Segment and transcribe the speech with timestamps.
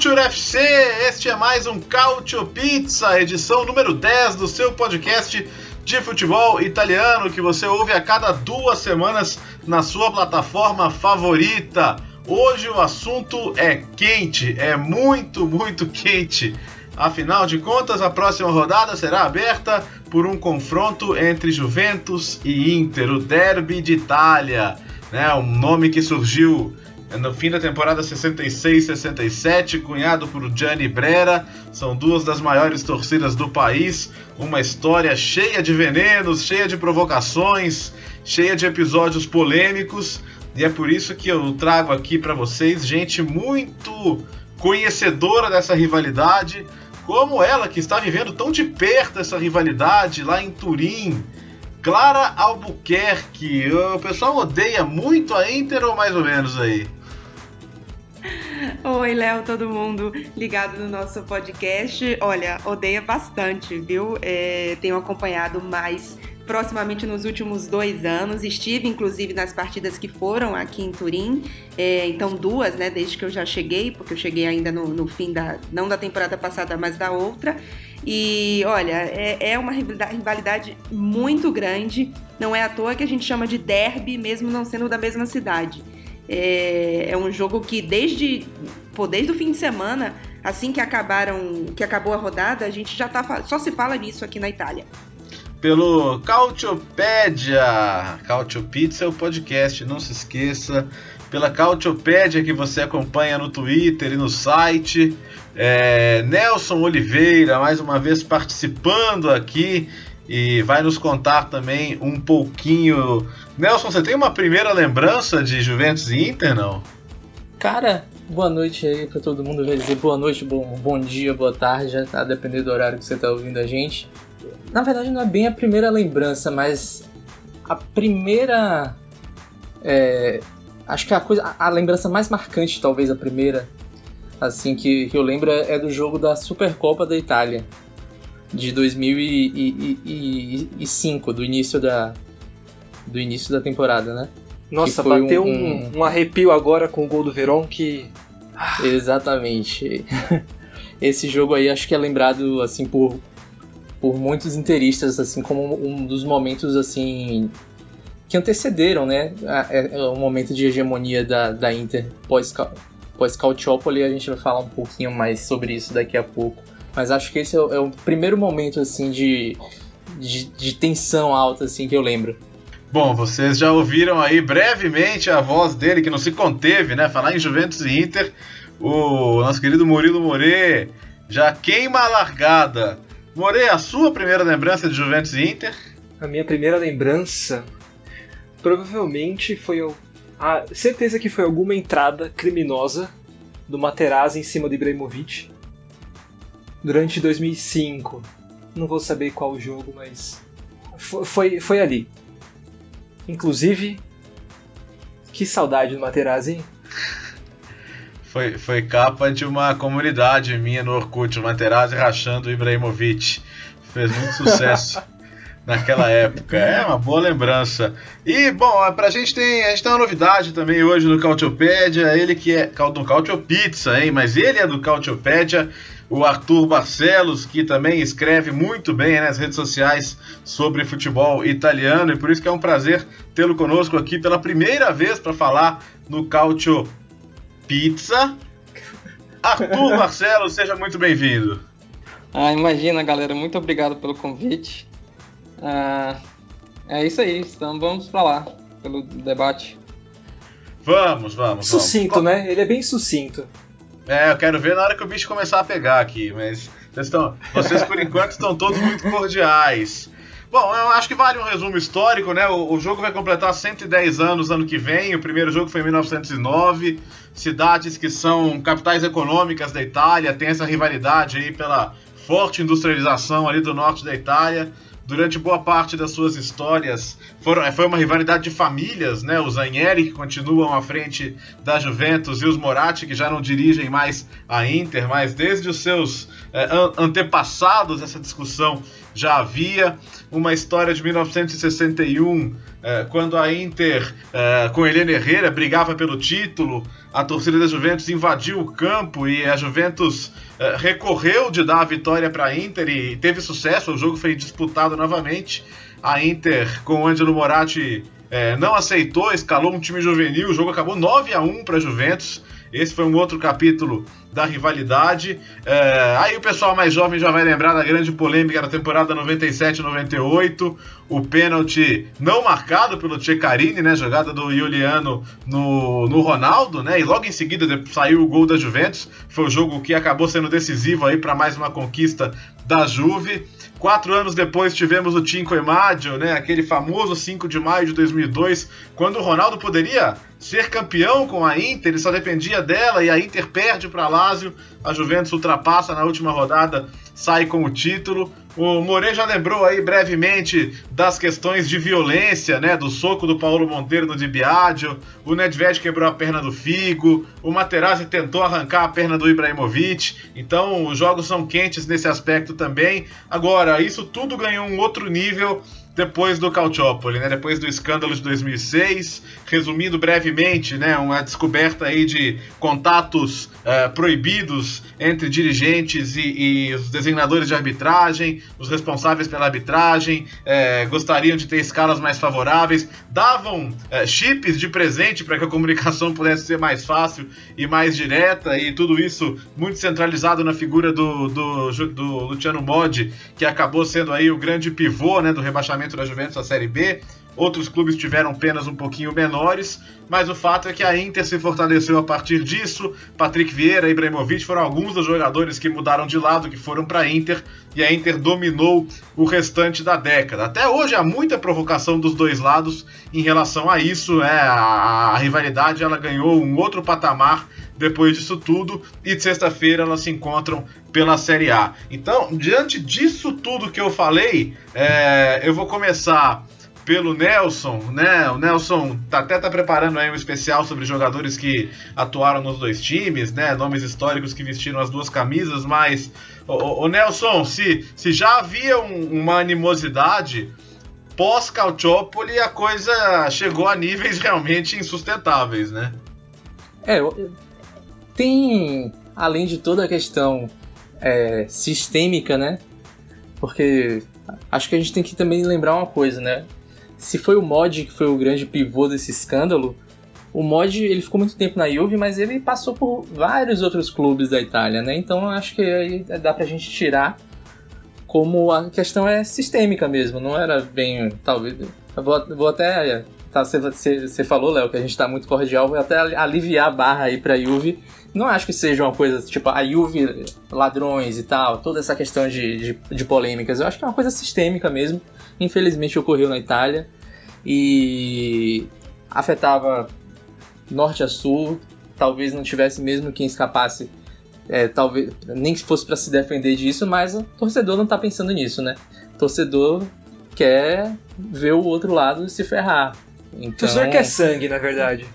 [0.00, 0.58] Do Future FC,
[1.08, 5.46] este é mais um Cautio Pizza, edição número 10 do seu podcast
[5.84, 11.96] de futebol italiano que você ouve a cada duas semanas na sua plataforma favorita.
[12.26, 16.54] Hoje o assunto é quente, é muito, muito quente.
[16.96, 23.10] Afinal de contas, a próxima rodada será aberta por um confronto entre Juventus e Inter,
[23.10, 24.76] o Derby de Itália.
[25.12, 26.74] Né, um nome que surgiu
[27.18, 31.44] no fim da temporada 66-67, cunhado por Gianni Brera.
[31.72, 34.12] São duas das maiores torcidas do país.
[34.38, 37.92] Uma história cheia de venenos, cheia de provocações,
[38.24, 40.20] cheia de episódios polêmicos.
[40.54, 44.24] E é por isso que eu trago aqui para vocês gente muito
[44.58, 46.66] conhecedora dessa rivalidade,
[47.06, 51.24] como ela que está vivendo tão de perto essa rivalidade lá em Turim.
[51.82, 56.86] Clara Albuquerque, o pessoal odeia muito a Inter ou mais ou menos aí?
[58.84, 62.18] Oi, Léo, todo mundo ligado no nosso podcast.
[62.20, 64.18] Olha, odeia bastante, viu?
[64.20, 68.44] É, tenho acompanhado mais proximamente nos últimos dois anos.
[68.44, 71.42] Estive, inclusive, nas partidas que foram aqui em Turim.
[71.78, 72.90] É, então, duas, né?
[72.90, 75.58] Desde que eu já cheguei, porque eu cheguei ainda no, no fim da.
[75.72, 77.56] não da temporada passada, mas da outra.
[78.06, 82.12] E olha, é, é uma rivalidade muito grande.
[82.38, 85.26] Não é à toa que a gente chama de derby, mesmo não sendo da mesma
[85.26, 85.82] cidade.
[86.32, 88.46] É, é um jogo que desde,
[88.94, 90.14] pô, desde o fim de semana,
[90.44, 94.24] assim que acabaram, que acabou a rodada, a gente já tá só se fala nisso
[94.24, 94.84] aqui na Itália.
[95.60, 97.60] Pelo Cautiopédia,
[98.28, 100.86] Cautio Pizza é o podcast, não se esqueça.
[101.30, 105.16] Pela Cautiopédia que você acompanha no Twitter e no site.
[105.56, 109.88] É, Nelson Oliveira, mais uma vez participando aqui
[110.28, 113.26] e vai nos contar também um pouquinho.
[113.60, 116.82] Nelson, você tem uma primeira lembrança de Juventus e Inter, não?
[117.58, 119.66] Cara, boa noite aí para todo mundo.
[119.66, 123.04] Vai dizer boa noite, bom, bom dia, boa tarde, já tá dependendo do horário que
[123.04, 124.08] você tá ouvindo a gente.
[124.72, 127.04] Na verdade, não é bem a primeira lembrança, mas
[127.68, 128.96] a primeira.
[129.84, 130.40] É,
[130.88, 133.68] acho que a coisa, a lembrança mais marcante, talvez a primeira,
[134.40, 137.62] assim que, que eu lembro é do jogo da Supercopa da Itália
[138.52, 142.14] de 2005, do início da
[143.10, 144.28] do início da temporada, né?
[144.70, 148.06] Nossa, bateu um, um, um, arrepio agora com o gol do Verón que
[148.84, 150.04] exatamente.
[151.00, 153.18] Esse jogo aí acho que é lembrado assim por
[154.00, 157.50] por muitos interistas assim como um dos momentos assim
[158.28, 159.34] que antecederam, né,
[159.70, 162.54] é, o momento de hegemonia da, da Inter pós
[163.18, 166.62] pós a gente vai falar um pouquinho mais sobre isso daqui a pouco.
[166.94, 169.56] Mas acho que esse é o, é o primeiro momento, assim, de,
[170.18, 172.36] de, de, tensão alta, assim, que eu lembro.
[172.92, 177.08] Bom, vocês já ouviram aí brevemente a voz dele, que não se conteve, né?
[177.08, 178.32] Falar em Juventus e Inter.
[178.80, 180.88] O nosso querido Murilo More
[181.28, 182.98] já queima a largada.
[183.36, 185.72] More, a sua primeira lembrança de Juventus e Inter?
[186.20, 187.64] A minha primeira lembrança
[188.60, 189.80] provavelmente foi
[190.36, 193.08] a certeza que foi alguma entrada criminosa
[193.68, 195.48] do Materazzi em cima do Ibrahimovic
[196.82, 198.20] durante 2005.
[198.74, 200.42] Não vou saber qual jogo, mas
[200.98, 202.08] foi, foi ali.
[203.28, 203.98] Inclusive,
[205.32, 206.62] que saudade do Materazzi,
[208.24, 213.40] Foi, foi capa de uma comunidade minha no Orkut, o Materazzi rachando o Ibrahimovic.
[213.92, 215.02] Fez muito sucesso
[215.66, 216.56] naquela época.
[216.56, 217.92] É uma boa lembrança.
[218.24, 219.64] E, bom, pra gente tem.
[219.64, 222.16] A gente tem uma novidade também hoje no Cautiopédia.
[222.16, 222.66] Ele que é.
[222.66, 224.12] Do Cautiopizza, hein?
[224.12, 225.68] Mas ele é do Cautiopédia
[226.10, 232.16] o Arthur Barcelos, que também escreve muito bem nas redes sociais sobre futebol italiano, e
[232.16, 236.26] por isso que é um prazer tê-lo conosco aqui pela primeira vez para falar no
[236.26, 236.88] Cautio
[237.68, 238.36] Pizza.
[239.40, 241.60] Arthur Barcelos, seja muito bem-vindo.
[242.34, 244.88] Ah, imagina, galera, muito obrigado pelo convite.
[245.62, 246.16] Ah,
[246.88, 248.46] é isso aí, então vamos para lá,
[248.82, 249.78] pelo debate.
[250.82, 252.32] Vamos, vamos, Sucinto, vamos.
[252.32, 252.50] né?
[252.50, 253.46] Ele é bem sucinto.
[254.10, 257.06] É, eu quero ver na hora que o bicho começar a pegar aqui, mas vocês,
[257.06, 260.10] estão, vocês por enquanto estão todos muito cordiais.
[260.50, 262.48] Bom, eu acho que vale um resumo histórico, né?
[262.48, 265.14] O, o, jogo vai completar 110 anos ano que vem.
[265.14, 266.98] O primeiro jogo foi em 1909.
[267.32, 271.94] Cidades que são capitais econômicas da Itália, tem essa rivalidade aí pela
[272.26, 274.72] forte industrialização ali do norte da Itália
[275.10, 279.40] durante boa parte das suas histórias foram, foi uma rivalidade de famílias, né?
[279.40, 283.90] Os Agnelli que continuam à frente da Juventus e os Moratti que já não dirigem
[283.90, 288.82] mais a Inter, mas desde os seus é, antepassados essa discussão
[289.14, 289.98] já havia
[290.30, 296.82] uma história de 1961, é, quando a Inter, é, com Helena Herrera, brigava pelo título,
[297.12, 301.84] a torcida da Juventus invadiu o campo e a Juventus é, recorreu de dar a
[301.84, 305.64] vitória para a Inter e teve sucesso, o jogo foi disputado novamente.
[306.02, 308.04] A Inter, com o Angelo Moratti,
[308.58, 312.42] não aceitou, escalou um time juvenil, o jogo acabou 9 a 1 para a Juventus.
[312.72, 315.40] Esse foi um outro capítulo da rivalidade.
[315.66, 320.76] É, aí o pessoal mais jovem já vai lembrar da grande polêmica da temporada 97-98,
[321.08, 327.02] o pênalti não marcado pelo Ceccarini, né, jogada do Juliano no, no Ronaldo, né, e
[327.02, 329.08] logo em seguida saiu o gol da Juventus.
[329.28, 332.32] Foi o jogo que acabou sendo decisivo aí para mais uma conquista
[332.64, 333.48] da Juve.
[333.80, 337.94] Quatro anos depois tivemos o Cinco e Maggio, né, aquele famoso 5 de maio de
[337.94, 343.10] 2002, quando o Ronaldo poderia ser campeão com a Inter, ele só dependia dela e
[343.10, 348.32] a Inter perde para Lazio, a Juventus ultrapassa na última rodada, sai com o título.
[348.56, 352.76] O More já lembrou aí brevemente das questões de violência, né?
[352.76, 357.26] Do soco do Paulo Monteiro no Di Biagio, o Nedved quebrou a perna do Figo,
[357.42, 360.16] o Materazzi tentou arrancar a perna do Ibrahimovic.
[360.34, 363.04] Então, os jogos são quentes nesse aspecto também.
[363.30, 365.62] Agora, isso tudo ganhou um outro nível
[365.94, 367.28] depois do Calciopoli, né?
[367.28, 370.96] Depois do escândalo de 2006, resumindo brevemente, né?
[370.96, 378.42] Uma descoberta aí de contatos uh, proibidos entre dirigentes e, e, os designadores de arbitragem,
[378.58, 384.68] os responsáveis pela arbitragem, uh, gostariam de ter escalas mais favoráveis, davam uh, chips de
[384.68, 387.26] presente para que a comunicação pudesse ser mais fácil
[387.56, 393.12] e mais direta, e tudo isso muito centralizado na figura do, do, do Luciano Modi,
[393.36, 395.32] que acabou sendo aí o grande pivô, né?
[395.32, 397.00] Do rebaixamento da Juventus à Série B.
[397.40, 401.38] Outros clubes tiveram penas um pouquinho menores, mas o fato é que a Inter se
[401.38, 402.92] fortaleceu a partir disso.
[403.16, 406.98] Patrick Vieira e Ibrahimovic foram alguns dos jogadores que mudaram de lado, que foram para
[406.98, 407.42] a Inter,
[407.74, 410.44] e a Inter dominou o restante da década.
[410.44, 414.18] Até hoje há muita provocação dos dois lados em relação a isso.
[414.18, 414.28] Né?
[414.28, 417.48] A, a rivalidade ela ganhou um outro patamar
[417.78, 421.72] depois disso tudo, e de sexta-feira elas se encontram pela Série A.
[421.90, 426.44] Então, diante disso tudo que eu falei, é, eu vou começar
[426.90, 428.28] pelo Nelson, né?
[428.32, 432.82] O Nelson tá, até tá preparando aí um especial sobre jogadores que atuaram nos dois
[432.82, 433.54] times, né?
[433.54, 436.10] Nomes históricos que vestiram as duas camisas, mas
[436.48, 440.52] o, Nelson, se, se já havia um, uma animosidade
[441.16, 445.94] pós Calciopoli, a coisa chegou a níveis realmente insustentáveis, né?
[446.84, 446.98] É,
[448.16, 450.50] tem, além de toda a questão
[451.00, 452.58] é, sistêmica, né?
[453.36, 454.02] Porque
[454.50, 456.44] acho que a gente tem que também lembrar uma coisa, né?
[457.00, 459.74] Se foi o Mod que foi o grande pivô desse escândalo,
[460.32, 464.28] o Mod ele ficou muito tempo na Juve, mas ele passou por vários outros clubes
[464.28, 464.94] da Itália, né?
[464.96, 467.16] Então acho que aí dá pra gente tirar
[468.06, 471.56] como a questão é sistêmica mesmo, não era bem, talvez.
[471.96, 475.68] Eu vou, vou até tá, você, você falou, Léo, que a gente tá muito cordial,
[475.68, 479.48] vou até aliviar a barra aí pra Juve não acho que seja uma coisa tipo
[479.48, 483.60] a Juve ladrões e tal, toda essa questão de, de, de, polêmicas.
[483.60, 485.00] Eu acho que é uma coisa sistêmica mesmo.
[485.38, 486.88] Infelizmente ocorreu na Itália
[487.44, 488.66] e
[489.10, 489.88] afetava
[490.70, 491.60] norte a sul.
[491.96, 493.90] Talvez não tivesse mesmo quem escapasse,
[494.48, 498.32] é, talvez nem que fosse para se defender disso, mas o torcedor não tá pensando
[498.32, 498.74] nisso, né?
[499.14, 499.84] O torcedor
[500.34, 502.96] quer ver o outro lado se ferrar.
[503.34, 503.50] Então...
[503.50, 505.06] O torcedor quer sangue, na verdade.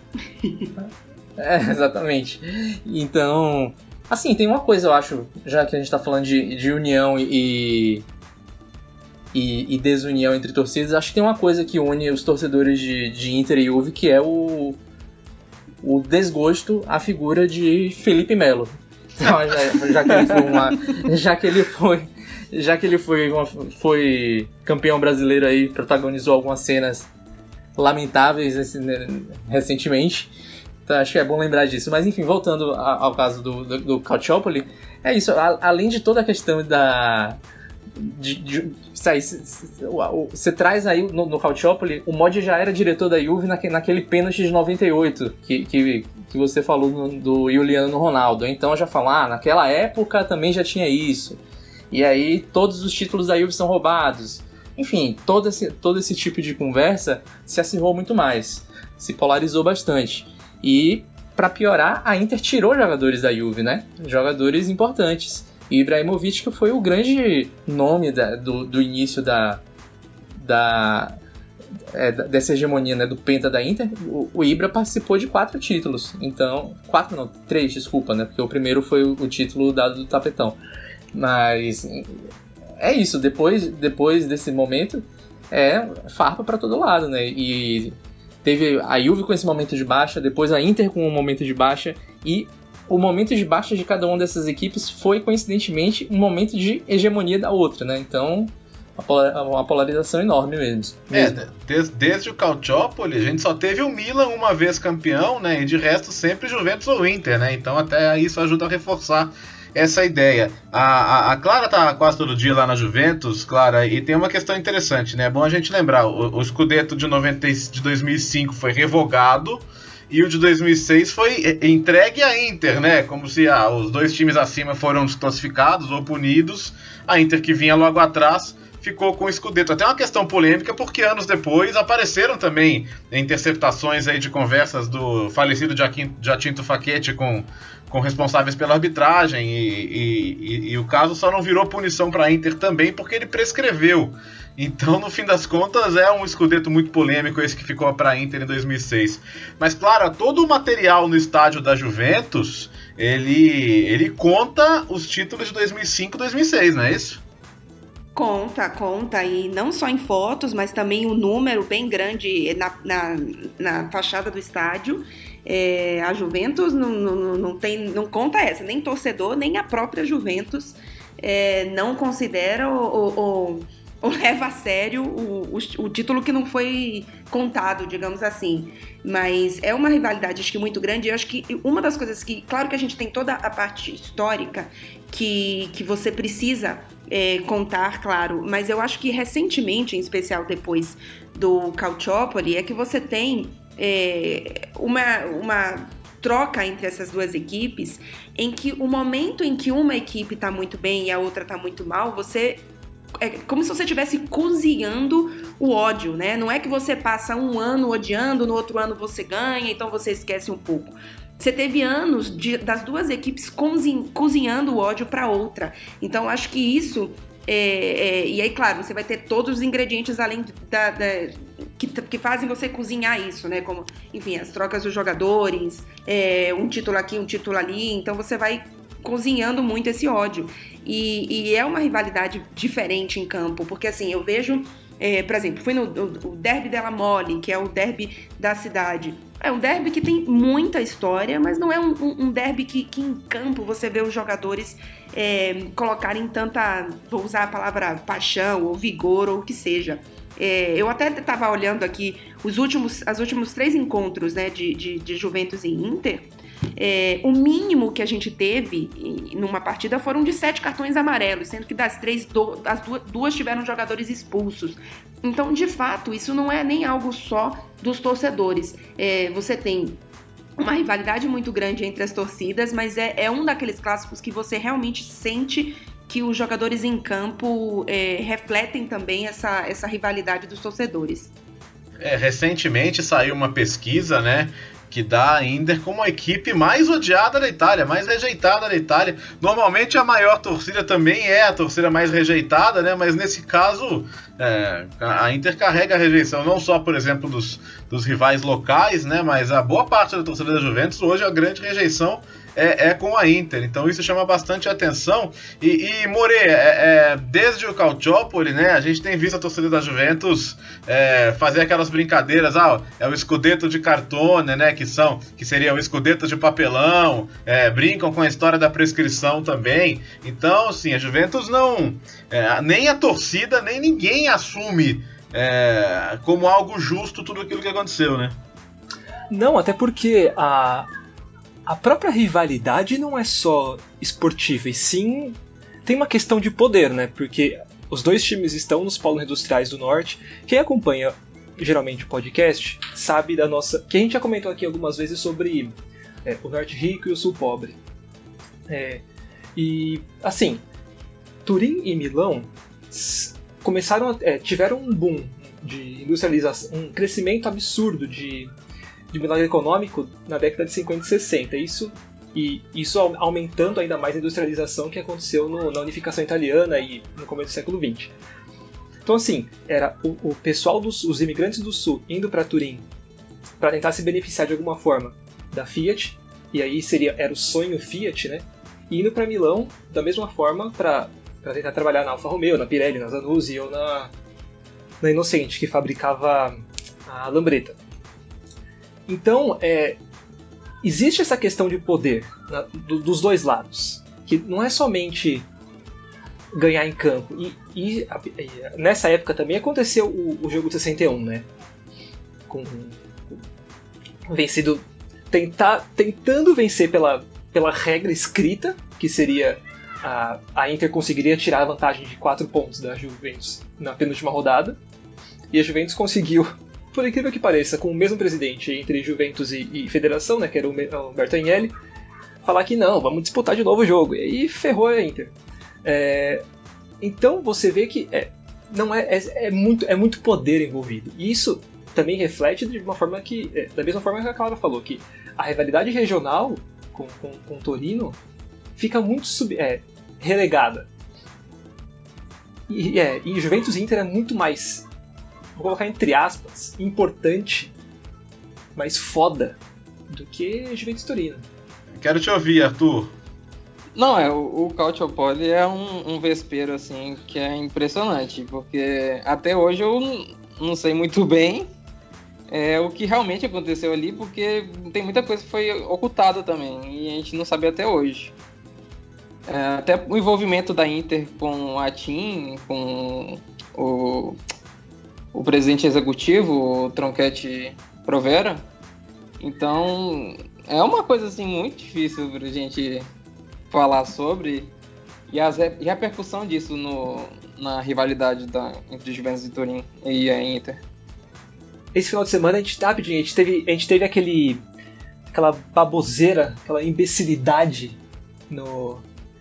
[1.38, 2.40] É, exatamente.
[2.86, 3.74] Então,
[4.10, 7.18] assim, tem uma coisa, eu acho, já que a gente tá falando de, de união
[7.20, 8.04] e,
[9.34, 13.10] e, e, desunião entre torcidas, acho que tem uma coisa que une os torcedores de,
[13.12, 14.76] de Inter e Juve, que é o,
[15.84, 18.68] o desgosto à figura de Felipe Melo.
[19.18, 20.70] Então, já, já, que ele foi uma,
[21.16, 22.10] já que ele foi
[22.52, 27.08] já que ele foi, uma, foi campeão brasileiro aí, protagonizou algumas cenas
[27.78, 29.08] lamentáveis né,
[29.50, 30.30] recentemente.
[30.86, 31.90] Então acho que é bom lembrar disso.
[31.90, 34.66] Mas enfim, voltando ao caso do, do, do Calciopoli,
[35.04, 35.32] é isso.
[35.32, 37.36] A, além de toda a questão da.
[37.98, 38.72] De, de,
[40.32, 44.02] você traz aí no, no Calciopoli, o Mod já era diretor da Juve naque, naquele
[44.02, 48.46] pênalti de 98 que, que, que você falou no, do Juliano Ronaldo.
[48.46, 51.38] Então já falar, ah, naquela época também já tinha isso.
[51.92, 54.42] E aí todos os títulos da Juve são roubados.
[54.78, 60.35] enfim, todo esse, todo esse tipo de conversa se acirrou muito mais, se polarizou bastante.
[60.64, 61.04] E,
[61.36, 63.86] para piorar, a Inter tirou jogadores da Juve, né?
[64.08, 65.46] Jogadores importantes.
[65.70, 69.60] E Ibrahimovic que foi o grande nome da, do, do início da,
[70.46, 71.18] da,
[71.94, 76.14] é, dessa hegemonia né, do Penta da Inter, o, o, Ibra participou de quatro títulos.
[76.22, 78.26] Então, quatro não, três, desculpa, né?
[78.26, 80.56] Porque o primeiro foi o, o título dado do tapetão.
[81.14, 81.88] Mas
[82.78, 85.02] é isso, depois, depois desse momento
[85.52, 87.26] é farpa para todo lado, né?
[87.28, 87.94] E
[88.46, 91.54] teve a Juve com esse momento de baixa, depois a Inter com um momento de
[91.54, 92.48] baixa e
[92.88, 97.40] o momento de baixa de cada uma dessas equipes foi coincidentemente um momento de hegemonia
[97.40, 97.98] da outra, né?
[97.98, 98.46] Então
[98.98, 100.96] uma polarização enorme mesmo.
[101.12, 101.30] É,
[101.68, 105.62] desde, desde o Calciopoli, a gente só teve o Milan uma vez campeão, né?
[105.62, 107.54] E de resto sempre Juventus ou Inter, né?
[107.54, 109.34] Então até isso ajuda a reforçar
[109.76, 110.50] essa ideia.
[110.72, 114.30] A, a, a, Clara tá quase todo dia lá na Juventus, Clara, e tem uma
[114.30, 115.26] questão interessante, né?
[115.26, 119.60] É bom a gente lembrar, o, o Scudetto de, 90, de 2005 foi revogado
[120.10, 123.04] e o de 2006 foi entregue à Inter, né?
[123.04, 126.74] Como se ah, os dois times acima foram desclassificados ou punidos,
[127.06, 128.56] a Inter que vinha logo atrás
[128.86, 129.74] ficou com o Scudetto.
[129.74, 135.74] Até uma questão polêmica, porque anos depois apareceram também interceptações aí de conversas do falecido
[136.22, 137.44] Jacinto Facchetti com,
[137.90, 142.26] com responsáveis pela arbitragem, e, e, e, e o caso só não virou punição para
[142.26, 144.14] a Inter também porque ele prescreveu.
[144.58, 148.18] Então, no fim das contas, é um escudeto muito polêmico esse que ficou para a
[148.18, 149.20] Inter em 2006.
[149.60, 155.54] Mas, claro, todo o material no estádio da Juventus, ele, ele conta os títulos de
[155.56, 157.25] 2005 e 2006, não é isso?
[158.16, 162.74] Conta, conta, e não só em fotos, mas também o um número bem grande na,
[162.82, 163.18] na,
[163.60, 165.06] na fachada do estádio.
[165.46, 170.06] É, a Juventus não, não, não, tem, não conta essa, nem torcedor, nem a própria
[170.06, 170.74] Juventus
[171.18, 173.60] é, não considera ou,
[174.02, 178.72] ou, leva a sério o, o, o, título que não foi contado, digamos assim.
[179.04, 181.10] Mas é uma rivalidade, acho que muito grande.
[181.10, 183.94] Eu acho que uma das coisas que, claro que a gente tem toda a parte
[183.94, 184.70] histórica
[185.12, 190.98] que, que você precisa é, contar, claro, mas eu acho que recentemente, em especial depois
[191.38, 195.88] do Calciopoli, é que você tem é, uma, uma
[196.22, 198.00] troca entre essas duas equipes,
[198.38, 201.58] em que o momento em que uma equipe está muito bem e a outra está
[201.58, 202.58] muito mal, você
[203.22, 206.36] é como se você estivesse cozinhando o ódio, né?
[206.36, 210.12] Não é que você passa um ano odiando, no outro ano você ganha, então você
[210.12, 210.92] esquece um pouco.
[211.38, 213.52] Você teve anos de, das duas equipes
[214.14, 215.74] cozinhando o ódio para outra.
[216.02, 217.12] Então, acho que isso.
[217.48, 221.06] É, é, e aí, claro, você vai ter todos os ingredientes além da, da
[221.78, 223.62] que, que, fazem você cozinhar isso, né?
[223.62, 227.94] Como, enfim, as trocas dos jogadores, é, um título aqui, um título ali.
[227.94, 228.64] Então, você vai
[229.04, 230.48] cozinhando muito esse ódio.
[230.84, 234.64] E, e é uma rivalidade diferente em campo, porque assim, eu vejo
[235.00, 239.14] é, por exemplo, fui no o Derby della Mole, que é o derby da cidade.
[239.40, 243.02] É um derby que tem muita história, mas não é um, um derby que, que,
[243.02, 244.78] em campo você vê os jogadores
[245.14, 250.00] é, colocarem tanta, vou usar a palavra paixão ou vigor ou o que seja.
[250.40, 255.00] É, eu até estava olhando aqui os últimos, os últimos três encontros né, de, de,
[255.00, 256.22] de Juventus e Inter.
[256.78, 258.90] É, o mínimo que a gente teve
[259.34, 263.36] numa partida foram de sete cartões amarelos, sendo que das três, do, as duas, duas
[263.36, 264.76] tiveram jogadores expulsos.
[265.24, 268.76] Então, de fato, isso não é nem algo só dos torcedores.
[268.98, 269.98] É, você tem
[270.58, 274.58] uma rivalidade muito grande entre as torcidas, mas é, é, um daqueles clássicos que você
[274.58, 275.76] realmente sente
[276.08, 281.32] que os jogadores em campo é, refletem também essa, essa rivalidade dos torcedores.
[282.00, 284.50] É, recentemente saiu uma pesquisa, né,
[284.96, 289.18] que dá a Inter como a equipe mais odiada da Itália, mais rejeitada da Itália.
[289.42, 292.96] Normalmente a maior torcida também é a torcida mais rejeitada, né?
[292.96, 294.06] Mas nesse caso
[294.40, 297.60] é, a Inter carrega a rejeição não só, por exemplo, dos,
[297.90, 299.22] dos rivais locais, né?
[299.22, 302.22] Mas a boa parte da torcida da Juventus hoje a grande rejeição
[302.56, 303.64] é, é, com a Inter.
[303.64, 305.32] Então isso chama bastante atenção.
[305.62, 309.70] E, e More, é, é, desde o Calciopoli, né, a gente tem visto a torcida
[309.70, 310.58] da Juventus
[310.88, 315.74] é, fazer aquelas brincadeiras, ah, é o escudeto de cartone, né, que são, que seria
[315.74, 320.02] o escudeto de papelão, é, brincam com a história da prescrição também.
[320.24, 321.96] Então, sim, a Juventus não,
[322.30, 325.04] é, nem a torcida, nem ninguém assume
[326.24, 328.30] como algo justo tudo aquilo que aconteceu, né?
[329.30, 330.86] Não, até porque a,
[331.66, 335.34] a própria rivalidade não é só esportiva, e sim
[335.84, 337.08] tem uma questão de poder, né?
[337.08, 340.20] Porque os dois times estão nos polos industriais do norte.
[340.46, 341.14] Quem acompanha
[341.58, 343.80] geralmente o podcast sabe da nossa.
[343.88, 345.70] que a gente já comentou aqui algumas vezes sobre
[346.26, 347.76] é, o norte rico e o sul pobre.
[348.68, 349.02] É,
[349.56, 350.60] e assim,
[351.46, 352.44] Turim e Milão
[353.64, 355.24] começaram a, é, tiveram um boom
[355.64, 358.50] de industrialização, um crescimento absurdo de,
[359.16, 361.58] de milagre econômico na década de 50 e 60.
[361.58, 361.92] Isso
[362.36, 367.26] e isso aumentando ainda mais a industrialização que aconteceu no, na unificação italiana e no
[367.26, 368.10] começo do século XX.
[369.02, 372.82] Então, assim, era o, o pessoal dos os imigrantes do sul indo para Turim
[373.58, 375.14] para tentar se beneficiar de alguma forma
[375.54, 376.20] da Fiat,
[376.52, 378.42] e aí seria era o sonho Fiat, né?
[378.92, 381.10] E indo para Milão da mesma forma para
[381.54, 384.10] tentar trabalhar na Alfa Romeo, na Pirelli, na Zanussi ou na,
[385.02, 386.58] na Inocente, que fabricava
[387.08, 387.85] a lambreta.
[389.08, 389.98] Então, é,
[390.84, 392.26] existe essa questão de poder
[392.82, 395.44] dos dois lados, que não é somente
[396.56, 397.36] ganhar em campo.
[397.38, 398.08] E, e,
[398.78, 401.44] nessa época também aconteceu o, o jogo de 61, né?
[402.48, 402.64] Com,
[404.26, 404.80] com vencido
[405.96, 409.58] tentando vencer pela, pela regra escrita, que seria
[410.02, 414.78] a, a Inter conseguiria tirar a vantagem de 4 pontos da Juventus na penúltima rodada.
[415.52, 416.48] E a Juventus conseguiu,
[416.96, 420.58] por incrível que pareça, com o mesmo presidente entre Juventus e, e Federação, né, que
[420.58, 421.72] era o Alberto Agnelli,
[422.46, 424.16] falar que não, vamos disputar de novo o jogo.
[424.16, 425.30] E ferrou a Inter.
[425.84, 426.42] É,
[427.02, 428.30] então você vê que é,
[428.74, 431.12] não é, é, é, muito, é muito poder envolvido.
[431.18, 431.60] E isso
[431.94, 433.52] também reflete de uma forma que.
[433.54, 435.00] É, da mesma forma que a Clara falou, que
[435.38, 436.56] a rivalidade regional
[436.94, 438.14] com, com, com Torino
[438.76, 439.82] fica muito sub, é,
[440.20, 440.88] relegada.
[442.70, 444.85] E, é, e Juventus Inter é muito mais,
[445.56, 447.74] vou colocar entre aspas, importante,
[448.76, 449.58] mais foda
[450.10, 451.38] do que Juventus Torino.
[452.02, 453.10] Quero te ouvir, Arthur.
[453.96, 459.56] Não, é, o, o Calciopoli é um, um vespeiro, assim, que é impressionante, porque até
[459.56, 460.00] hoje eu
[460.60, 461.68] não sei muito bem
[462.52, 467.08] é, o que realmente aconteceu ali, porque tem muita coisa que foi ocultada também, e
[467.08, 468.34] a gente não sabe até hoje.
[469.48, 473.40] É, até o envolvimento da Inter com a TIM, com
[473.78, 474.36] o,
[475.36, 477.76] o presidente executivo, o Tronquete
[478.06, 478.56] Provera.
[479.42, 483.02] Então, é uma coisa assim muito difícil para a gente
[483.70, 484.64] falar sobre
[485.34, 485.50] e a,
[485.82, 487.26] e a repercussão disso no,
[487.58, 490.82] na rivalidade da, entre Juventus e Turim e a Inter.
[491.94, 494.58] Esse final de semana a gente tá, a gente teve, a gente teve aquele
[495.28, 497.98] aquela baboseira, aquela imbecilidade
[498.50, 499.00] no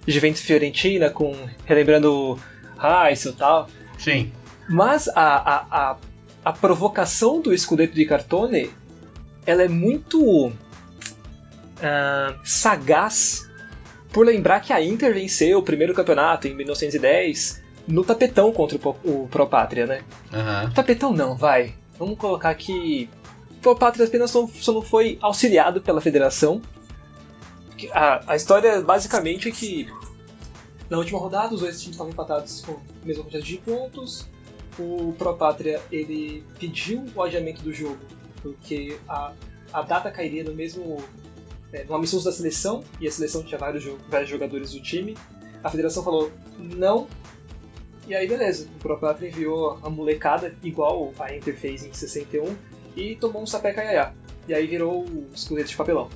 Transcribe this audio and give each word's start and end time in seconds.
Juventus 0.09 0.43
Fiorentina, 0.43 1.09
com 1.09 1.33
relembrando 1.65 2.37
Heissel 2.83 3.31
e 3.31 3.37
tal. 3.37 3.69
Sim. 3.97 4.33
Mas 4.69 5.09
a, 5.09 5.15
a, 5.15 5.67
a, 5.71 5.97
a, 6.45 6.53
provocação 6.53 7.41
do 7.41 7.57
Scudetto 7.57 7.95
de 7.95 8.05
Cartone 8.07 8.71
ela 9.47 9.63
é 9.63 9.69
muito 9.69 10.49
uh, 10.49 10.55
sagaz 12.43 13.49
por 14.13 14.25
lembrar 14.25 14.61
que 14.61 14.73
a 14.73 14.83
Inter 14.83 15.13
venceu 15.13 15.59
o 15.59 15.63
primeiro 15.63 15.93
campeonato 15.93 16.49
em 16.49 16.55
1910 16.55 17.63
no 17.87 18.05
tapetão 18.05 18.53
contra 18.53 18.79
o, 18.79 18.97
o 19.05 19.29
Pro 19.29 19.47
Pátria, 19.47 19.87
né? 19.87 20.03
Uhum. 20.33 20.71
Tapetão 20.73 21.13
não, 21.13 21.37
vai. 21.37 21.75
Vamos 21.99 22.19
colocar 22.19 22.55
que 22.55 23.11
o 23.51 23.55
Pro 23.57 23.77
Pátria 23.77 24.07
apenas 24.07 24.31
só, 24.31 24.49
só 24.55 24.73
não 24.73 24.83
foi 24.83 25.19
auxiliado 25.21 25.83
pela 25.83 26.01
federação. 26.01 26.63
A, 27.93 28.33
a 28.33 28.37
história 28.37 28.81
basicamente 28.81 29.49
é 29.49 29.53
que 29.53 29.89
na 30.89 30.99
última 30.99 31.19
rodada 31.19 31.55
os 31.55 31.61
dois 31.61 31.81
times 31.81 31.95
estavam 31.95 32.13
empatados 32.13 32.63
com 32.63 32.73
a 32.73 33.07
mesma 33.07 33.25
quantidade 33.25 33.47
de 33.47 33.59
pontos. 33.59 34.27
O 34.79 35.15
Pro 35.17 35.37
Pátria 35.37 35.81
ele 35.91 36.45
pediu 36.59 37.05
o 37.15 37.23
adiamento 37.23 37.63
do 37.63 37.73
jogo 37.73 37.99
porque 38.45 38.99
a, 39.09 39.33
a 39.73 39.83
data 39.83 40.11
cairia 40.11 40.45
no 40.45 40.55
mesmo 40.55 41.03
é, 41.73 41.83
no 41.85 41.95
amistoso 41.95 42.27
da 42.27 42.33
seleção, 42.33 42.85
e 43.01 43.09
a 43.09 43.11
seleção 43.11 43.43
tinha 43.43 43.59
vários, 43.59 43.85
vários 44.09 44.29
jogadores 44.29 44.73
do 44.73 44.81
time. 44.81 45.17
A 45.63 45.71
federação 45.71 46.05
falou 46.05 46.31
não, 46.59 47.09
e 48.07 48.15
aí 48.15 48.29
beleza, 48.29 48.69
o 48.77 48.79
Pro 48.79 48.99
Pátria 48.99 49.29
enviou 49.29 49.81
a 49.83 49.89
molecada, 49.89 50.55
igual 50.63 51.13
a 51.19 51.35
Inter 51.35 51.57
fez 51.57 51.83
em 51.83 51.93
61, 51.93 52.55
e 52.95 53.17
tomou 53.17 53.43
um 53.43 53.47
sapé 53.47 53.73
caiaiá. 53.73 54.13
E 54.47 54.53
aí 54.53 54.67
virou 54.67 55.05
o 55.05 55.31
escudeto 55.35 55.71
de 55.71 55.77
papelão. 55.77 56.11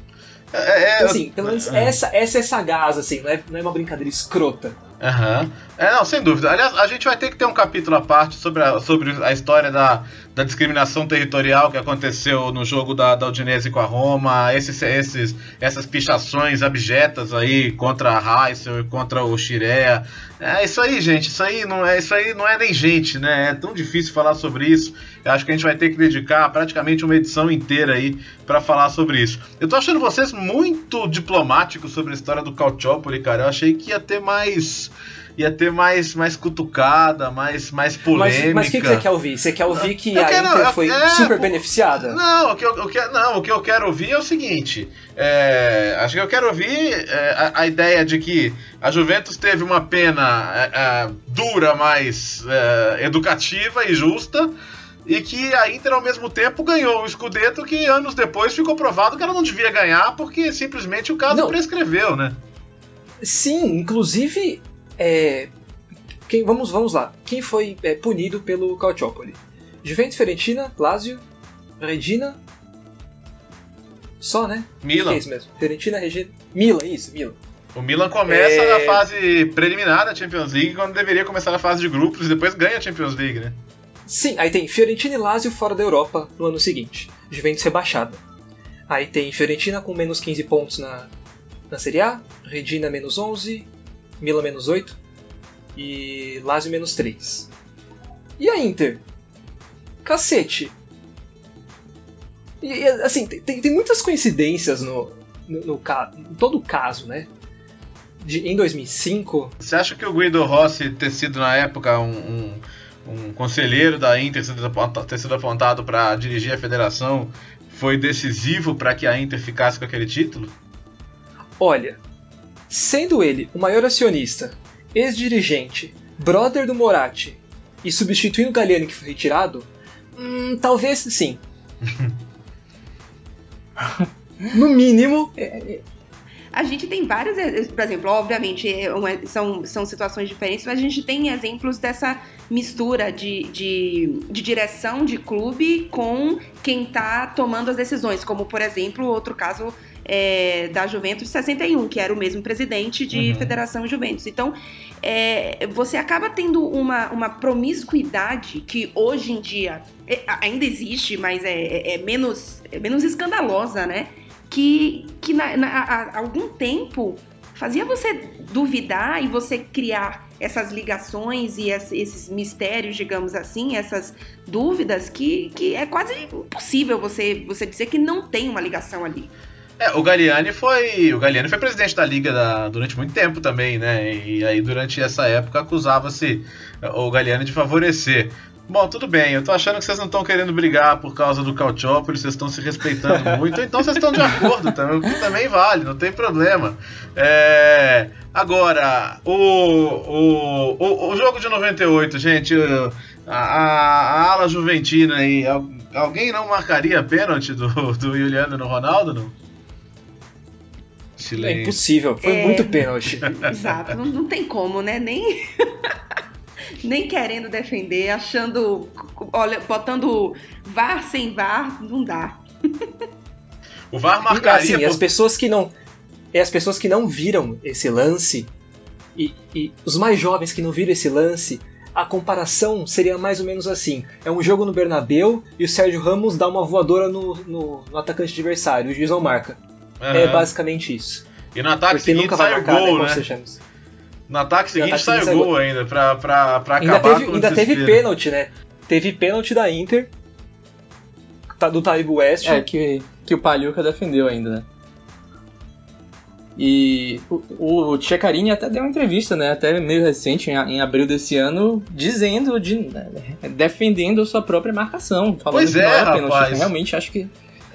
É, 0.52 0.58
é, 0.58 0.94
então, 0.96 1.06
assim, 1.06 1.30
pelo 1.30 1.48
menos 1.48 1.66
é. 1.66 1.84
essa, 1.84 2.14
essa 2.14 2.38
é 2.38 2.42
sagaz, 2.42 2.98
assim, 2.98 3.20
não 3.20 3.30
é, 3.30 3.42
não 3.50 3.58
é 3.58 3.62
uma 3.62 3.72
brincadeira 3.72 4.08
escrota. 4.08 4.76
Aham. 5.00 5.50
É, 5.78 5.92
não, 5.92 6.04
sem 6.04 6.20
dúvida. 6.20 6.50
Aliás, 6.50 6.76
a 6.76 6.88
gente 6.88 7.04
vai 7.04 7.16
ter 7.16 7.30
que 7.30 7.36
ter 7.36 7.44
um 7.44 7.54
capítulo 7.54 7.94
à 7.96 8.00
parte 8.00 8.34
sobre 8.34 8.64
a, 8.64 8.80
sobre 8.80 9.12
a 9.22 9.32
história 9.32 9.70
da, 9.70 10.02
da 10.34 10.42
discriminação 10.42 11.06
territorial 11.06 11.70
que 11.70 11.76
aconteceu 11.76 12.50
no 12.52 12.64
jogo 12.64 12.94
da, 12.94 13.14
da 13.14 13.28
Udinese 13.28 13.70
com 13.70 13.78
a 13.78 13.84
Roma, 13.84 14.52
esses, 14.54 14.82
esses, 14.82 15.36
essas 15.60 15.86
pichações 15.86 16.62
abjetas 16.62 17.32
aí 17.32 17.70
contra 17.70 18.18
a 18.18 18.48
Heissel 18.48 18.80
e 18.80 18.84
contra 18.84 19.22
o 19.22 19.38
Chirea. 19.38 20.04
É 20.40 20.64
isso 20.64 20.80
aí, 20.80 21.00
gente. 21.00 21.28
Isso 21.28 21.44
aí 21.44 21.64
não 21.64 21.86
é, 21.86 21.98
isso 21.98 22.12
aí 22.12 22.34
não 22.34 22.46
é 22.46 22.58
nem 22.58 22.74
gente, 22.74 23.16
né? 23.16 23.50
É 23.50 23.54
tão 23.54 23.72
difícil 23.72 24.12
falar 24.12 24.34
sobre 24.34 24.66
isso. 24.66 24.92
Eu 25.24 25.30
acho 25.30 25.44
que 25.44 25.52
a 25.52 25.54
gente 25.54 25.64
vai 25.64 25.76
ter 25.76 25.90
que 25.90 25.96
dedicar 25.96 26.48
praticamente 26.50 27.04
uma 27.04 27.14
edição 27.14 27.50
inteira 27.50 27.94
aí 27.94 28.18
para 28.46 28.60
falar 28.60 28.90
sobre 28.90 29.20
isso. 29.20 29.38
Eu 29.60 29.68
tô 29.68 29.76
achando 29.76 30.00
vocês 30.00 30.32
muito 30.32 31.06
diplomáticos 31.06 31.92
sobre 31.92 32.12
a 32.12 32.14
história 32.14 32.42
do 32.42 32.52
Calciopoli, 32.52 33.20
cara. 33.20 33.44
Eu 33.44 33.48
achei 33.48 33.74
que 33.74 33.90
ia 33.90 34.00
ter 34.00 34.20
mais 34.20 34.87
ia 35.38 35.52
ter 35.52 35.70
mais, 35.70 36.16
mais 36.16 36.34
cutucada, 36.34 37.30
mais, 37.30 37.70
mais 37.70 37.96
polêmica. 37.96 38.54
Mas 38.54 38.66
o 38.66 38.70
que, 38.72 38.80
que, 38.80 38.88
você 38.88 38.96
quer 38.96 39.10
ouvir? 39.10 39.38
Você 39.38 39.52
quer 39.52 39.66
ouvir 39.66 39.94
que 39.94 40.16
eu 40.16 40.22
a 40.22 40.24
quero, 40.24 40.48
Inter 40.48 40.72
foi 40.72 40.90
é, 40.90 41.08
super 41.10 41.38
beneficiada? 41.38 42.12
Não, 42.12 42.50
o 42.50 42.56
que 42.56 42.66
eu, 42.66 42.76
eu 42.76 42.88
quero, 42.88 43.12
não, 43.12 43.38
o 43.38 43.42
que 43.42 43.52
eu 43.52 43.60
quero 43.60 43.86
ouvir 43.86 44.10
é 44.10 44.18
o 44.18 44.22
seguinte. 44.22 44.88
É, 45.16 45.96
acho 46.00 46.14
que 46.14 46.20
eu 46.20 46.26
quero 46.26 46.48
ouvir 46.48 46.92
é, 46.92 47.52
a, 47.54 47.60
a, 47.60 47.66
ideia 47.68 48.04
de 48.04 48.18
que 48.18 48.52
a 48.82 48.90
Juventus 48.90 49.36
teve 49.36 49.62
uma 49.62 49.80
pena 49.80 50.50
é, 50.56 50.70
é, 50.74 51.10
dura, 51.28 51.76
mas 51.76 52.44
é, 52.48 53.04
educativa 53.04 53.88
e 53.88 53.94
justa 53.94 54.50
e 55.06 55.20
que 55.22 55.54
a 55.54 55.70
Inter 55.70 55.92
ao 55.92 56.02
mesmo 56.02 56.28
tempo 56.28 56.64
ganhou 56.64 57.04
o 57.04 57.08
Scudetto 57.08 57.64
que 57.64 57.86
anos 57.86 58.12
depois 58.12 58.54
ficou 58.54 58.74
provado 58.74 59.16
que 59.16 59.22
ela 59.22 59.32
não 59.32 59.42
devia 59.44 59.70
ganhar 59.70 60.16
porque 60.16 60.52
simplesmente 60.52 61.12
o 61.12 61.16
caso 61.16 61.36
não. 61.36 61.48
prescreveu, 61.48 62.16
né? 62.16 62.34
Sim, 63.22 63.78
inclusive 63.78 64.60
é, 64.98 65.48
quem, 66.28 66.44
vamos, 66.44 66.70
vamos 66.70 66.92
lá. 66.92 67.12
Quem 67.24 67.40
foi 67.40 67.76
é, 67.82 67.94
punido 67.94 68.40
pelo 68.40 68.76
Calciopoli? 68.76 69.34
Juventus, 69.82 70.16
Fiorentina, 70.16 70.72
Lazio, 70.78 71.18
Regina. 71.80 72.36
Só, 74.20 74.46
né? 74.46 74.64
Milan. 74.82 75.14
é 75.14 75.18
isso 75.18 75.28
mesmo. 75.28 75.50
Fiorentina, 75.58 75.98
Regina. 75.98 76.28
Milan, 76.54 76.84
isso, 76.84 77.12
Milan. 77.12 77.34
O 77.74 77.80
Milan 77.80 78.10
começa 78.10 78.60
é... 78.60 78.78
na 78.78 78.84
fase 78.84 79.46
preliminar 79.46 80.04
da 80.04 80.14
Champions 80.14 80.52
League, 80.52 80.74
quando 80.74 80.92
deveria 80.92 81.24
começar 81.24 81.50
na 81.50 81.58
fase 81.58 81.80
de 81.80 81.88
grupos 81.88 82.26
e 82.26 82.28
depois 82.28 82.54
ganha 82.54 82.78
a 82.78 82.80
Champions 82.80 83.14
League, 83.14 83.38
né? 83.38 83.52
Sim, 84.06 84.36
aí 84.38 84.50
tem 84.50 84.66
Fiorentina 84.66 85.14
e 85.14 85.18
Lazio 85.18 85.50
fora 85.50 85.74
da 85.74 85.82
Europa 85.82 86.28
no 86.38 86.46
ano 86.46 86.58
seguinte. 86.58 87.10
Juventus 87.30 87.62
rebaixada. 87.62 88.16
Aí 88.88 89.06
tem 89.06 89.30
Fiorentina 89.30 89.80
com 89.80 89.94
menos 89.94 90.18
15 90.18 90.44
pontos 90.44 90.78
na, 90.78 91.06
na 91.70 91.78
Serie 91.78 92.00
A, 92.00 92.20
Regina 92.42 92.90
menos 92.90 93.18
11, 93.18 93.66
Milan 94.20 94.42
menos 94.42 94.68
8 94.68 94.96
e 95.76 96.40
Lazio 96.44 96.70
menos 96.70 96.94
3. 96.94 97.48
E 98.38 98.48
a 98.48 98.58
Inter? 98.58 98.98
Cacete. 100.04 100.70
E, 102.62 102.84
assim, 102.84 103.26
tem, 103.26 103.60
tem 103.60 103.72
muitas 103.72 104.02
coincidências 104.02 104.82
no, 104.82 105.12
no, 105.48 105.60
no, 105.60 105.76
no 105.76 106.34
todo 106.38 106.60
caso, 106.60 107.06
né? 107.06 107.26
De, 108.24 108.48
em 108.48 108.56
2005. 108.56 109.50
Você 109.58 109.76
acha 109.76 109.94
que 109.94 110.04
o 110.04 110.12
Guido 110.12 110.44
Rossi 110.44 110.90
ter 110.90 111.10
sido 111.10 111.38
na 111.38 111.54
época 111.56 111.98
um, 111.98 112.10
um, 112.10 112.54
um 113.06 113.32
conselheiro 113.32 113.98
da 113.98 114.20
Inter, 114.20 114.42
ter 115.06 115.18
sido 115.18 115.34
apontado 115.34 115.84
para 115.84 116.16
dirigir 116.16 116.52
a 116.52 116.58
federação, 116.58 117.30
foi 117.70 117.96
decisivo 117.96 118.74
para 118.74 118.94
que 118.94 119.06
a 119.06 119.18
Inter 119.18 119.40
ficasse 119.40 119.78
com 119.78 119.84
aquele 119.84 120.06
título? 120.06 120.48
Olha, 121.60 121.98
sendo 122.68 123.22
ele 123.22 123.48
o 123.54 123.58
maior 123.58 123.84
acionista, 123.84 124.52
ex-dirigente, 124.94 125.94
brother 126.18 126.66
do 126.66 126.74
Moratti 126.74 127.38
e 127.84 127.92
substituindo 127.92 128.50
o 128.50 128.52
Galliani 128.52 128.86
que 128.86 128.94
foi 128.94 129.08
retirado, 129.08 129.64
hum, 130.18 130.58
talvez 130.60 130.98
sim. 130.98 131.38
no 134.54 134.68
mínimo. 134.68 135.32
É, 135.36 135.44
é, 135.44 135.80
a 136.52 136.64
gente 136.64 136.86
tem 136.86 137.06
vários, 137.06 137.36
por 137.68 137.84
exemplo, 137.84 138.10
obviamente 138.10 138.68
é 138.68 138.90
são, 139.26 139.64
são 139.64 139.86
situações 139.86 140.28
diferentes, 140.28 140.66
mas 140.66 140.78
a 140.78 140.82
gente 140.82 141.02
tem 141.02 141.28
exemplos 141.28 141.78
dessa 141.78 142.20
mistura 142.50 143.12
de, 143.12 143.44
de, 143.44 144.20
de 144.28 144.42
direção 144.42 145.04
de 145.04 145.18
clube 145.18 145.88
com 145.90 146.38
quem 146.62 146.84
está 146.84 147.28
tomando 147.28 147.70
as 147.70 147.76
decisões, 147.76 148.24
como 148.24 148.46
por 148.46 148.60
exemplo, 148.60 149.06
outro 149.06 149.34
caso 149.34 149.72
é, 150.08 150.68
da 150.68 150.86
Juventus 150.86 151.28
61, 151.28 151.86
que 151.86 152.00
era 152.00 152.12
o 152.12 152.16
mesmo 152.16 152.40
presidente 152.40 153.06
de 153.06 153.32
uhum. 153.32 153.34
Federação 153.36 153.86
Juventus. 153.86 154.26
Então, 154.26 154.54
é, 155.02 155.66
você 155.66 155.98
acaba 155.98 156.30
tendo 156.30 156.66
uma, 156.66 157.10
uma 157.10 157.28
promiscuidade 157.28 158.62
que 158.62 158.90
hoje 158.94 159.32
em 159.32 159.40
dia 159.40 159.82
é, 160.06 160.22
ainda 160.26 160.64
existe, 160.64 161.18
mas 161.18 161.44
é, 161.44 161.52
é, 161.52 161.94
é 161.94 161.98
menos, 161.98 162.62
é 162.72 162.78
menos 162.80 163.04
escandalosa, 163.04 163.86
né? 163.86 164.08
Que, 164.48 165.06
que 165.20 165.34
na, 165.34 165.56
na, 165.58 165.68
há 165.68 166.18
algum 166.18 166.48
tempo 166.48 167.16
fazia 167.54 167.84
você 167.84 168.14
duvidar 168.50 169.22
e 169.22 169.28
você 169.28 169.58
criar 169.58 170.26
essas 170.40 170.72
ligações 170.72 171.58
e 171.58 171.70
esses 171.70 172.28
mistérios, 172.28 172.96
digamos 172.96 173.34
assim, 173.34 173.76
essas 173.76 174.14
dúvidas 174.46 175.08
que, 175.10 175.50
que 175.54 175.74
é 175.74 175.84
quase 175.84 176.14
impossível 176.14 176.98
você, 176.98 177.44
você 177.46 177.66
dizer 177.66 177.86
que 177.86 177.98
não 177.98 178.28
tem 178.28 178.48
uma 178.48 178.60
ligação 178.60 179.04
ali. 179.04 179.28
É, 179.78 179.92
o 179.92 180.02
Galliani 180.02 180.52
foi. 180.52 181.14
O 181.14 181.20
Galliani 181.20 181.48
foi 181.48 181.58
presidente 181.58 181.94
da 181.94 182.04
Liga 182.04 182.32
da, 182.32 182.68
durante 182.68 182.96
muito 182.96 183.12
tempo 183.12 183.40
também, 183.40 183.78
né? 183.78 184.12
E 184.12 184.44
aí 184.44 184.60
durante 184.60 185.00
essa 185.00 185.26
época 185.28 185.60
acusava-se 185.60 186.44
o 186.94 187.10
Galliani 187.10 187.44
de 187.44 187.52
favorecer. 187.52 188.30
Bom, 188.68 188.86
tudo 188.86 189.08
bem, 189.08 189.32
eu 189.32 189.42
tô 189.42 189.50
achando 189.50 189.78
que 189.78 189.84
vocês 189.84 189.96
não 189.96 190.04
estão 190.04 190.22
querendo 190.22 190.52
brigar 190.52 190.98
por 190.98 191.14
causa 191.14 191.42
do 191.42 191.54
Cautiópolis, 191.54 192.20
vocês 192.20 192.34
estão 192.34 192.50
se 192.50 192.60
respeitando 192.60 193.24
muito, 193.38 193.62
então 193.62 193.82
vocês 193.82 193.96
estão 193.96 194.12
de 194.12 194.20
acordo 194.20 194.70
também, 194.72 194.98
o 194.98 195.00
que 195.00 195.20
também 195.20 195.48
vale, 195.48 195.84
não 195.84 195.96
tem 195.96 196.12
problema. 196.12 196.76
É, 197.16 198.10
agora, 198.34 199.20
o, 199.24 199.32
o, 199.32 200.76
o, 200.78 201.12
o, 201.12 201.16
jogo 201.16 201.40
de 201.40 201.48
98, 201.48 202.18
gente, 202.18 202.54
a, 203.26 203.38
a, 203.38 204.22
a 204.26 204.32
ala 204.32 204.48
juventina 204.48 205.16
aí, 205.16 205.46
alguém 205.94 206.30
não 206.30 206.46
marcaria 206.48 207.02
pênalti 207.02 207.54
do, 207.54 207.68
do 207.94 208.18
Juliano 208.18 208.58
no 208.58 208.66
Ronaldo, 208.66 209.14
não? 209.14 209.47
Silêncio. 211.28 211.58
É 211.58 211.62
impossível, 211.62 212.16
foi 212.16 212.36
é... 212.36 212.44
muito 212.44 212.64
pênalti. 212.64 213.20
Exato, 213.50 213.96
não, 213.96 214.06
não 214.06 214.24
tem 214.26 214.44
como, 214.44 214.80
né? 214.80 214.98
Nem. 214.98 215.46
nem 216.84 217.08
querendo 217.08 217.48
defender, 217.48 218.10
achando, 218.10 218.88
olha, 219.32 219.60
botando 219.60 220.34
VAR 220.64 221.02
sem 221.02 221.34
VAR, 221.34 221.82
não 221.82 222.04
dá. 222.04 222.38
O 223.90 223.98
VAR 223.98 224.22
marcaria. 224.22 224.70
E, 224.70 224.74
assim, 224.74 224.82
por... 224.84 224.90
as 224.90 224.96
pessoas 224.96 225.36
que 225.36 225.48
não, 225.48 225.72
é 226.32 226.40
as 226.40 226.50
pessoas 226.50 226.78
que 226.78 226.88
não 226.88 227.06
viram 227.06 227.58
esse 227.62 227.88
lance 227.88 228.46
e, 229.16 229.34
e, 229.54 229.72
os 229.84 229.96
mais 229.96 230.18
jovens 230.18 230.52
que 230.52 230.62
não 230.62 230.70
viram 230.70 230.92
esse 230.92 231.08
lance, 231.08 231.60
a 231.94 232.04
comparação 232.04 232.86
seria 232.86 233.18
mais 233.18 233.40
ou 233.40 233.46
menos 233.46 233.66
assim: 233.66 234.04
é 234.24 234.30
um 234.30 234.42
jogo 234.42 234.64
no 234.64 234.72
Bernabéu 234.72 235.42
e 235.58 235.64
o 235.64 235.68
Sérgio 235.68 236.00
Ramos 236.00 236.36
dá 236.36 236.46
uma 236.46 236.64
voadora 236.64 237.08
no, 237.08 237.34
no, 237.46 237.84
no 237.90 237.98
atacante 237.98 238.32
adversário, 238.32 238.90
o 238.90 238.94
juiz 238.94 239.10
não 239.10 239.20
marca. 239.20 239.67
Uhum. 240.00 240.06
É 240.06 240.26
basicamente 240.28 240.94
isso. 240.94 241.26
E 241.54 241.62
no 241.62 241.70
ataque 241.70 241.94
Porque 241.96 242.12
seguinte 242.12 242.36
sai 242.36 242.60
o 242.60 242.64
gol, 242.64 242.98
né? 243.02 243.14
né? 243.14 243.44
No 244.28 244.38
ataque 244.38 244.70
seguinte 244.70 244.92
no 244.92 244.98
sai 244.98 245.22
o 245.22 245.38
gol 245.38 245.56
ainda, 245.56 245.84
pra, 245.84 246.14
pra, 246.16 246.60
pra 246.60 246.76
ainda 246.76 246.96
acabar 246.96 247.14
teve, 247.14 247.26
com 247.26 247.34
Ainda 247.34 247.52
teve 247.52 247.84
pênalti, 247.84 248.30
né? 248.30 248.48
Teve 248.86 249.12
pênalti 249.12 249.54
da 249.54 249.70
Inter, 249.70 250.08
tá, 251.58 251.68
do 251.68 251.82
Taibo 251.82 252.14
West. 252.14 252.46
É, 252.48 252.60
que, 252.60 253.02
que 253.26 253.34
o 253.34 253.38
Palhuca 253.38 253.82
defendeu 253.82 254.28
ainda, 254.28 254.50
né? 254.50 254.62
E 256.58 257.20
o, 257.30 257.92
o 257.92 257.98
Tchecarini 257.98 258.50
até 258.50 258.68
deu 258.68 258.82
uma 258.82 258.90
entrevista, 258.90 259.36
né? 259.36 259.52
Até 259.52 259.78
meio 259.78 260.02
recente, 260.02 260.50
em, 260.50 260.54
em 260.54 260.80
abril 260.80 261.06
desse 261.06 261.36
ano, 261.36 261.82
dizendo, 261.90 262.58
de, 262.58 262.78
né, 262.80 263.08
defendendo 263.50 264.20
a 264.22 264.26
sua 264.26 264.42
própria 264.42 264.72
marcação. 264.72 265.36
Falando 265.38 265.60
pois 265.60 265.72
que 265.72 265.78
é, 265.78 265.82
não 265.82 265.90
era 265.90 266.12
pênalti. 266.12 266.32
Rapaz. 266.32 266.58
Realmente 266.58 266.96
acho 266.96 267.12
que 267.12 267.28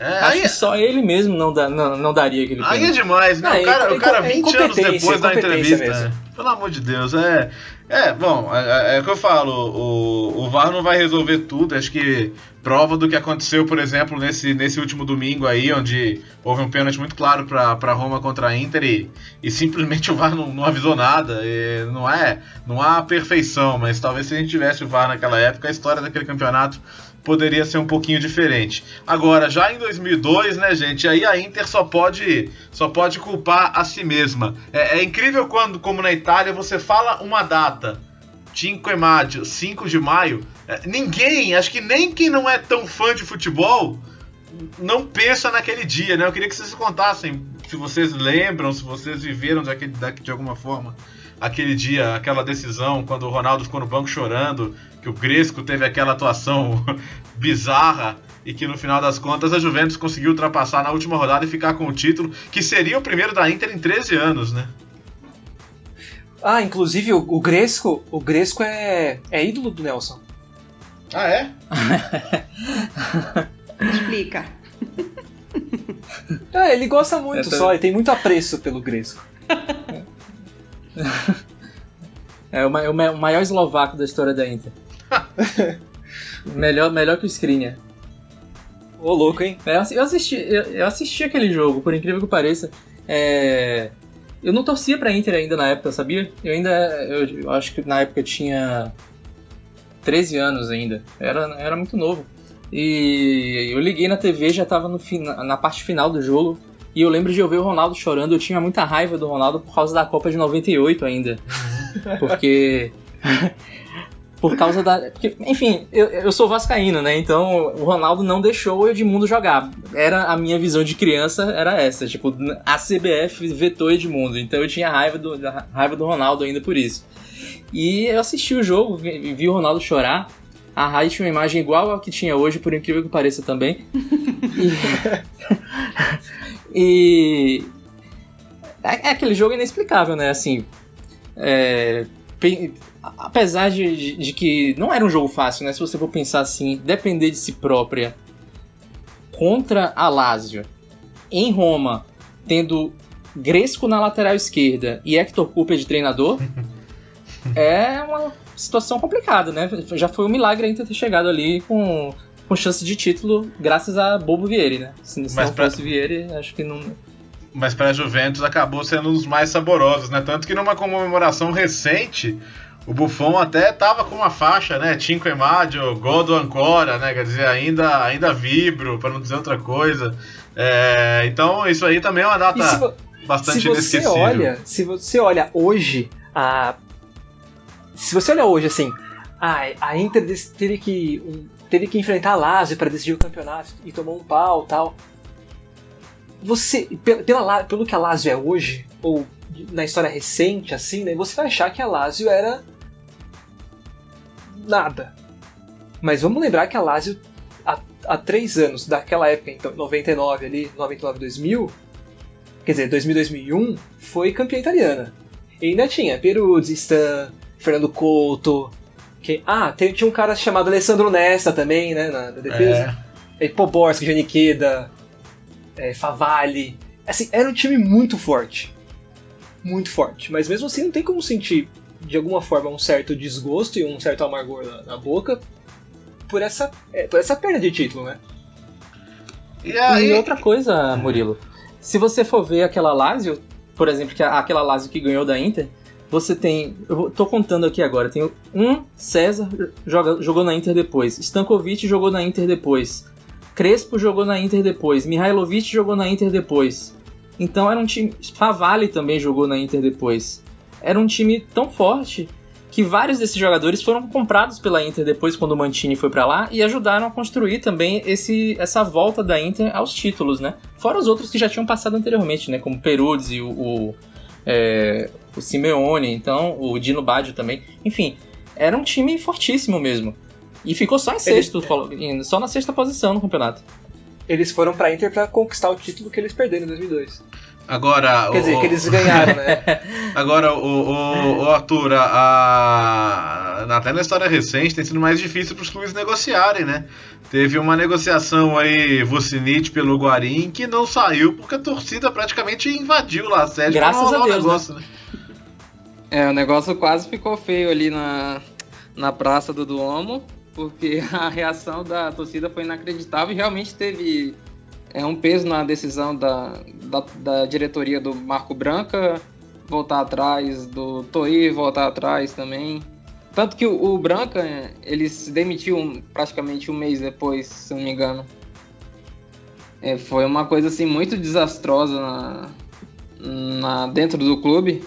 é, 0.04 0.20
Acho 0.20 0.34
aí, 0.34 0.42
que 0.42 0.50
só 0.50 0.76
ele 0.76 1.02
mesmo 1.02 1.38
não, 1.38 1.54
dá, 1.54 1.70
não, 1.70 1.96
não 1.96 2.14
daria 2.14 2.44
aquele 2.44 2.62
Aí 2.66 2.84
é 2.84 2.92
demais, 2.92 3.42
né? 3.42 3.50
Não, 3.54 3.62
o 3.62 3.64
cara, 3.64 3.84
é, 3.84 3.94
o 3.94 4.00
cara 4.00 4.22
20 4.22 4.58
anos 4.58 4.76
depois 4.76 5.22
da 5.22 5.34
entrevista. 5.34 5.88
Né? 5.88 6.12
Pelo 6.36 6.50
amor 6.50 6.70
de 6.70 6.82
Deus, 6.82 7.14
é. 7.14 7.50
É, 7.88 8.12
bom, 8.12 8.52
é, 8.54 8.98
é, 8.98 9.00
o 9.00 9.04
que 9.04 9.10
eu 9.10 9.16
falo, 9.16 9.52
o, 9.52 10.46
o 10.46 10.50
VAR 10.50 10.72
não 10.72 10.84
vai 10.84 10.98
resolver 10.98 11.40
tudo, 11.40 11.76
acho 11.76 11.92
que 11.92 12.34
prova 12.62 12.98
do 12.98 13.08
que 13.08 13.16
aconteceu, 13.16 13.66
por 13.66 13.78
exemplo, 13.78 14.18
nesse, 14.18 14.54
nesse 14.54 14.80
último 14.80 15.06
domingo 15.06 15.46
aí, 15.46 15.72
onde 15.72 16.22
houve 16.44 16.64
um 16.64 16.70
pênalti 16.70 16.98
muito 16.98 17.16
claro 17.16 17.46
para 17.46 17.94
Roma 17.94 18.20
contra 18.20 18.48
a 18.48 18.58
Inter 18.58 18.84
e, 18.84 19.12
e 19.42 19.52
simplesmente 19.52 20.10
o 20.12 20.16
VAR 20.16 20.36
não, 20.36 20.52
não 20.54 20.66
avisou 20.66 20.96
nada, 20.96 21.42
não 21.94 22.10
é, 22.10 22.40
não 22.68 22.82
há 22.82 23.02
perfeição, 23.02 23.78
mas 23.78 24.00
talvez 24.00 24.28
se 24.28 24.34
a 24.34 24.38
gente 24.38 24.50
tivesse 24.50 24.84
o 24.84 24.88
VAR 24.88 25.08
naquela 25.08 25.40
época, 25.40 25.70
a 25.70 25.72
história 25.72 26.02
daquele 26.02 26.26
campeonato 26.26 26.82
poderia 27.24 27.66
ser 27.66 27.78
um 27.78 27.88
pouquinho 27.88 28.20
diferente. 28.20 28.84
Agora, 29.08 29.50
já 29.50 29.72
em 29.74 29.78
2002, 29.78 30.58
né, 30.58 30.76
gente, 30.76 31.08
aí 31.08 31.26
a 31.26 31.38
Inter 31.38 31.68
só 31.68 31.84
pode, 31.84 32.50
só 32.72 32.90
pode 32.90 33.20
culpar 33.20 33.72
a 33.76 33.86
si 33.86 34.04
mesma. 34.04 34.56
É, 34.72 35.00
é 35.00 35.04
incrível 35.04 35.48
quando, 35.48 35.80
como 35.80 36.02
na 36.02 36.12
Itália, 36.12 36.54
você 36.54 36.78
fala 36.78 37.22
uma 37.22 37.44
data, 37.44 38.00
5 38.54 38.90
de 38.90 38.96
maio, 38.96 39.46
5 39.46 39.90
de 39.90 40.00
maio, 40.00 40.46
ninguém, 40.86 41.56
acho 41.56 41.72
que 41.72 41.82
nem 41.82 42.12
quem 42.12 42.30
não 42.30 42.50
é 42.50 42.58
tão 42.58 42.86
fã 42.86 43.16
de 43.16 43.24
futebol, 43.24 44.00
não 44.78 45.06
pensa 45.06 45.50
naquele 45.50 45.84
dia, 45.84 46.16
né? 46.16 46.26
Eu 46.26 46.32
queria 46.32 46.48
que 46.48 46.56
vocês 46.56 46.74
contassem 46.74 47.44
se 47.68 47.76
vocês 47.76 48.14
lembram, 48.14 48.72
se 48.72 48.84
vocês 48.84 49.24
viveram 49.24 49.64
daquele, 49.64 49.94
de 50.22 50.30
alguma 50.30 50.56
forma 50.56 50.96
aquele 51.44 51.76
dia, 51.76 52.16
aquela 52.16 52.42
decisão, 52.42 53.04
quando 53.06 53.24
o 53.24 53.30
Ronaldo 53.30 53.66
ficou 53.66 53.82
no 53.82 53.86
banco 53.86 54.08
chorando, 54.08 54.74
que 55.02 55.10
o 55.10 55.14
Gresco 55.14 55.62
teve 55.62 55.84
aquela 55.84 56.14
atuação 56.14 56.86
bizarra 57.36 58.16
e 58.46 58.54
que 58.54 58.66
no 58.66 58.78
final 58.78 59.02
das 59.02 59.20
contas 59.20 59.52
a 59.52 59.60
Juventus 59.60 59.98
conseguiu 59.98 60.30
ultrapassar 60.30 60.82
na 60.84 60.92
última 60.92 61.18
rodada 61.18 61.44
e 61.44 61.48
ficar 61.48 61.74
com 61.74 61.86
o 61.86 61.92
título, 61.92 62.32
que 62.50 62.64
seria 62.64 62.98
o 62.98 63.02
primeiro 63.02 63.34
da 63.34 63.50
Inter 63.50 63.76
em 63.76 63.78
13 63.78 64.16
anos, 64.16 64.54
né? 64.54 64.70
Ah, 66.42 66.62
inclusive 66.62 67.12
o, 67.12 67.18
o 67.18 67.42
Gresco, 67.42 68.04
o 68.10 68.22
Gresco 68.22 68.64
é, 68.64 69.20
é 69.30 69.46
ídolo 69.46 69.70
do 69.70 69.84
Nelson. 69.84 70.22
Ah, 71.14 71.28
é? 71.28 71.52
Explica. 73.94 74.46
É, 76.54 76.74
ele 76.74 76.88
gosta 76.88 77.20
muito 77.20 77.50
tô... 77.50 77.58
só, 77.58 77.72
ele 77.72 77.80
tem 77.80 77.92
muito 77.92 78.10
apreço 78.10 78.60
pelo 78.60 78.80
Gresco. 78.80 79.22
é 82.52 82.66
o, 82.66 82.70
o, 82.70 82.94
maior 82.94 83.42
eslovaco 83.42 83.98
da 83.98 84.06
história 84.06 84.34
da 84.34 84.48
Inter. 84.48 84.72
melhor, 86.46 86.92
melhor 86.92 87.18
que 87.18 87.26
o 87.26 87.28
Skriniar. 87.28 87.78
Ô, 89.00 89.14
louco, 89.14 89.44
hein? 89.44 89.58
É, 89.66 89.76
eu 89.76 90.02
assisti, 90.02 90.36
eu, 90.36 90.64
eu, 90.64 90.86
assisti 90.86 91.24
aquele 91.24 91.52
jogo, 91.52 91.82
por 91.82 91.94
incrível 91.94 92.22
que 92.22 92.28
pareça. 92.28 92.72
É, 93.08 93.92
eu 94.42 94.54
não 94.54 94.64
torcia 94.64 94.98
pra 94.98 95.12
Inter 95.12 95.34
ainda 95.34 95.58
na 95.58 95.70
época, 95.70 95.92
sabia? 95.92 96.32
Eu 96.44 96.54
ainda. 96.54 96.70
Eu, 96.70 97.42
eu 97.42 97.52
acho 97.52 97.74
que 97.74 97.88
na 97.88 98.02
época 98.02 98.22
eu 98.22 98.24
tinha 98.24 98.94
13 100.04 100.38
anos 100.38 100.70
ainda. 100.70 101.02
Era, 101.20 101.54
era 101.60 101.76
muito 101.76 101.98
novo. 101.98 102.26
E 102.72 103.70
eu 103.72 103.80
liguei 103.80 104.08
na 104.08 104.18
TV, 104.18 104.50
já 104.50 104.66
tava 104.66 104.88
no, 104.88 105.00
na 105.44 105.58
parte 105.58 105.84
final 105.84 106.10
do 106.10 106.22
jogo. 106.22 106.58
E 106.96 107.02
eu 107.02 107.10
lembro 107.10 107.34
de 107.34 107.40
eu 107.40 107.48
ver 107.48 107.58
o 107.58 107.64
Ronaldo 107.64 107.96
chorando. 107.96 108.34
Eu 108.34 108.40
tinha 108.40 108.60
muita 108.62 108.84
raiva 108.84 109.18
do 109.18 109.28
Ronaldo 109.28 109.60
por 109.60 109.74
causa 109.74 109.94
da 109.94 110.06
Copa 110.06 110.30
de 110.30 110.38
98 110.38 111.06
ainda. 111.06 111.40
Porque. 112.20 112.92
por 114.40 114.56
causa 114.56 114.84
da. 114.84 115.10
Porque, 115.12 115.36
enfim, 115.40 115.88
eu, 115.92 116.06
eu 116.08 116.32
sou 116.32 116.48
vascaíno, 116.48 117.02
né? 117.02 117.18
Então 117.18 117.74
o 117.76 117.84
Ronaldo 117.84 118.22
não 118.22 118.42
deixou 118.42 118.80
o 118.80 118.88
Edmundo 118.88 119.26
jogar. 119.26 119.72
Era 119.94 120.26
a 120.26 120.38
minha 120.38 120.60
visão 120.60 120.84
de 120.84 120.94
criança, 120.94 121.52
era 121.52 121.82
essa. 121.82 122.06
Tipo, 122.06 122.36
a 122.66 122.78
CBF 122.78 123.48
vetou 123.54 123.92
Edmundo. 123.92 124.38
Então 124.38 124.62
eu 124.62 124.68
tinha 124.68 124.90
raiva 124.90 125.18
do, 125.18 125.40
raiva 125.74 125.96
do 125.96 126.06
Ronaldo 126.06 126.44
ainda 126.44 126.62
por 126.62 126.78
isso. 126.78 127.06
E 127.72 128.06
eu 128.06 128.20
assisti 128.20 128.54
o 128.54 128.62
jogo, 128.62 128.98
vi, 128.98 129.34
vi 129.34 129.50
o 129.50 129.54
Ronaldo 129.54 129.82
chorar. 129.82 130.28
A 130.76 130.88
Rai 130.88 131.08
tinha 131.08 131.26
uma 131.28 131.32
imagem 131.32 131.62
igual 131.62 131.92
ao 131.92 132.00
que 132.00 132.10
tinha 132.10 132.36
hoje, 132.36 132.58
por 132.58 132.74
incrível 132.74 133.04
que 133.04 133.10
pareça 133.10 133.44
também. 133.44 133.86
e... 133.94 134.74
e... 136.74 137.64
É, 138.84 139.08
é, 139.08 139.10
aquele 139.12 139.34
jogo 139.34 139.54
inexplicável, 139.54 140.16
né? 140.16 140.30
Assim, 140.30 140.66
é... 141.38 142.06
apesar 143.18 143.70
de, 143.70 144.16
de, 144.18 144.34
que 144.34 144.76
não 144.78 144.94
era 144.94 145.06
um 145.06 145.10
jogo 145.10 145.28
fácil, 145.28 145.66
né? 145.66 145.74
Se 145.74 145.80
você 145.80 145.98
for 145.98 146.10
pensar 146.10 146.42
assim, 146.42 146.78
depender 146.84 147.30
de 147.32 147.38
si 147.38 147.54
própria 147.54 148.16
contra 149.38 149.94
a 149.96 150.10
Lazio 150.10 150.66
em 151.32 151.52
Roma, 151.52 152.06
tendo 152.48 152.94
Gresco 153.36 153.88
na 153.88 154.00
lateral 154.00 154.36
esquerda 154.36 155.02
e 155.04 155.18
Hector 155.18 155.48
Cooper 155.48 155.78
de 155.78 155.88
treinador, 155.88 156.40
é 157.56 158.04
uma 158.04 158.32
situação 158.56 159.00
complicada, 159.00 159.52
né? 159.52 159.70
Já 159.94 160.08
foi 160.08 160.26
um 160.26 160.30
milagre 160.30 160.68
ainda 160.68 160.86
ter 160.86 160.94
chegado 160.94 161.28
ali 161.28 161.62
com, 161.62 162.14
com 162.54 162.56
chance 162.56 162.86
de 162.86 162.96
título 162.96 163.52
graças 163.60 163.98
a 163.98 164.18
Bobo 164.20 164.46
Vieri, 164.46 164.78
né? 164.78 164.92
Se, 165.02 165.28
se 165.28 165.36
não 165.36 165.52
pra... 165.52 165.70
fosse 165.70 165.82
Vieri, 165.82 166.28
acho 166.34 166.54
que 166.54 166.64
não. 166.64 166.80
Mas 167.52 167.74
para 167.74 167.90
a 167.90 167.94
Juventus 167.94 168.44
acabou 168.44 168.84
sendo 168.84 169.10
um 169.10 169.14
dos 169.14 169.26
mais 169.26 169.50
saborosos, 169.50 170.10
né? 170.10 170.22
Tanto 170.22 170.46
que 170.46 170.54
numa 170.54 170.76
comemoração 170.76 171.52
recente, 171.52 172.38
o 172.86 172.94
Buffon 172.94 173.38
até 173.38 173.72
tava 173.72 174.04
com 174.04 174.16
uma 174.16 174.30
faixa, 174.30 174.78
né? 174.78 174.98
Cinco 175.00 175.28
Emadio, 175.28 175.96
Godo 175.96 176.36
Ancora, 176.36 176.98
né? 177.00 177.14
Quer 177.14 177.24
dizer, 177.24 177.48
ainda, 177.48 178.04
ainda 178.04 178.34
vibro, 178.34 179.00
para 179.00 179.10
não 179.10 179.22
dizer 179.22 179.36
outra 179.36 179.58
coisa. 179.58 180.16
É, 180.56 181.24
então, 181.26 181.68
isso 181.68 181.86
aí 181.86 182.00
também 182.00 182.24
é 182.24 182.28
uma 182.28 182.38
data 182.38 182.64
se, 182.64 183.26
bastante 183.26 183.62
se 183.62 183.68
você 183.68 183.98
inesquecível. 183.98 184.14
Olha, 184.14 184.60
se 184.64 184.84
você 184.84 185.20
olha 185.20 185.50
hoje, 185.54 186.10
a 186.36 186.76
se 187.96 188.16
você 188.16 188.32
olha 188.32 188.46
hoje 188.46 188.66
assim, 188.68 188.92
a, 189.40 189.66
a 189.82 189.98
Inter 189.98 190.26
teve 190.58 190.78
que, 190.78 191.22
um, 191.26 191.46
teve 191.74 191.88
que 191.88 191.98
enfrentar 191.98 192.34
a 192.34 192.36
Lazio 192.36 192.78
para 192.78 192.88
decidir 192.88 193.14
o 193.14 193.18
campeonato 193.18 193.74
e 193.84 193.92
tomou 193.92 194.16
um 194.16 194.24
pau 194.24 194.64
tal. 194.64 194.96
Você, 196.44 196.88
pela, 197.26 197.64
pelo 197.64 197.84
que 197.84 197.96
a 197.96 197.98
Lazio 197.98 198.32
é 198.32 198.38
hoje, 198.38 198.86
ou 199.02 199.26
na 199.72 199.84
história 199.84 200.08
recente, 200.08 200.76
assim, 200.76 201.04
né, 201.04 201.16
você 201.16 201.36
vai 201.36 201.48
achar 201.48 201.74
que 201.74 201.82
a 201.82 201.88
Lazio 201.88 202.30
era 202.30 202.64
nada. 204.68 205.16
Mas 206.00 206.22
vamos 206.22 206.44
lembrar 206.44 206.68
que 206.68 206.78
a 206.78 206.82
Lazio, 206.82 207.20
há, 207.66 207.80
há 208.06 208.18
três 208.20 208.56
anos, 208.60 208.86
daquela 208.86 209.28
época, 209.28 209.50
então, 209.50 209.74
99 209.74 210.46
ali, 210.46 210.72
99, 210.78 211.18
2000, 211.18 211.72
quer 212.64 212.72
dizer, 212.74 212.88
2000, 212.88 213.16
2001, 213.16 213.78
foi 213.98 214.32
campeã 214.32 214.60
italiana. 214.60 215.12
E 215.60 215.70
ainda 215.70 215.88
tinha 215.88 216.20
Peruzzi, 216.20 216.74
Stan, 216.74 217.32
Fernando 217.58 217.90
Couto. 217.90 218.70
Que, 219.24 219.42
ah, 219.48 219.72
tem, 219.72 219.94
tinha 219.94 220.08
um 220.08 220.12
cara 220.12 220.36
chamado 220.36 220.68
Alessandro 220.68 221.10
Nesta 221.10 221.54
também, 221.54 221.96
né, 221.96 222.10
na, 222.10 222.32
na 222.32 222.42
defesa. 222.42 222.98
É. 223.40 223.48
Poborski, 223.48 224.06
Janiqueda, 224.06 224.92
é, 225.78 225.94
Favalli. 225.94 226.78
Assim, 227.08 227.30
era 227.32 227.50
um 227.50 227.54
time 227.54 227.78
muito 227.78 228.18
forte. 228.18 228.74
Muito 229.64 229.90
forte. 229.90 230.32
Mas 230.32 230.48
mesmo 230.50 230.68
assim 230.68 230.84
não 230.84 230.92
tem 230.92 231.02
como 231.02 231.22
sentir, 231.22 231.70
de 232.02 232.18
alguma 232.18 232.42
forma, 232.42 232.70
um 232.70 232.78
certo 232.78 233.16
desgosto 233.16 233.80
e 233.80 233.86
um 233.86 233.98
certo 233.98 234.26
amargor 234.26 234.66
na, 234.66 234.84
na 234.84 234.98
boca 234.98 235.40
por 236.28 236.42
essa, 236.42 236.70
é, 236.92 237.08
por 237.08 237.20
essa 237.20 237.36
perda 237.36 237.60
de 237.60 237.72
título, 237.72 238.04
né? 238.06 238.20
E, 239.64 239.78
aí... 239.78 240.10
e 240.10 240.14
outra 240.14 240.36
coisa, 240.36 240.98
Murilo. 240.98 241.38
Se 241.80 241.98
você 241.98 242.26
for 242.26 242.44
ver 242.44 242.64
aquela 242.64 242.92
Lazio, 242.92 243.42
por 243.76 243.88
exemplo, 243.88 244.14
que 244.16 244.22
aquela 244.22 244.62
Lazio 244.62 244.92
que 244.92 245.00
ganhou 245.00 245.26
da 245.26 245.40
Inter, 245.40 245.70
você 246.14 246.36
tem. 246.36 246.78
Eu 246.88 247.10
tô 247.10 247.26
contando 247.26 247.66
aqui 247.66 247.82
agora. 247.82 248.08
Tem 248.08 248.30
um 248.54 248.84
César 248.96 249.50
joga, 249.86 250.22
jogou 250.22 250.44
na 250.44 250.54
Inter 250.54 250.74
depois. 250.74 251.18
Stankovic 251.18 251.88
jogou 251.88 252.12
na 252.12 252.22
Inter 252.22 252.46
depois. 252.46 253.06
Crespo 253.56 253.98
jogou 253.98 254.24
na 254.24 254.40
Inter 254.40 254.62
depois. 254.62 255.08
Mihailovic 255.08 255.72
jogou 255.72 255.96
na 255.96 256.08
Inter 256.08 256.30
depois. 256.30 256.96
Então 257.40 257.70
era 257.70 257.80
um 257.80 257.86
time. 257.86 258.14
Favale 258.36 258.88
também 258.88 259.20
jogou 259.20 259.48
na 259.48 259.58
Inter 259.58 259.82
depois. 259.82 260.44
Era 260.82 261.00
um 261.00 261.08
time 261.08 261.40
tão 261.40 261.68
forte 261.70 262.30
que 262.70 262.84
vários 262.84 263.18
desses 263.20 263.36
jogadores 263.36 263.82
foram 263.82 264.08
comprados 264.08 264.60
pela 264.60 264.84
Inter 264.84 265.06
depois 265.06 265.36
quando 265.36 265.52
o 265.54 265.58
Mantini 265.58 265.96
foi 265.96 266.10
para 266.10 266.26
lá 266.26 266.48
e 266.52 266.62
ajudaram 266.62 267.08
a 267.08 267.12
construir 267.12 267.60
também 267.60 268.02
esse, 268.06 268.56
essa 268.60 268.84
volta 268.84 269.24
da 269.24 269.40
Inter 269.40 269.76
aos 269.76 269.94
títulos, 269.94 270.40
né? 270.40 270.56
Fora 270.78 270.98
os 270.98 271.08
outros 271.08 271.30
que 271.30 271.38
já 271.38 271.50
tinham 271.50 271.66
passado 271.66 271.96
anteriormente, 271.96 272.50
né? 272.52 272.60
Como 272.60 272.80
Peruzzi, 272.80 273.42
o, 273.42 273.50
o 273.50 273.96
é, 274.46 275.10
o 275.36 275.42
Simeone, 275.42 276.14
então 276.14 276.60
o 276.60 276.78
Dino 276.80 277.02
Baggio 277.02 277.34
também. 277.34 277.64
Enfim, 277.84 278.18
era 278.56 278.78
um 278.78 278.84
time 278.84 279.18
fortíssimo 279.18 279.80
mesmo. 279.80 280.16
E 280.66 280.74
ficou 280.74 280.98
só 280.98 281.14
em 281.14 281.20
sexto, 281.20 281.62
só 282.24 282.40
na 282.40 282.48
sexta 282.48 282.72
posição 282.72 283.14
no 283.14 283.22
campeonato. 283.22 283.62
Eles 284.28 284.52
foram 284.52 284.74
pra 284.74 284.94
Inter 284.94 285.12
para 285.12 285.28
conquistar 285.28 285.70
o 285.70 285.76
título 285.76 286.10
que 286.10 286.20
eles 286.20 286.32
perderam 286.32 286.64
em 286.64 286.68
2002. 286.68 287.22
Agora. 287.68 288.30
Quer 288.32 288.38
o, 288.38 288.42
dizer, 288.42 288.60
que 288.60 288.66
eles 288.66 288.90
ganharam, 288.90 289.36
né? 289.36 289.64
Agora, 290.16 290.54
o, 290.54 290.60
o, 290.60 291.38
o 291.40 291.50
Arthur, 291.50 291.94
a, 291.94 292.04
a, 292.04 293.78
até 293.78 293.94
na 293.94 294.02
história 294.02 294.28
recente 294.28 294.76
tem 294.76 294.84
sido 294.84 295.00
mais 295.00 295.20
difícil 295.20 295.56
para 295.56 295.64
os 295.64 295.70
clubes 295.70 295.94
negociarem, 295.94 296.66
né? 296.66 296.86
Teve 297.32 297.58
uma 297.58 297.76
negociação 297.76 298.58
aí, 298.58 299.04
Vucinic 299.04 299.72
pelo 299.72 299.98
Guarim, 299.98 300.52
que 300.52 300.68
não 300.68 300.86
saiu 300.86 301.34
porque 301.34 301.56
a 301.56 301.60
torcida 301.60 302.12
praticamente 302.12 302.70
invadiu 302.70 303.28
lá 303.28 303.44
a 303.44 303.48
sede. 303.48 303.74
Graças 303.74 304.14
a 304.14 304.24
Deus, 304.24 304.44
negócio, 304.44 304.74
né? 304.76 304.82
né? 304.82 304.88
É, 306.12 306.30
o 306.30 306.34
negócio 306.34 306.76
quase 306.76 307.10
ficou 307.10 307.36
feio 307.36 307.72
ali 307.72 307.90
na, 307.90 308.40
na 308.96 309.12
Praça 309.12 309.52
do 309.52 309.66
Duomo, 309.66 310.24
porque 310.54 311.02
a 311.12 311.28
reação 311.28 311.84
da 311.84 312.12
torcida 312.12 312.50
foi 312.50 312.64
inacreditável 312.64 313.34
e 313.34 313.36
realmente 313.36 313.74
teve 313.74 314.36
é, 314.94 315.06
um 315.06 315.16
peso 315.16 315.48
na 315.48 315.64
decisão 315.64 316.16
da, 316.16 316.62
da, 316.84 317.06
da 317.18 317.46
diretoria 317.46 318.00
do 318.00 318.14
Marco 318.14 318.54
Branca 318.54 319.20
voltar 319.68 320.02
atrás, 320.02 320.66
do 320.68 321.04
Toir 321.06 321.54
voltar 321.54 321.88
atrás 321.88 322.34
também. 322.34 322.82
Tanto 323.34 323.56
que 323.56 323.66
o, 323.66 323.84
o 323.84 323.98
Branca, 323.98 324.72
ele 324.84 325.10
se 325.10 325.32
demitiu 325.32 326.04
praticamente 326.14 326.70
um 326.70 326.76
mês 326.76 327.00
depois, 327.00 327.48
se 327.48 327.74
não 327.74 327.82
me 327.82 327.92
engano. 327.92 328.26
É, 329.82 329.98
foi 329.98 330.26
uma 330.26 330.46
coisa 330.46 330.68
assim 330.68 330.86
muito 330.86 331.18
desastrosa 331.18 332.00
na, 332.00 332.50
na, 333.20 333.88
dentro 333.88 334.18
do 334.18 334.40
clube. 334.42 334.84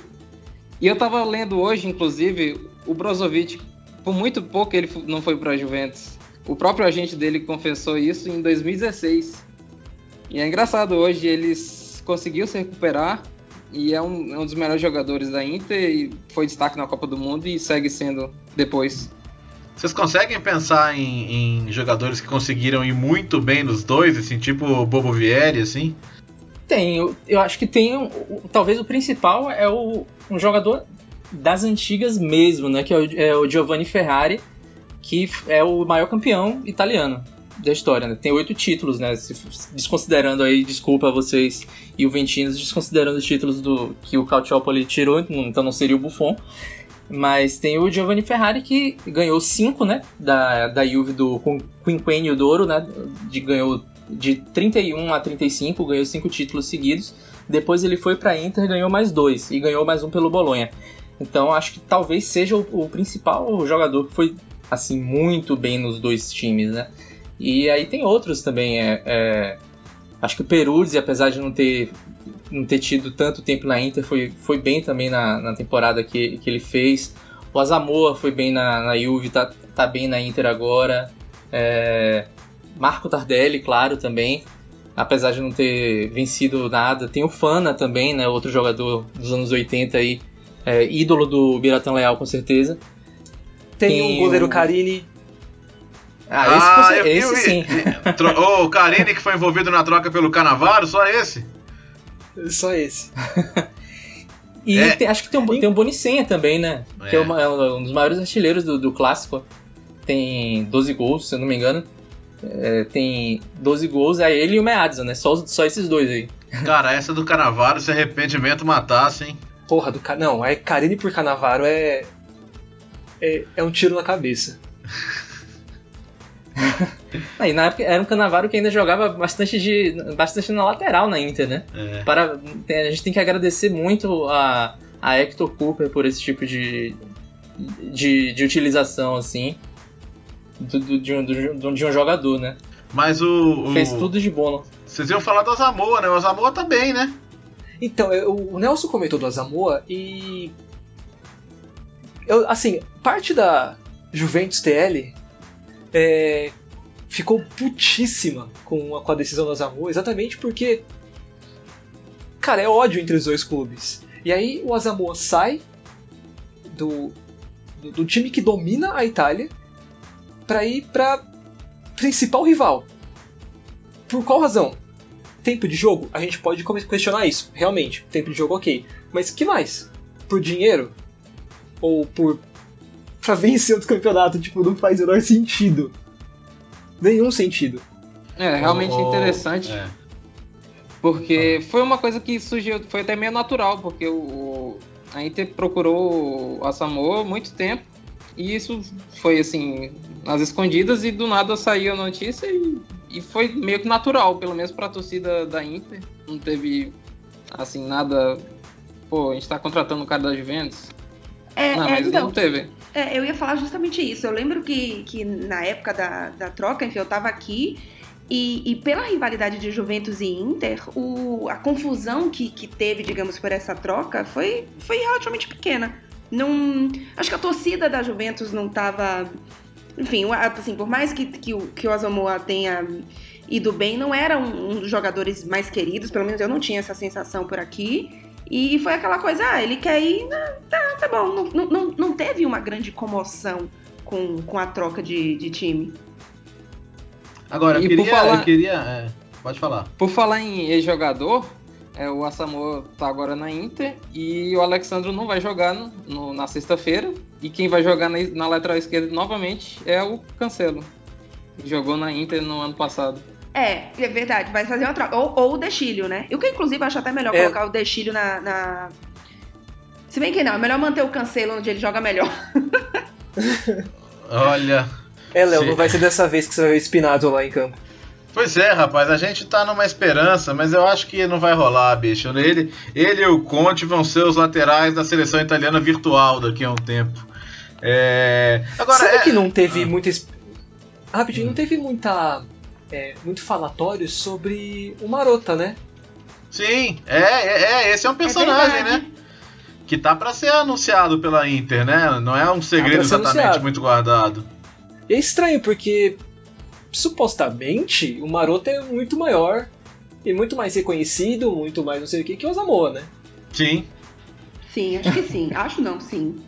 E 0.80 0.86
eu 0.86 0.96
tava 0.96 1.24
lendo 1.24 1.58
hoje, 1.58 1.88
inclusive, 1.88 2.60
o 2.86 2.94
Brozovic, 2.94 3.60
por 4.04 4.14
muito 4.14 4.40
pouco 4.40 4.76
ele 4.76 4.88
não 5.06 5.20
foi 5.20 5.36
para 5.36 5.50
a 5.50 5.56
Juventus. 5.56 6.16
O 6.46 6.54
próprio 6.54 6.86
agente 6.86 7.16
dele 7.16 7.40
confessou 7.40 7.98
isso 7.98 8.28
em 8.28 8.40
2016. 8.40 9.45
E 10.28 10.40
é 10.40 10.46
engraçado, 10.46 10.94
hoje 10.94 11.26
eles 11.26 12.02
conseguiu 12.04 12.46
se 12.46 12.58
recuperar 12.58 13.22
e 13.72 13.94
é 13.94 14.00
um, 14.00 14.34
é 14.34 14.38
um 14.38 14.44
dos 14.44 14.54
melhores 14.54 14.80
jogadores 14.80 15.30
da 15.30 15.44
Inter 15.44 15.90
e 15.90 16.10
foi 16.32 16.46
destaque 16.46 16.76
na 16.76 16.86
Copa 16.86 17.06
do 17.06 17.16
Mundo 17.16 17.46
e 17.46 17.58
segue 17.58 17.90
sendo 17.90 18.30
depois. 18.54 19.10
Vocês 19.76 19.92
conseguem 19.92 20.40
pensar 20.40 20.96
em, 20.96 21.66
em, 21.68 21.72
jogadores 21.72 22.20
que 22.20 22.26
conseguiram 22.26 22.84
ir 22.84 22.94
muito 22.94 23.40
bem 23.40 23.62
nos 23.62 23.84
dois, 23.84 24.16
assim, 24.16 24.38
tipo 24.38 24.64
o 24.64 24.86
Bobo 24.86 25.12
Vieri, 25.12 25.60
assim? 25.60 25.94
Tem, 26.66 26.96
eu, 26.96 27.14
eu 27.28 27.40
acho 27.40 27.58
que 27.58 27.66
tem, 27.66 28.10
talvez 28.50 28.80
o 28.80 28.84
principal 28.84 29.50
é 29.50 29.68
o, 29.68 30.06
um 30.30 30.38
jogador 30.38 30.84
das 31.30 31.62
antigas 31.62 32.16
mesmo, 32.16 32.68
né, 32.68 32.82
que 32.82 32.94
é 32.94 32.96
o, 32.96 33.20
é 33.20 33.36
o 33.36 33.48
Giovanni 33.48 33.84
Ferrari, 33.84 34.40
que 35.02 35.30
é 35.46 35.62
o 35.62 35.84
maior 35.84 36.06
campeão 36.06 36.62
italiano 36.64 37.22
da 37.58 37.72
história, 37.72 38.06
né? 38.06 38.14
Tem 38.20 38.32
oito 38.32 38.54
títulos, 38.54 38.98
né? 38.98 39.12
Desconsiderando 39.72 40.42
aí, 40.42 40.64
desculpa 40.64 41.08
a 41.08 41.10
vocês 41.10 41.66
e 41.96 42.06
o 42.06 42.10
Ventinos, 42.10 42.58
desconsiderando 42.58 43.18
os 43.18 43.24
títulos 43.24 43.60
do 43.60 43.94
que 44.02 44.18
o 44.18 44.26
Calciopoli 44.26 44.84
tirou, 44.84 45.20
então 45.20 45.62
não 45.62 45.72
seria 45.72 45.96
o 45.96 45.98
Buffon. 45.98 46.36
Mas 47.08 47.58
tem 47.58 47.78
o 47.78 47.88
Giovanni 47.88 48.22
Ferrari 48.22 48.62
que 48.62 48.96
ganhou 49.06 49.40
cinco, 49.40 49.84
né? 49.84 50.02
Da, 50.18 50.68
da 50.68 50.84
Juve 50.84 51.12
do 51.12 51.40
Quinquenio 51.84 52.34
d'Oro, 52.34 52.66
né? 52.66 52.84
De, 53.30 53.40
ganhou 53.40 53.84
de 54.10 54.36
31 54.36 55.14
a 55.14 55.20
35, 55.20 55.84
ganhou 55.86 56.04
cinco 56.04 56.28
títulos 56.28 56.66
seguidos. 56.66 57.14
Depois 57.48 57.84
ele 57.84 57.96
foi 57.96 58.16
para 58.16 58.36
Inter, 58.36 58.66
ganhou 58.66 58.90
mais 58.90 59.12
dois 59.12 59.52
e 59.52 59.60
ganhou 59.60 59.84
mais 59.84 60.02
um 60.02 60.10
pelo 60.10 60.28
Bolonha. 60.28 60.70
Então 61.20 61.52
acho 61.52 61.74
que 61.74 61.80
talvez 61.80 62.24
seja 62.24 62.56
o, 62.56 62.66
o 62.72 62.88
principal 62.88 63.64
jogador 63.66 64.08
que 64.08 64.12
foi 64.12 64.34
assim 64.68 65.00
muito 65.00 65.56
bem 65.56 65.78
nos 65.78 66.00
dois 66.00 66.32
times, 66.32 66.72
né? 66.72 66.88
E 67.38 67.68
aí 67.68 67.86
tem 67.86 68.04
outros 68.04 68.42
também. 68.42 68.80
É, 68.80 69.02
é, 69.04 69.58
acho 70.20 70.36
que 70.36 70.42
o 70.42 70.44
Peruzzi, 70.44 70.98
apesar 70.98 71.30
de 71.30 71.38
não 71.38 71.52
ter, 71.52 71.90
não 72.50 72.64
ter 72.64 72.78
tido 72.78 73.10
tanto 73.10 73.42
tempo 73.42 73.66
na 73.66 73.80
Inter, 73.80 74.04
foi, 74.04 74.32
foi 74.40 74.58
bem 74.58 74.82
também 74.82 75.10
na, 75.10 75.40
na 75.40 75.54
temporada 75.54 76.02
que, 76.02 76.38
que 76.38 76.48
ele 76.48 76.60
fez. 76.60 77.14
O 77.52 77.58
Azamoa 77.58 78.14
foi 78.14 78.30
bem 78.30 78.52
na, 78.52 78.82
na 78.82 78.98
Juve, 78.98 79.30
tá, 79.30 79.50
tá 79.74 79.86
bem 79.86 80.08
na 80.08 80.20
Inter 80.20 80.46
agora. 80.46 81.10
É, 81.52 82.26
Marco 82.78 83.08
Tardelli, 83.08 83.60
claro, 83.60 83.96
também. 83.96 84.42
Apesar 84.96 85.30
de 85.32 85.42
não 85.42 85.50
ter 85.50 86.08
vencido 86.08 86.70
nada. 86.70 87.06
Tem 87.06 87.22
o 87.22 87.28
Fana 87.28 87.74
também, 87.74 88.14
né? 88.14 88.26
Outro 88.26 88.50
jogador 88.50 89.04
dos 89.14 89.30
anos 89.30 89.52
80 89.52 89.98
aí. 89.98 90.20
É, 90.64 90.84
ídolo 90.90 91.26
do 91.26 91.58
Biratan 91.58 91.92
Leal, 91.92 92.16
com 92.16 92.24
certeza. 92.24 92.78
Tem, 93.78 93.90
Tem 93.90 94.16
o 94.16 94.20
goleiro 94.20 94.48
Carini 94.48 95.04
Ah, 96.28 96.56
esse, 96.56 97.02
Ah, 97.02 97.08
esse 97.08 97.28
eu- 97.28 97.36
sim. 97.36 97.64
O 98.64 98.68
Carini 98.68 99.14
que 99.14 99.20
foi 99.20 99.34
envolvido 99.34 99.70
na 99.70 99.82
troca 99.84 100.10
pelo 100.10 100.30
Canavaro, 100.30 100.86
só 100.86 101.04
esse? 101.06 101.44
Só 102.50 102.72
esse. 102.74 103.10
E 104.66 104.78
É. 104.80 104.96
tem- 104.96 105.06
acho 105.06 105.22
que 105.22 105.28
tem 105.30 105.38
um, 105.38 105.46
tem 105.46 105.68
um 105.68 105.72
Bonicenha 105.72 106.24
também, 106.24 106.58
né? 106.58 106.84
É. 107.04 107.08
Que 107.10 107.14
é, 107.14 107.20
uma- 107.20 107.40
é 107.40 107.48
um 107.48 107.80
dos 107.84 107.92
maiores 107.92 108.18
artilheiros 108.18 108.64
do, 108.64 108.76
do 108.76 108.90
clássico. 108.90 109.44
Tem 110.04 110.64
12 110.64 110.92
gols, 110.92 111.28
se 111.28 111.36
eu 111.36 111.38
não 111.38 111.46
me 111.46 111.54
engano. 111.54 111.84
É, 112.42 112.82
tem 112.82 113.40
12 113.60 113.86
gols, 113.86 114.18
é 114.18 114.34
ele 114.36 114.56
e 114.56 114.58
o 114.58 114.64
Meadson, 114.64 115.04
né? 115.04 115.14
Só, 115.14 115.36
só 115.46 115.64
esses 115.64 115.88
dois 115.88 116.10
aí. 116.10 116.28
Cara, 116.66 116.92
essa 116.92 117.14
do 117.14 117.24
Canavaro, 117.24 117.80
se 117.80 117.92
arrependimento 117.92 118.66
matasse, 118.66 119.22
hein? 119.22 119.38
Porra, 119.68 119.92
do 119.92 120.00
ca... 120.00 120.16
Não, 120.16 120.44
é 120.44 120.56
Carine 120.56 120.96
por 120.96 121.12
Canavaro 121.12 121.64
é... 121.64 122.02
é. 123.22 123.44
É 123.56 123.62
um 123.62 123.70
tiro 123.70 123.94
na 123.94 124.02
cabeça. 124.02 124.58
Aí 127.38 127.52
na 127.52 127.66
época 127.66 127.82
era 127.82 128.02
um 128.02 128.04
Canavaro 128.06 128.48
que 128.48 128.56
ainda 128.56 128.70
jogava 128.70 129.08
bastante, 129.10 129.58
de, 129.60 129.92
bastante 130.14 130.50
na 130.52 130.64
lateral 130.64 131.08
na 131.08 131.18
Inter, 131.20 131.46
né? 131.48 131.64
É. 131.74 132.02
Para, 132.04 132.32
a 132.68 132.90
gente 132.90 133.02
tem 133.02 133.12
que 133.12 133.18
agradecer 133.20 133.68
muito 133.70 134.24
a, 134.28 134.76
a 135.00 135.18
Hector 135.18 135.50
Cooper 135.50 135.90
por 135.90 136.06
esse 136.06 136.20
tipo 136.20 136.46
de, 136.46 136.94
de, 137.92 138.32
de 138.32 138.44
utilização, 138.44 139.16
assim, 139.16 139.56
do, 140.58 140.78
do- 140.78 140.98
de, 141.00 141.14
um, 141.14 141.24
do- 141.24 141.72
de 141.74 141.84
um 141.84 141.92
jogador, 141.92 142.38
né? 142.40 142.56
Mas 142.92 143.20
o. 143.20 143.64
o- 143.64 143.72
Fez 143.72 143.92
tudo 143.92 144.18
de 144.20 144.30
bom. 144.30 144.64
Vocês 144.86 145.10
iam 145.10 145.20
falar 145.20 145.42
do 145.42 145.50
Asamoah, 145.50 146.00
né? 146.00 146.08
O 146.08 146.14
Asamoah 146.14 146.52
tá 146.52 146.64
bem, 146.64 146.92
né? 146.92 147.12
Então, 147.82 148.12
eu- 148.12 148.34
o 148.34 148.58
Nelson 148.58 148.88
comentou 148.88 149.18
do 149.18 149.26
Asamoah 149.26 149.82
e. 149.88 150.50
Eu, 152.26 152.48
assim, 152.48 152.80
parte 153.02 153.32
da 153.34 153.76
Juventus 154.12 154.60
TL 154.60 155.12
é, 155.92 156.52
ficou 157.08 157.42
putíssima 157.56 158.48
com 158.64 158.96
a, 158.96 159.02
com 159.02 159.12
a 159.12 159.14
decisão 159.14 159.44
do 159.46 159.52
Asamoah, 159.52 159.90
exatamente 159.90 160.38
porque. 160.38 160.82
Cara, 162.40 162.62
é 162.62 162.68
ódio 162.68 163.00
entre 163.00 163.16
os 163.16 163.24
dois 163.24 163.42
clubes. 163.42 164.02
E 164.24 164.32
aí 164.32 164.62
o 164.64 164.74
Asamoah 164.74 165.14
sai 165.14 165.60
do, 166.76 167.12
do, 167.80 167.90
do 167.92 168.04
time 168.04 168.30
que 168.30 168.40
domina 168.40 168.94
a 168.94 169.04
Itália 169.04 169.48
pra 170.46 170.64
ir 170.64 170.82
pra 170.92 171.24
principal 171.96 172.44
rival. 172.44 172.84
Por 174.08 174.24
qual 174.24 174.40
razão? 174.40 174.76
Tempo 175.42 175.66
de 175.66 175.74
jogo? 175.74 176.08
A 176.12 176.20
gente 176.20 176.38
pode 176.38 176.64
questionar 176.86 177.26
isso, 177.26 177.50
realmente. 177.52 178.04
Tempo 178.10 178.30
de 178.30 178.36
jogo, 178.36 178.56
ok. 178.56 178.84
Mas 179.12 179.30
que 179.30 179.44
mais? 179.44 179.90
Por 180.28 180.40
dinheiro? 180.40 180.92
Ou 181.80 182.04
por. 182.06 182.38
Pra 183.26 183.34
vencer 183.34 183.74
outro 183.74 183.88
campeonato? 183.88 184.38
Tipo, 184.38 184.62
não 184.62 184.74
faz 184.74 184.98
o 185.00 185.06
menor 185.06 185.20
sentido. 185.20 185.92
Nenhum 187.00 187.30
sentido. 187.30 187.80
É, 188.38 188.56
realmente 188.56 188.92
O- 188.92 189.04
o- 189.04 189.08
interessante. 189.08 189.70
é. 189.70 189.86
Porque 191.00 191.60
foi 191.70 191.82
uma 191.82 191.98
coisa 191.98 192.18
que 192.18 192.40
surgiu, 192.40 192.80
foi 192.88 193.00
até 193.02 193.14
meio 193.14 193.30
natural, 193.32 193.78
porque 193.78 194.06
o, 194.08 194.14
o- 194.16 194.78
a 195.14 195.22
Inter 195.24 195.48
procurou 195.54 196.58
o 196.60 196.66
Asamoah 196.66 197.20
há 197.20 197.24
muito 197.24 197.52
tempo. 197.52 197.82
E 198.36 198.54
isso 198.54 198.82
foi 199.20 199.38
assim, 199.38 199.92
nas 200.24 200.40
escondidas, 200.42 201.04
e 201.04 201.10
do 201.10 201.26
nada 201.26 201.56
saiu 201.56 201.94
a 201.94 201.96
notícia 201.96 202.46
e, 202.46 202.78
e 203.10 203.20
foi 203.22 203.48
meio 203.48 203.80
que 203.80 203.88
natural, 203.88 204.36
pelo 204.36 204.54
menos 204.54 204.70
para 204.72 204.86
a 204.86 204.88
torcida 204.90 205.46
da 205.46 205.64
Inter. 205.64 206.00
Não 206.28 206.38
teve 206.38 206.92
assim 207.50 207.86
nada. 207.86 208.36
Pô, 209.08 209.30
a 209.30 209.34
gente 209.34 209.48
tá 209.48 209.58
contratando 209.58 210.02
o 210.02 210.06
cara 210.06 210.22
da 210.24 210.34
Juventus. 210.36 210.90
É, 211.54 211.76
não, 211.76 211.86
é, 211.88 211.90
mas 211.92 212.06
então, 212.06 212.24
não 212.24 212.30
teve. 212.30 212.66
É, 212.96 213.14
eu 213.14 213.22
ia 213.22 213.34
falar 213.34 213.56
justamente 213.56 214.00
isso. 214.00 214.26
Eu 214.26 214.30
lembro 214.30 214.62
que, 214.62 215.02
que 215.02 215.22
na 215.22 215.62
época 215.62 215.92
da, 215.92 216.30
da 216.30 216.48
troca, 216.48 216.82
enfim, 216.82 216.98
eu 216.98 217.04
tava 217.04 217.28
aqui 217.28 217.78
e, 218.30 218.62
e 218.64 218.76
pela 218.76 219.02
rivalidade 219.02 219.58
de 219.58 219.70
Juventus 219.70 220.22
e 220.22 220.28
Inter, 220.28 220.80
o, 220.96 221.46
a 221.50 221.56
confusão 221.56 222.30
que, 222.30 222.48
que 222.48 222.66
teve, 222.66 223.02
digamos, 223.02 223.38
por 223.38 223.52
essa 223.52 223.74
troca 223.74 224.24
foi, 224.24 224.66
foi 224.78 224.96
relativamente 224.96 225.46
pequena. 225.46 225.94
Não, 226.30 226.90
acho 227.18 227.28
que 227.28 227.34
a 227.34 227.38
torcida 227.38 227.90
da 227.90 228.02
Juventus 228.02 228.50
não 228.50 228.66
tava. 228.66 229.30
Enfim, 229.98 230.24
assim, 230.32 230.74
por 230.74 230.88
mais 230.88 231.12
que, 231.12 231.26
que, 231.26 231.52
o, 231.52 231.66
que 231.68 231.86
o 231.86 231.92
Asamoah 231.92 232.38
tenha 232.38 232.82
ido 233.46 233.74
bem, 233.74 233.98
não 233.98 234.14
era 234.14 234.38
um, 234.38 234.70
um 234.70 234.80
dos 234.80 234.90
jogadores 234.90 235.44
mais 235.44 235.68
queridos, 235.68 236.10
pelo 236.10 236.24
menos 236.24 236.40
eu 236.40 236.48
não 236.48 236.58
tinha 236.58 236.78
essa 236.78 236.94
sensação 236.94 237.46
por 237.46 237.58
aqui. 237.58 238.25
E 238.50 238.78
foi 238.78 238.94
aquela 238.94 239.18
coisa, 239.18 239.42
ah, 239.44 239.62
ele 239.62 239.76
quer 239.76 240.00
ir, 240.00 240.26
tá, 240.70 240.96
tá 241.00 241.08
bom. 241.08 241.50
Não, 241.52 241.66
não- 241.66 241.90
não, 241.96 242.12
teve 242.12 242.46
uma 242.46 242.60
grande 242.60 242.92
comoção 242.92 243.68
com, 244.04 244.40
com 244.42 244.58
a 244.58 244.66
troca 244.66 245.02
de, 245.02 245.36
de 245.36 245.50
time. 245.50 245.92
Agora, 247.50 247.78
eu 247.78 247.84
E 247.84 247.88
por 247.88 247.96
queria. 248.04 248.10
falar- 248.16 248.34
Eu 248.38 248.44
queria 248.44 248.72
é, 248.72 249.06
pode 249.42 249.58
falar. 249.58 249.86
Por 249.98 250.08
falar 250.08 250.40
em 250.40 250.70
ex-jogador, 250.70 251.44
é, 251.96 252.08
o 252.10 252.24
Asamoah 252.24 252.82
tá 252.98 253.06
agora 253.08 253.34
na 253.36 253.50
Inter 253.50 253.96
e 254.12 254.56
o 254.56 254.60
Alexandro 254.60 255.12
não 255.12 255.26
vai 255.26 255.40
jogar 255.40 255.74
no- 255.74 255.92
no- 256.06 256.32
na 256.32 256.46
sexta-feira. 256.46 257.12
E 257.42 257.50
quem 257.50 257.68
vai 257.68 257.82
jogar 257.82 258.08
na, 258.08 258.18
na 258.32 258.48
lateral 258.48 258.76
esquerda 258.76 259.12
novamente 259.12 259.78
é 259.86 260.02
o 260.02 260.18
Cancelo. 260.38 260.82
que 261.58 261.68
Jogou 261.68 261.96
na 261.96 262.12
Inter 262.12 262.42
no 262.42 262.60
ano 262.60 262.74
passado. 262.74 263.20
É, 263.58 263.88
é 263.98 264.08
verdade, 264.08 264.52
vai 264.52 264.66
fazer 264.66 264.84
uma 264.84 264.92
troca. 264.92 265.16
Ou, 265.16 265.32
ou 265.34 265.54
o 265.54 265.56
Dexílio, 265.56 266.06
né? 266.08 266.26
Eu 266.28 266.38
que 266.38 266.48
inclusive 266.48 266.84
acho 266.84 266.98
até 266.98 267.10
melhor 267.10 267.34
É. 267.34 267.40
colocar 267.40 267.64
o 267.64 267.70
Dexílio 267.70 268.12
na, 268.12 268.40
na- 268.40 268.88
Se 270.10 270.20
bem 270.20 270.30
que 270.32 270.44
não, 270.44 270.54
é 270.54 270.58
melhor 270.58 270.78
manter 270.78 271.02
o 271.02 271.08
Cancelo 271.08 271.56
onde 271.56 271.70
ele 271.70 271.78
joga 271.80 272.00
melhor. 272.00 272.30
Olha. 274.30 274.86
É, 275.34 275.44
Léo, 275.44 275.64
não 275.66 275.76
vai 275.76 275.88
ser 275.88 275.98
dessa 275.98 276.26
vez 276.26 276.46
que 276.46 276.54
você 276.54 276.62
vai 276.62 276.70
ver 276.72 276.80
Spinazzo 276.80 277.30
lá 277.30 277.44
em 277.44 277.50
campo. 277.50 277.76
Pois 278.32 278.56
é, 278.56 278.70
rapaz, 278.72 279.10
a 279.10 279.16
gente 279.16 279.46
tá 279.46 279.64
numa 279.64 279.84
esperança, 279.86 280.52
mas 280.52 280.72
eu 280.74 280.86
acho 280.86 281.06
que 281.06 281.26
não 281.26 281.40
vai 281.40 281.54
rolar, 281.54 281.96
bicho. 281.96 282.28
Ele, 282.38 282.72
ele 282.94 283.22
e 283.22 283.26
o 283.26 283.40
Conte 283.40 283.86
vão 283.86 284.04
ser 284.04 284.24
os 284.26 284.36
laterais 284.36 284.94
da 284.94 285.04
seleção 285.04 285.40
italiana 285.40 285.80
virtual 285.80 286.40
daqui 286.40 286.62
a 286.64 286.70
um 286.70 286.74
tempo. 286.74 287.26
É... 287.80 288.62
Agora, 288.78 288.98
Sabe 288.98 289.16
é... 289.16 289.18
que 289.20 289.32
não 289.32 289.50
teve 289.50 289.82
Ah. 289.82 289.86
muita. 289.86 290.10
Rapidinho, 291.12 291.46
Hum. 291.46 291.48
não 291.48 291.54
teve 291.54 291.76
muita. 291.78 292.42
É, 292.90 293.14
muito 293.24 293.42
falatório 293.42 294.08
sobre 294.08 294.96
o 295.00 295.08
Marota, 295.08 295.56
né? 295.56 295.76
Sim, 296.50 296.98
é, 297.06 297.18
é, 297.18 297.62
é, 297.88 297.94
esse 297.94 298.06
é 298.06 298.10
um 298.10 298.14
personagem, 298.14 298.82
verdade. 298.84 299.04
né? 299.04 299.10
Que 299.86 299.96
tá 299.98 300.16
pra 300.16 300.32
ser 300.32 300.48
anunciado 300.50 301.18
pela 301.18 301.48
Inter, 301.48 301.84
né? 301.84 302.18
Não 302.20 302.36
é 302.36 302.50
um 302.50 302.62
segredo 302.62 302.96
Tá 302.98 303.02
exatamente 303.02 303.38
anunciado. 303.38 303.62
muito 303.62 303.80
guardado. 303.80 304.44
E 305.08 305.14
é 305.14 305.18
estranho, 305.18 305.60
porque 305.60 306.16
supostamente 306.90 308.18
o 308.22 308.28
Maroto 308.28 308.68
é 308.70 308.80
muito 308.80 309.16
maior 309.18 309.68
e 310.24 310.32
muito 310.32 310.56
mais 310.56 310.74
reconhecido, 310.74 311.50
muito 311.52 311.84
mais 311.84 312.00
não 312.00 312.06
sei 312.06 312.22
o 312.22 312.24
que, 312.24 312.36
que 312.36 312.46
o 312.46 312.50
Asamoah, 312.50 312.92
né? 312.94 313.02
Sim. 313.52 313.84
Sim, 314.74 314.96
acho 314.98 315.12
que 315.12 315.22
sim. 315.22 315.50
acho 315.54 315.80
não, 315.80 316.00
sim. 316.00 316.42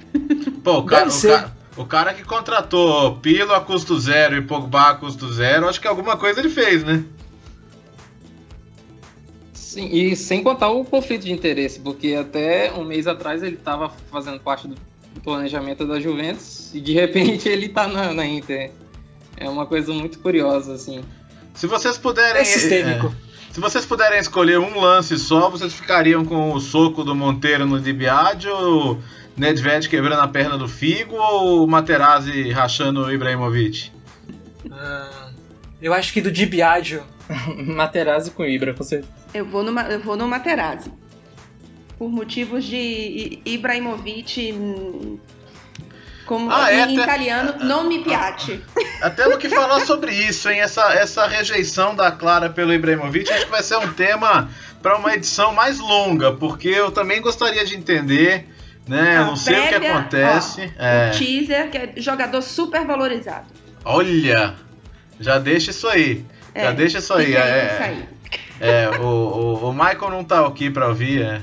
Pô, 0.65 0.79
o 0.79 0.85
cara, 0.85 1.05
Deve 1.05 1.17
o, 1.17 1.21
ser. 1.21 1.47
O 1.79 1.87
cara 1.87 2.13
que 2.13 2.25
contratou 2.25 3.17
Pilo 3.17 3.55
a 3.55 3.61
custo 3.61 3.99
zero 3.99 4.37
e 4.37 4.43
Pogba 4.43 4.91
a 4.91 4.95
custo 4.95 5.33
zero, 5.33 5.69
acho 5.69 5.81
que 5.81 5.87
alguma 5.87 6.17
coisa 6.17 6.41
ele 6.41 6.49
fez, 6.49 6.83
né? 6.83 7.05
Sim, 9.53 9.89
e 9.93 10.17
sem 10.17 10.43
contar 10.43 10.71
o 10.71 10.85
conflito 10.85 11.25
de 11.25 11.33
interesse, 11.33 11.79
porque 11.79 12.15
até 12.15 12.73
um 12.73 12.85
mês 12.85 13.07
atrás 13.07 13.43
ele 13.43 13.55
estava 13.55 13.91
fazendo 14.11 14.41
parte 14.41 14.67
do 14.67 14.77
planejamento 15.23 15.87
da 15.87 16.01
Juventus 16.01 16.75
e 16.75 16.81
de 16.81 16.93
repente 16.93 17.47
ele 17.51 17.69
tá 17.69 17.87
na, 17.87 18.13
na 18.13 18.27
Inter. 18.27 18.73
É 19.37 19.49
uma 19.49 19.67
coisa 19.67 19.93
muito 19.93 20.19
curiosa, 20.19 20.75
assim. 20.75 21.05
Se 21.55 21.69
vocês 21.69 21.97
puderem. 21.97 22.43
É 22.43 22.45
sistêmico. 22.45 23.07
é, 23.07 23.53
se 23.53 23.61
vocês 23.61 23.87
puderem 23.87 24.19
escolher 24.19 24.59
um 24.59 24.81
lance 24.81 25.17
só, 25.17 25.49
vocês 25.49 25.73
ficariam 25.73 26.25
com 26.25 26.53
o 26.53 26.61
soco 26.61 27.05
do 27.05 27.15
Monteiro 27.15 27.67
no 27.67 27.81
Dibiad, 27.81 28.47
ou 28.49 28.99
Nedved 29.39 29.89
quebrando 29.89 30.21
a 30.21 30.29
perna 30.29 30.59
do 30.59 30.69
Figo, 30.69 31.15
ou 31.17 31.65
o 31.65 31.67
Materazzi 31.67 32.51
rachando 32.51 33.05
o 33.05 33.13
Ibrahimovic? 33.13 33.91
Ah, 34.71 35.31
eu 35.81 35.95
acho 35.95 36.13
que 36.13 36.21
do 36.21 36.31
Di 36.31 36.45
Biagio. 36.47 37.03
Materazzi 37.57 38.31
com 38.31 38.45
Ibra, 38.45 38.75
com 38.75 38.83
certeza. 38.83 39.13
Eu 39.35 39.45
vou 39.45 39.63
no, 39.63 39.79
eu 39.81 40.01
vou 40.01 40.17
no 40.17 40.27
Materazzi. 40.27 40.93
Por 41.99 42.11
motivos 42.11 42.65
de 42.65 43.41
Ibrahimovic. 43.45 44.53
hum, 44.53 45.19
Como 46.27 46.51
Ah, 46.53 46.71
é, 46.71 46.77
em 46.81 46.83
até- 46.83 47.03
italiano, 47.05 47.65
non 47.65 47.85
mi 47.89 48.01
piace. 48.05 48.61
Até 49.01 49.23
temos 49.23 49.39
que 49.39 49.49
falar 49.49 49.81
sobre 49.87 50.13
isso, 50.13 50.51
hein? 50.51 50.61
Essa, 50.61 50.93
essa 50.93 51.27
rejeição 51.27 51.95
da 51.95 52.11
Clara 52.13 52.51
pelo 52.51 52.75
Ibrahimovic, 52.75 53.33
acho 53.33 53.45
que 53.47 53.51
vai 53.51 53.63
ser 53.63 53.77
um 53.79 53.93
tema 53.95 54.51
para 54.83 54.97
uma 54.99 55.15
edição 55.15 55.55
mais 55.55 55.79
longa, 55.79 56.33
porque 56.33 56.69
eu 56.69 56.91
também 56.91 57.23
gostaria 57.23 57.65
de 57.65 57.77
entender, 57.77 58.47
né? 58.89 59.19
Eu 59.19 59.27
não 59.27 59.37
sei 59.37 59.55
o 59.59 59.63
que 59.63 59.69
prévia, 59.69 59.97
acontece. 59.99 60.73
ó, 60.79 60.83
é. 60.83 61.11
O 61.15 61.19
teaser, 61.19 61.71
que 61.71 61.79
é 61.79 61.93
jogador 61.97 62.43
super 62.43 62.85
valorizado. 62.87 63.47
Olha, 63.85 64.55
já 65.21 65.39
deixa 65.39 65.71
isso 65.71 65.87
aí. 65.89 66.25
Já 66.55 66.63
É, 66.63 66.73
deixa 66.73 66.99
isso 66.99 67.13
aí. 67.15 67.35
É, 67.35 67.79
aí. 67.81 68.05
é, 68.61 68.89
o, 68.99 69.05
o, 69.05 69.69
o 69.69 69.73
Michael 69.73 70.11
não 70.11 70.25
tá 70.25 70.47
aqui 70.47 70.71
pra 70.71 70.89
ouvir, 70.89 71.23
é. 71.23 71.41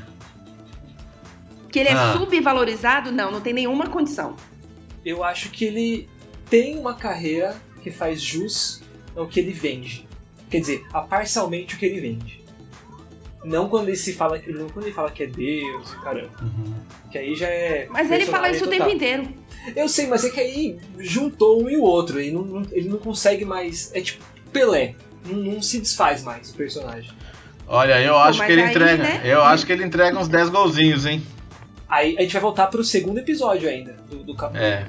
Que 1.72 1.80
ele 1.80 1.90
é 1.90 1.94
Ah. 1.94 2.14
subvalorizado? 2.18 3.12
Não, 3.12 3.32
não 3.32 3.42
tem 3.42 3.54
nenhuma 3.54 3.88
condição. 3.88 4.36
Eu 5.06 5.24
acho 5.24 5.50
que 5.50 5.66
ele 5.66 6.10
tem 6.50 6.78
uma 6.78 6.94
carreira 6.94 7.56
que 7.84 7.92
faz 7.92 8.22
jus 8.22 8.82
ao 9.16 9.28
que 9.28 9.40
ele 9.40 9.52
vende. 9.52 10.08
Quer 10.50 10.60
dizer, 10.60 10.86
a 10.94 11.02
parcialmente 11.02 11.76
o 11.76 11.78
que 11.78 11.86
ele 11.86 12.00
vende. 12.00 12.44
Não 13.46 13.70
quando 13.70 13.88
ele 13.88 13.98
se 13.98 14.14
fala, 14.14 14.42
não 14.48 14.68
quando 14.70 14.86
ele 14.86 14.94
fala 14.94 15.12
que 15.12 15.24
é 15.24 15.28
Deus 15.28 15.92
caramba. 16.04 16.32
Uhum. 16.42 16.74
Que 17.12 17.18
aí 17.18 17.36
já 17.36 17.48
é. 17.48 17.88
Mas 17.90 18.12
ele 18.12 18.26
fala 18.26 18.50
isso 18.50 18.66
o 18.66 18.68
tempo 18.68 18.90
inteiro. 18.90 19.28
Eu 19.76 19.88
sei, 19.88 20.08
mas 20.08 20.24
é 20.26 20.30
que 20.30 20.40
aí 20.40 20.78
juntou 21.00 21.64
um 21.64 21.70
e 21.70 21.78
o 21.78 21.82
outro. 21.84 22.20
Ele 22.20 22.32
não, 22.32 22.42
não- 22.44 22.68
ele 22.72 22.90
não 22.90 22.98
consegue 22.98 23.46
mais. 23.46 23.92
É 23.94 24.02
tipo 24.02 24.24
Pelé. 24.52 24.96
Não, 25.26 25.38
não 25.38 25.62
se 25.62 25.80
desfaz 25.80 26.24
mais 26.24 26.52
o 26.52 26.56
personagem. 26.56 27.12
Olha, 27.68 28.00
eu 28.02 28.14
Pô, 28.14 28.20
acho 28.20 28.46
que 28.46 28.52
ele 28.52 28.62
aí, 28.62 28.70
entrega. 28.70 29.04
né? 29.04 29.22
Eu 29.24 29.42
acho 29.44 29.66
que 29.66 29.72
ele 29.72 29.84
entrega 29.84 30.20
uns 30.20 30.28
10 30.28 30.50
golzinhos, 30.50 31.06
hein? 31.06 31.24
Aí 31.90 32.16
a 32.18 32.22
gente 32.22 32.34
vai 32.34 32.42
voltar 32.42 32.68
pro 32.68 32.84
segundo 32.84 33.18
episódio 33.20 33.68
ainda 33.70 33.94
do, 34.10 34.24
do, 34.24 34.36
Cap- 34.36 34.56
É. 34.58 34.88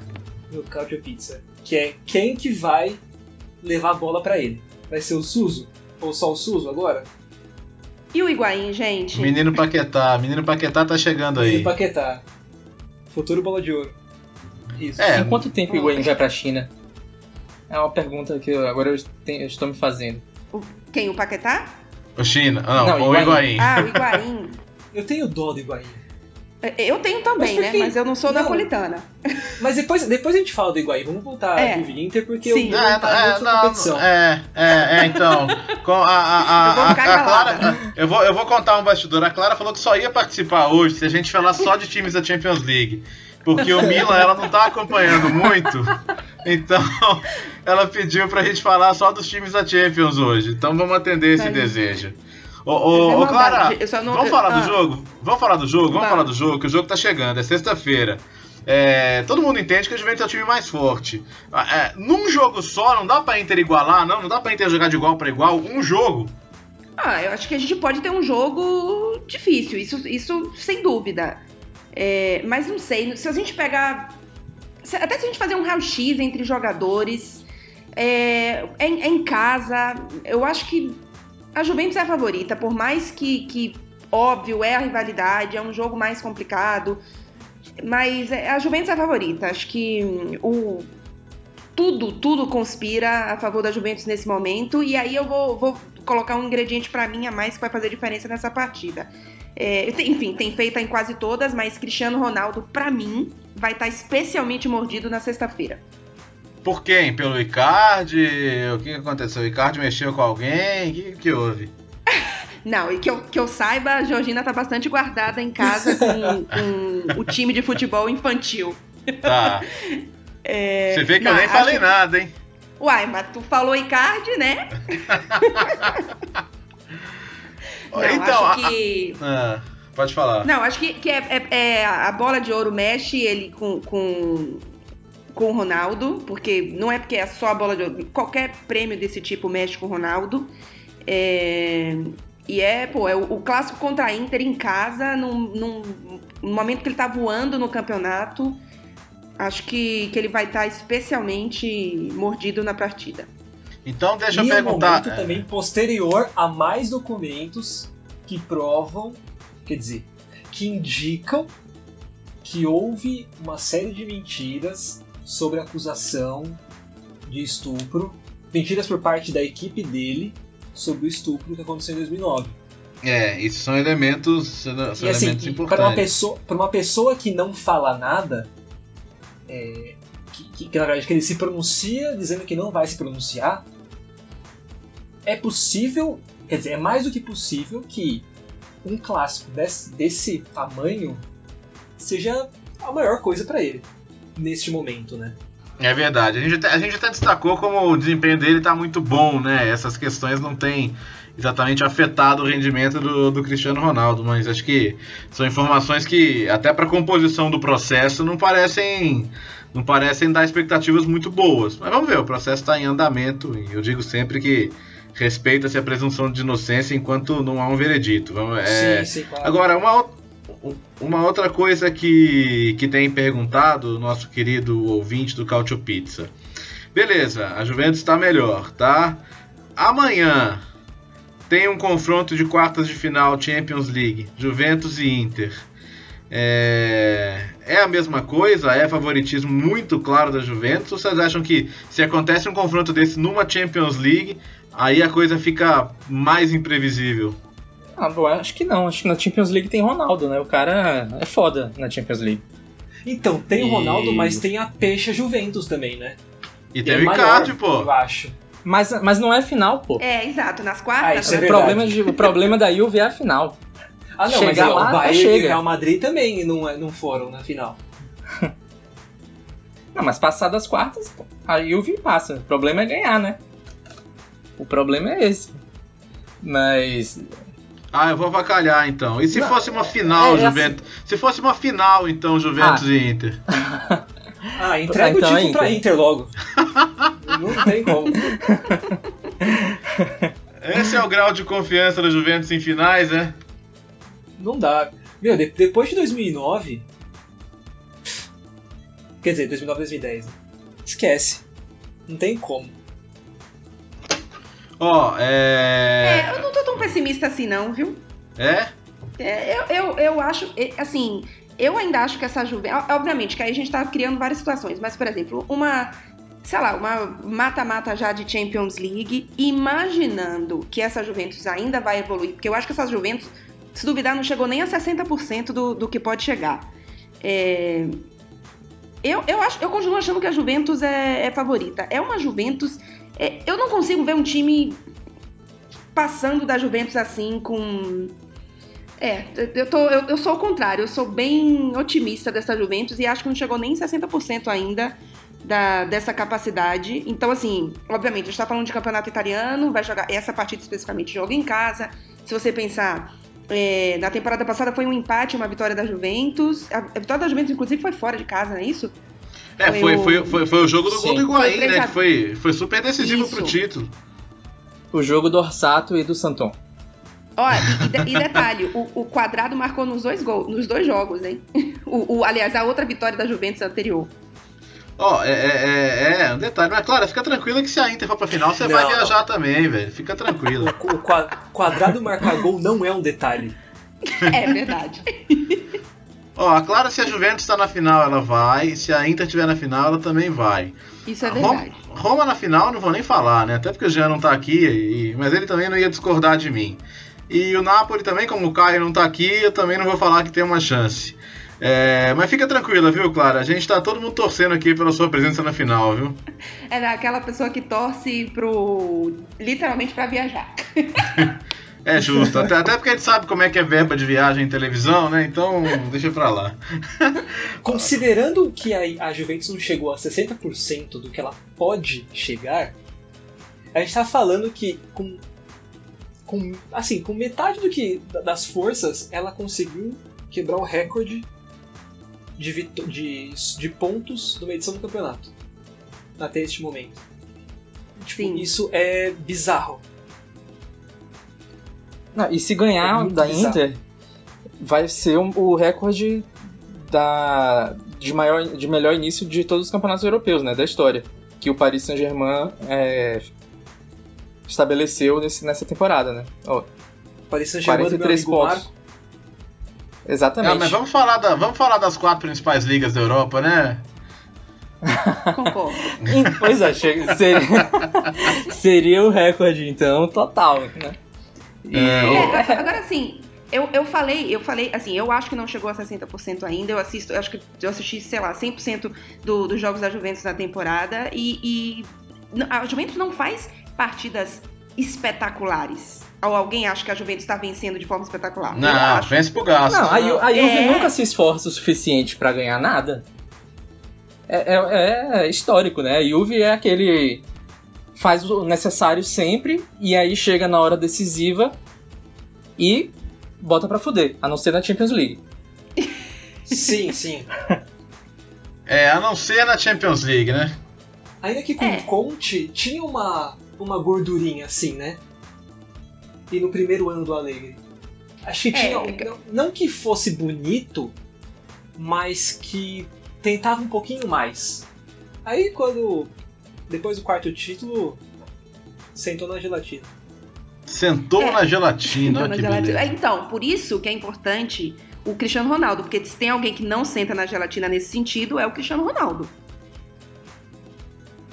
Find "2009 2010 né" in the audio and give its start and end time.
299.49-300.33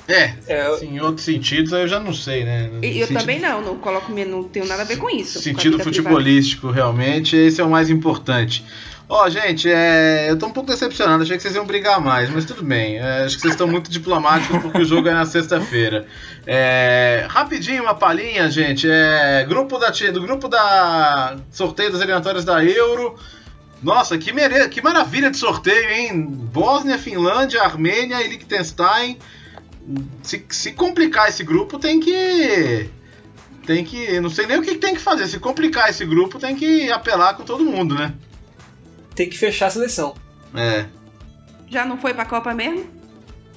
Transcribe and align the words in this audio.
É, 0.08 0.34
É, 0.48 0.84
em 0.84 1.00
outros 1.00 1.26
sentidos 1.26 1.72
eu 1.72 1.88
já 1.88 2.00
não 2.00 2.14
sei, 2.14 2.44
né? 2.44 2.70
E 2.82 3.00
eu 3.00 3.08
Sentido- 3.08 3.20
também 3.20 3.40
não, 3.40 3.62
não 3.62 3.78
coloco, 3.78 4.12
não 4.12 4.44
tenho 4.44 4.66
nada 4.66 4.82
a 4.82 4.86
ver 4.86 4.98
com 4.98 5.10
isso. 5.10 5.40
com 5.40 5.44
Sentido 5.44 5.78
vida 5.78 5.84
futebolístico, 5.84 6.70
realmente, 6.72 7.36
esse 7.36 7.62
é 7.62 7.64
o 7.64 7.70
mais 7.70 7.90
importante. 7.90 8.66
Ó, 9.08 9.30
gente, 9.30 9.70
é, 9.70 10.28
eu 10.30 10.38
tô 10.38 10.48
um 10.48 10.52
pouco 10.52 10.70
decepcionado, 10.72 11.24
achei 11.24 11.36
que 11.38 11.44
vocês 11.44 11.56
iam 11.56 11.66
brigar 11.66 12.02
mais, 12.02 12.30
mas 12.30 12.46
tudo 12.46 12.64
bem. 12.64 12.98
é, 12.98 13.24
acho 13.26 13.36
que 13.36 13.42
vocês 13.42 13.54
estão 13.54 13.68
muito 13.68 13.92
diplomáticos 13.92 14.62
porque 14.62 14.80
o 14.80 14.86
jogo 14.86 15.08
é 15.08 15.14
na 15.14 15.26
sexta-feira. 15.26 16.08
É, 16.48 17.26
rapidinho, 17.30 17.84
uma 17.84 17.94
palhinha, 17.96 18.50
gente. 18.50 18.88
É, 18.90 19.46
grupo 19.48 19.78
da, 19.78 19.90
do 19.90 20.22
grupo 20.22 20.48
da 20.48 21.36
sorteio 21.52 21.92
das 21.92 22.02
eliminatórias 22.02 22.44
da 22.44 22.64
Euro. 22.64 23.16
Nossa, 23.84 24.18
que, 24.18 24.32
mere... 24.32 24.68
que 24.70 24.82
maravilha 24.82 25.30
de 25.30 25.38
sorteio, 25.38 25.90
hein? 25.92 26.26
Bósnia, 26.26 26.98
Finlândia, 26.98 27.62
Armênia 27.62 28.22
e 28.24 28.30
Liechtenstein. 28.30 29.18
Se, 30.22 30.46
se 30.50 30.72
complicar 30.74 31.30
esse 31.30 31.44
grupo, 31.44 31.78
tem 31.78 32.00
que. 32.00 32.90
Tem 33.66 33.84
que. 33.84 34.20
Não 34.20 34.30
sei 34.30 34.46
nem 34.46 34.58
o 34.58 34.62
que 34.62 34.76
tem 34.76 34.94
que 34.94 35.02
fazer. 35.02 35.28
Se 35.28 35.40
complicar 35.40 35.90
esse 35.90 36.06
grupo, 36.06 36.40
tem 36.40 36.56
que 36.56 36.92
apelar 36.92 37.36
com 37.36 37.44
todo 37.44 37.66
mundo, 37.66 37.96
né? 37.96 38.14
Tem 39.16 39.30
que 39.30 39.38
fechar 39.38 39.68
a 39.68 39.72
seleção. 39.72 40.16
É. 40.56 40.86
Já 41.70 41.86
não 41.86 41.98
foi 41.98 42.14
pra 42.14 42.26
Copa 42.26 42.54
mesmo? 42.54 42.86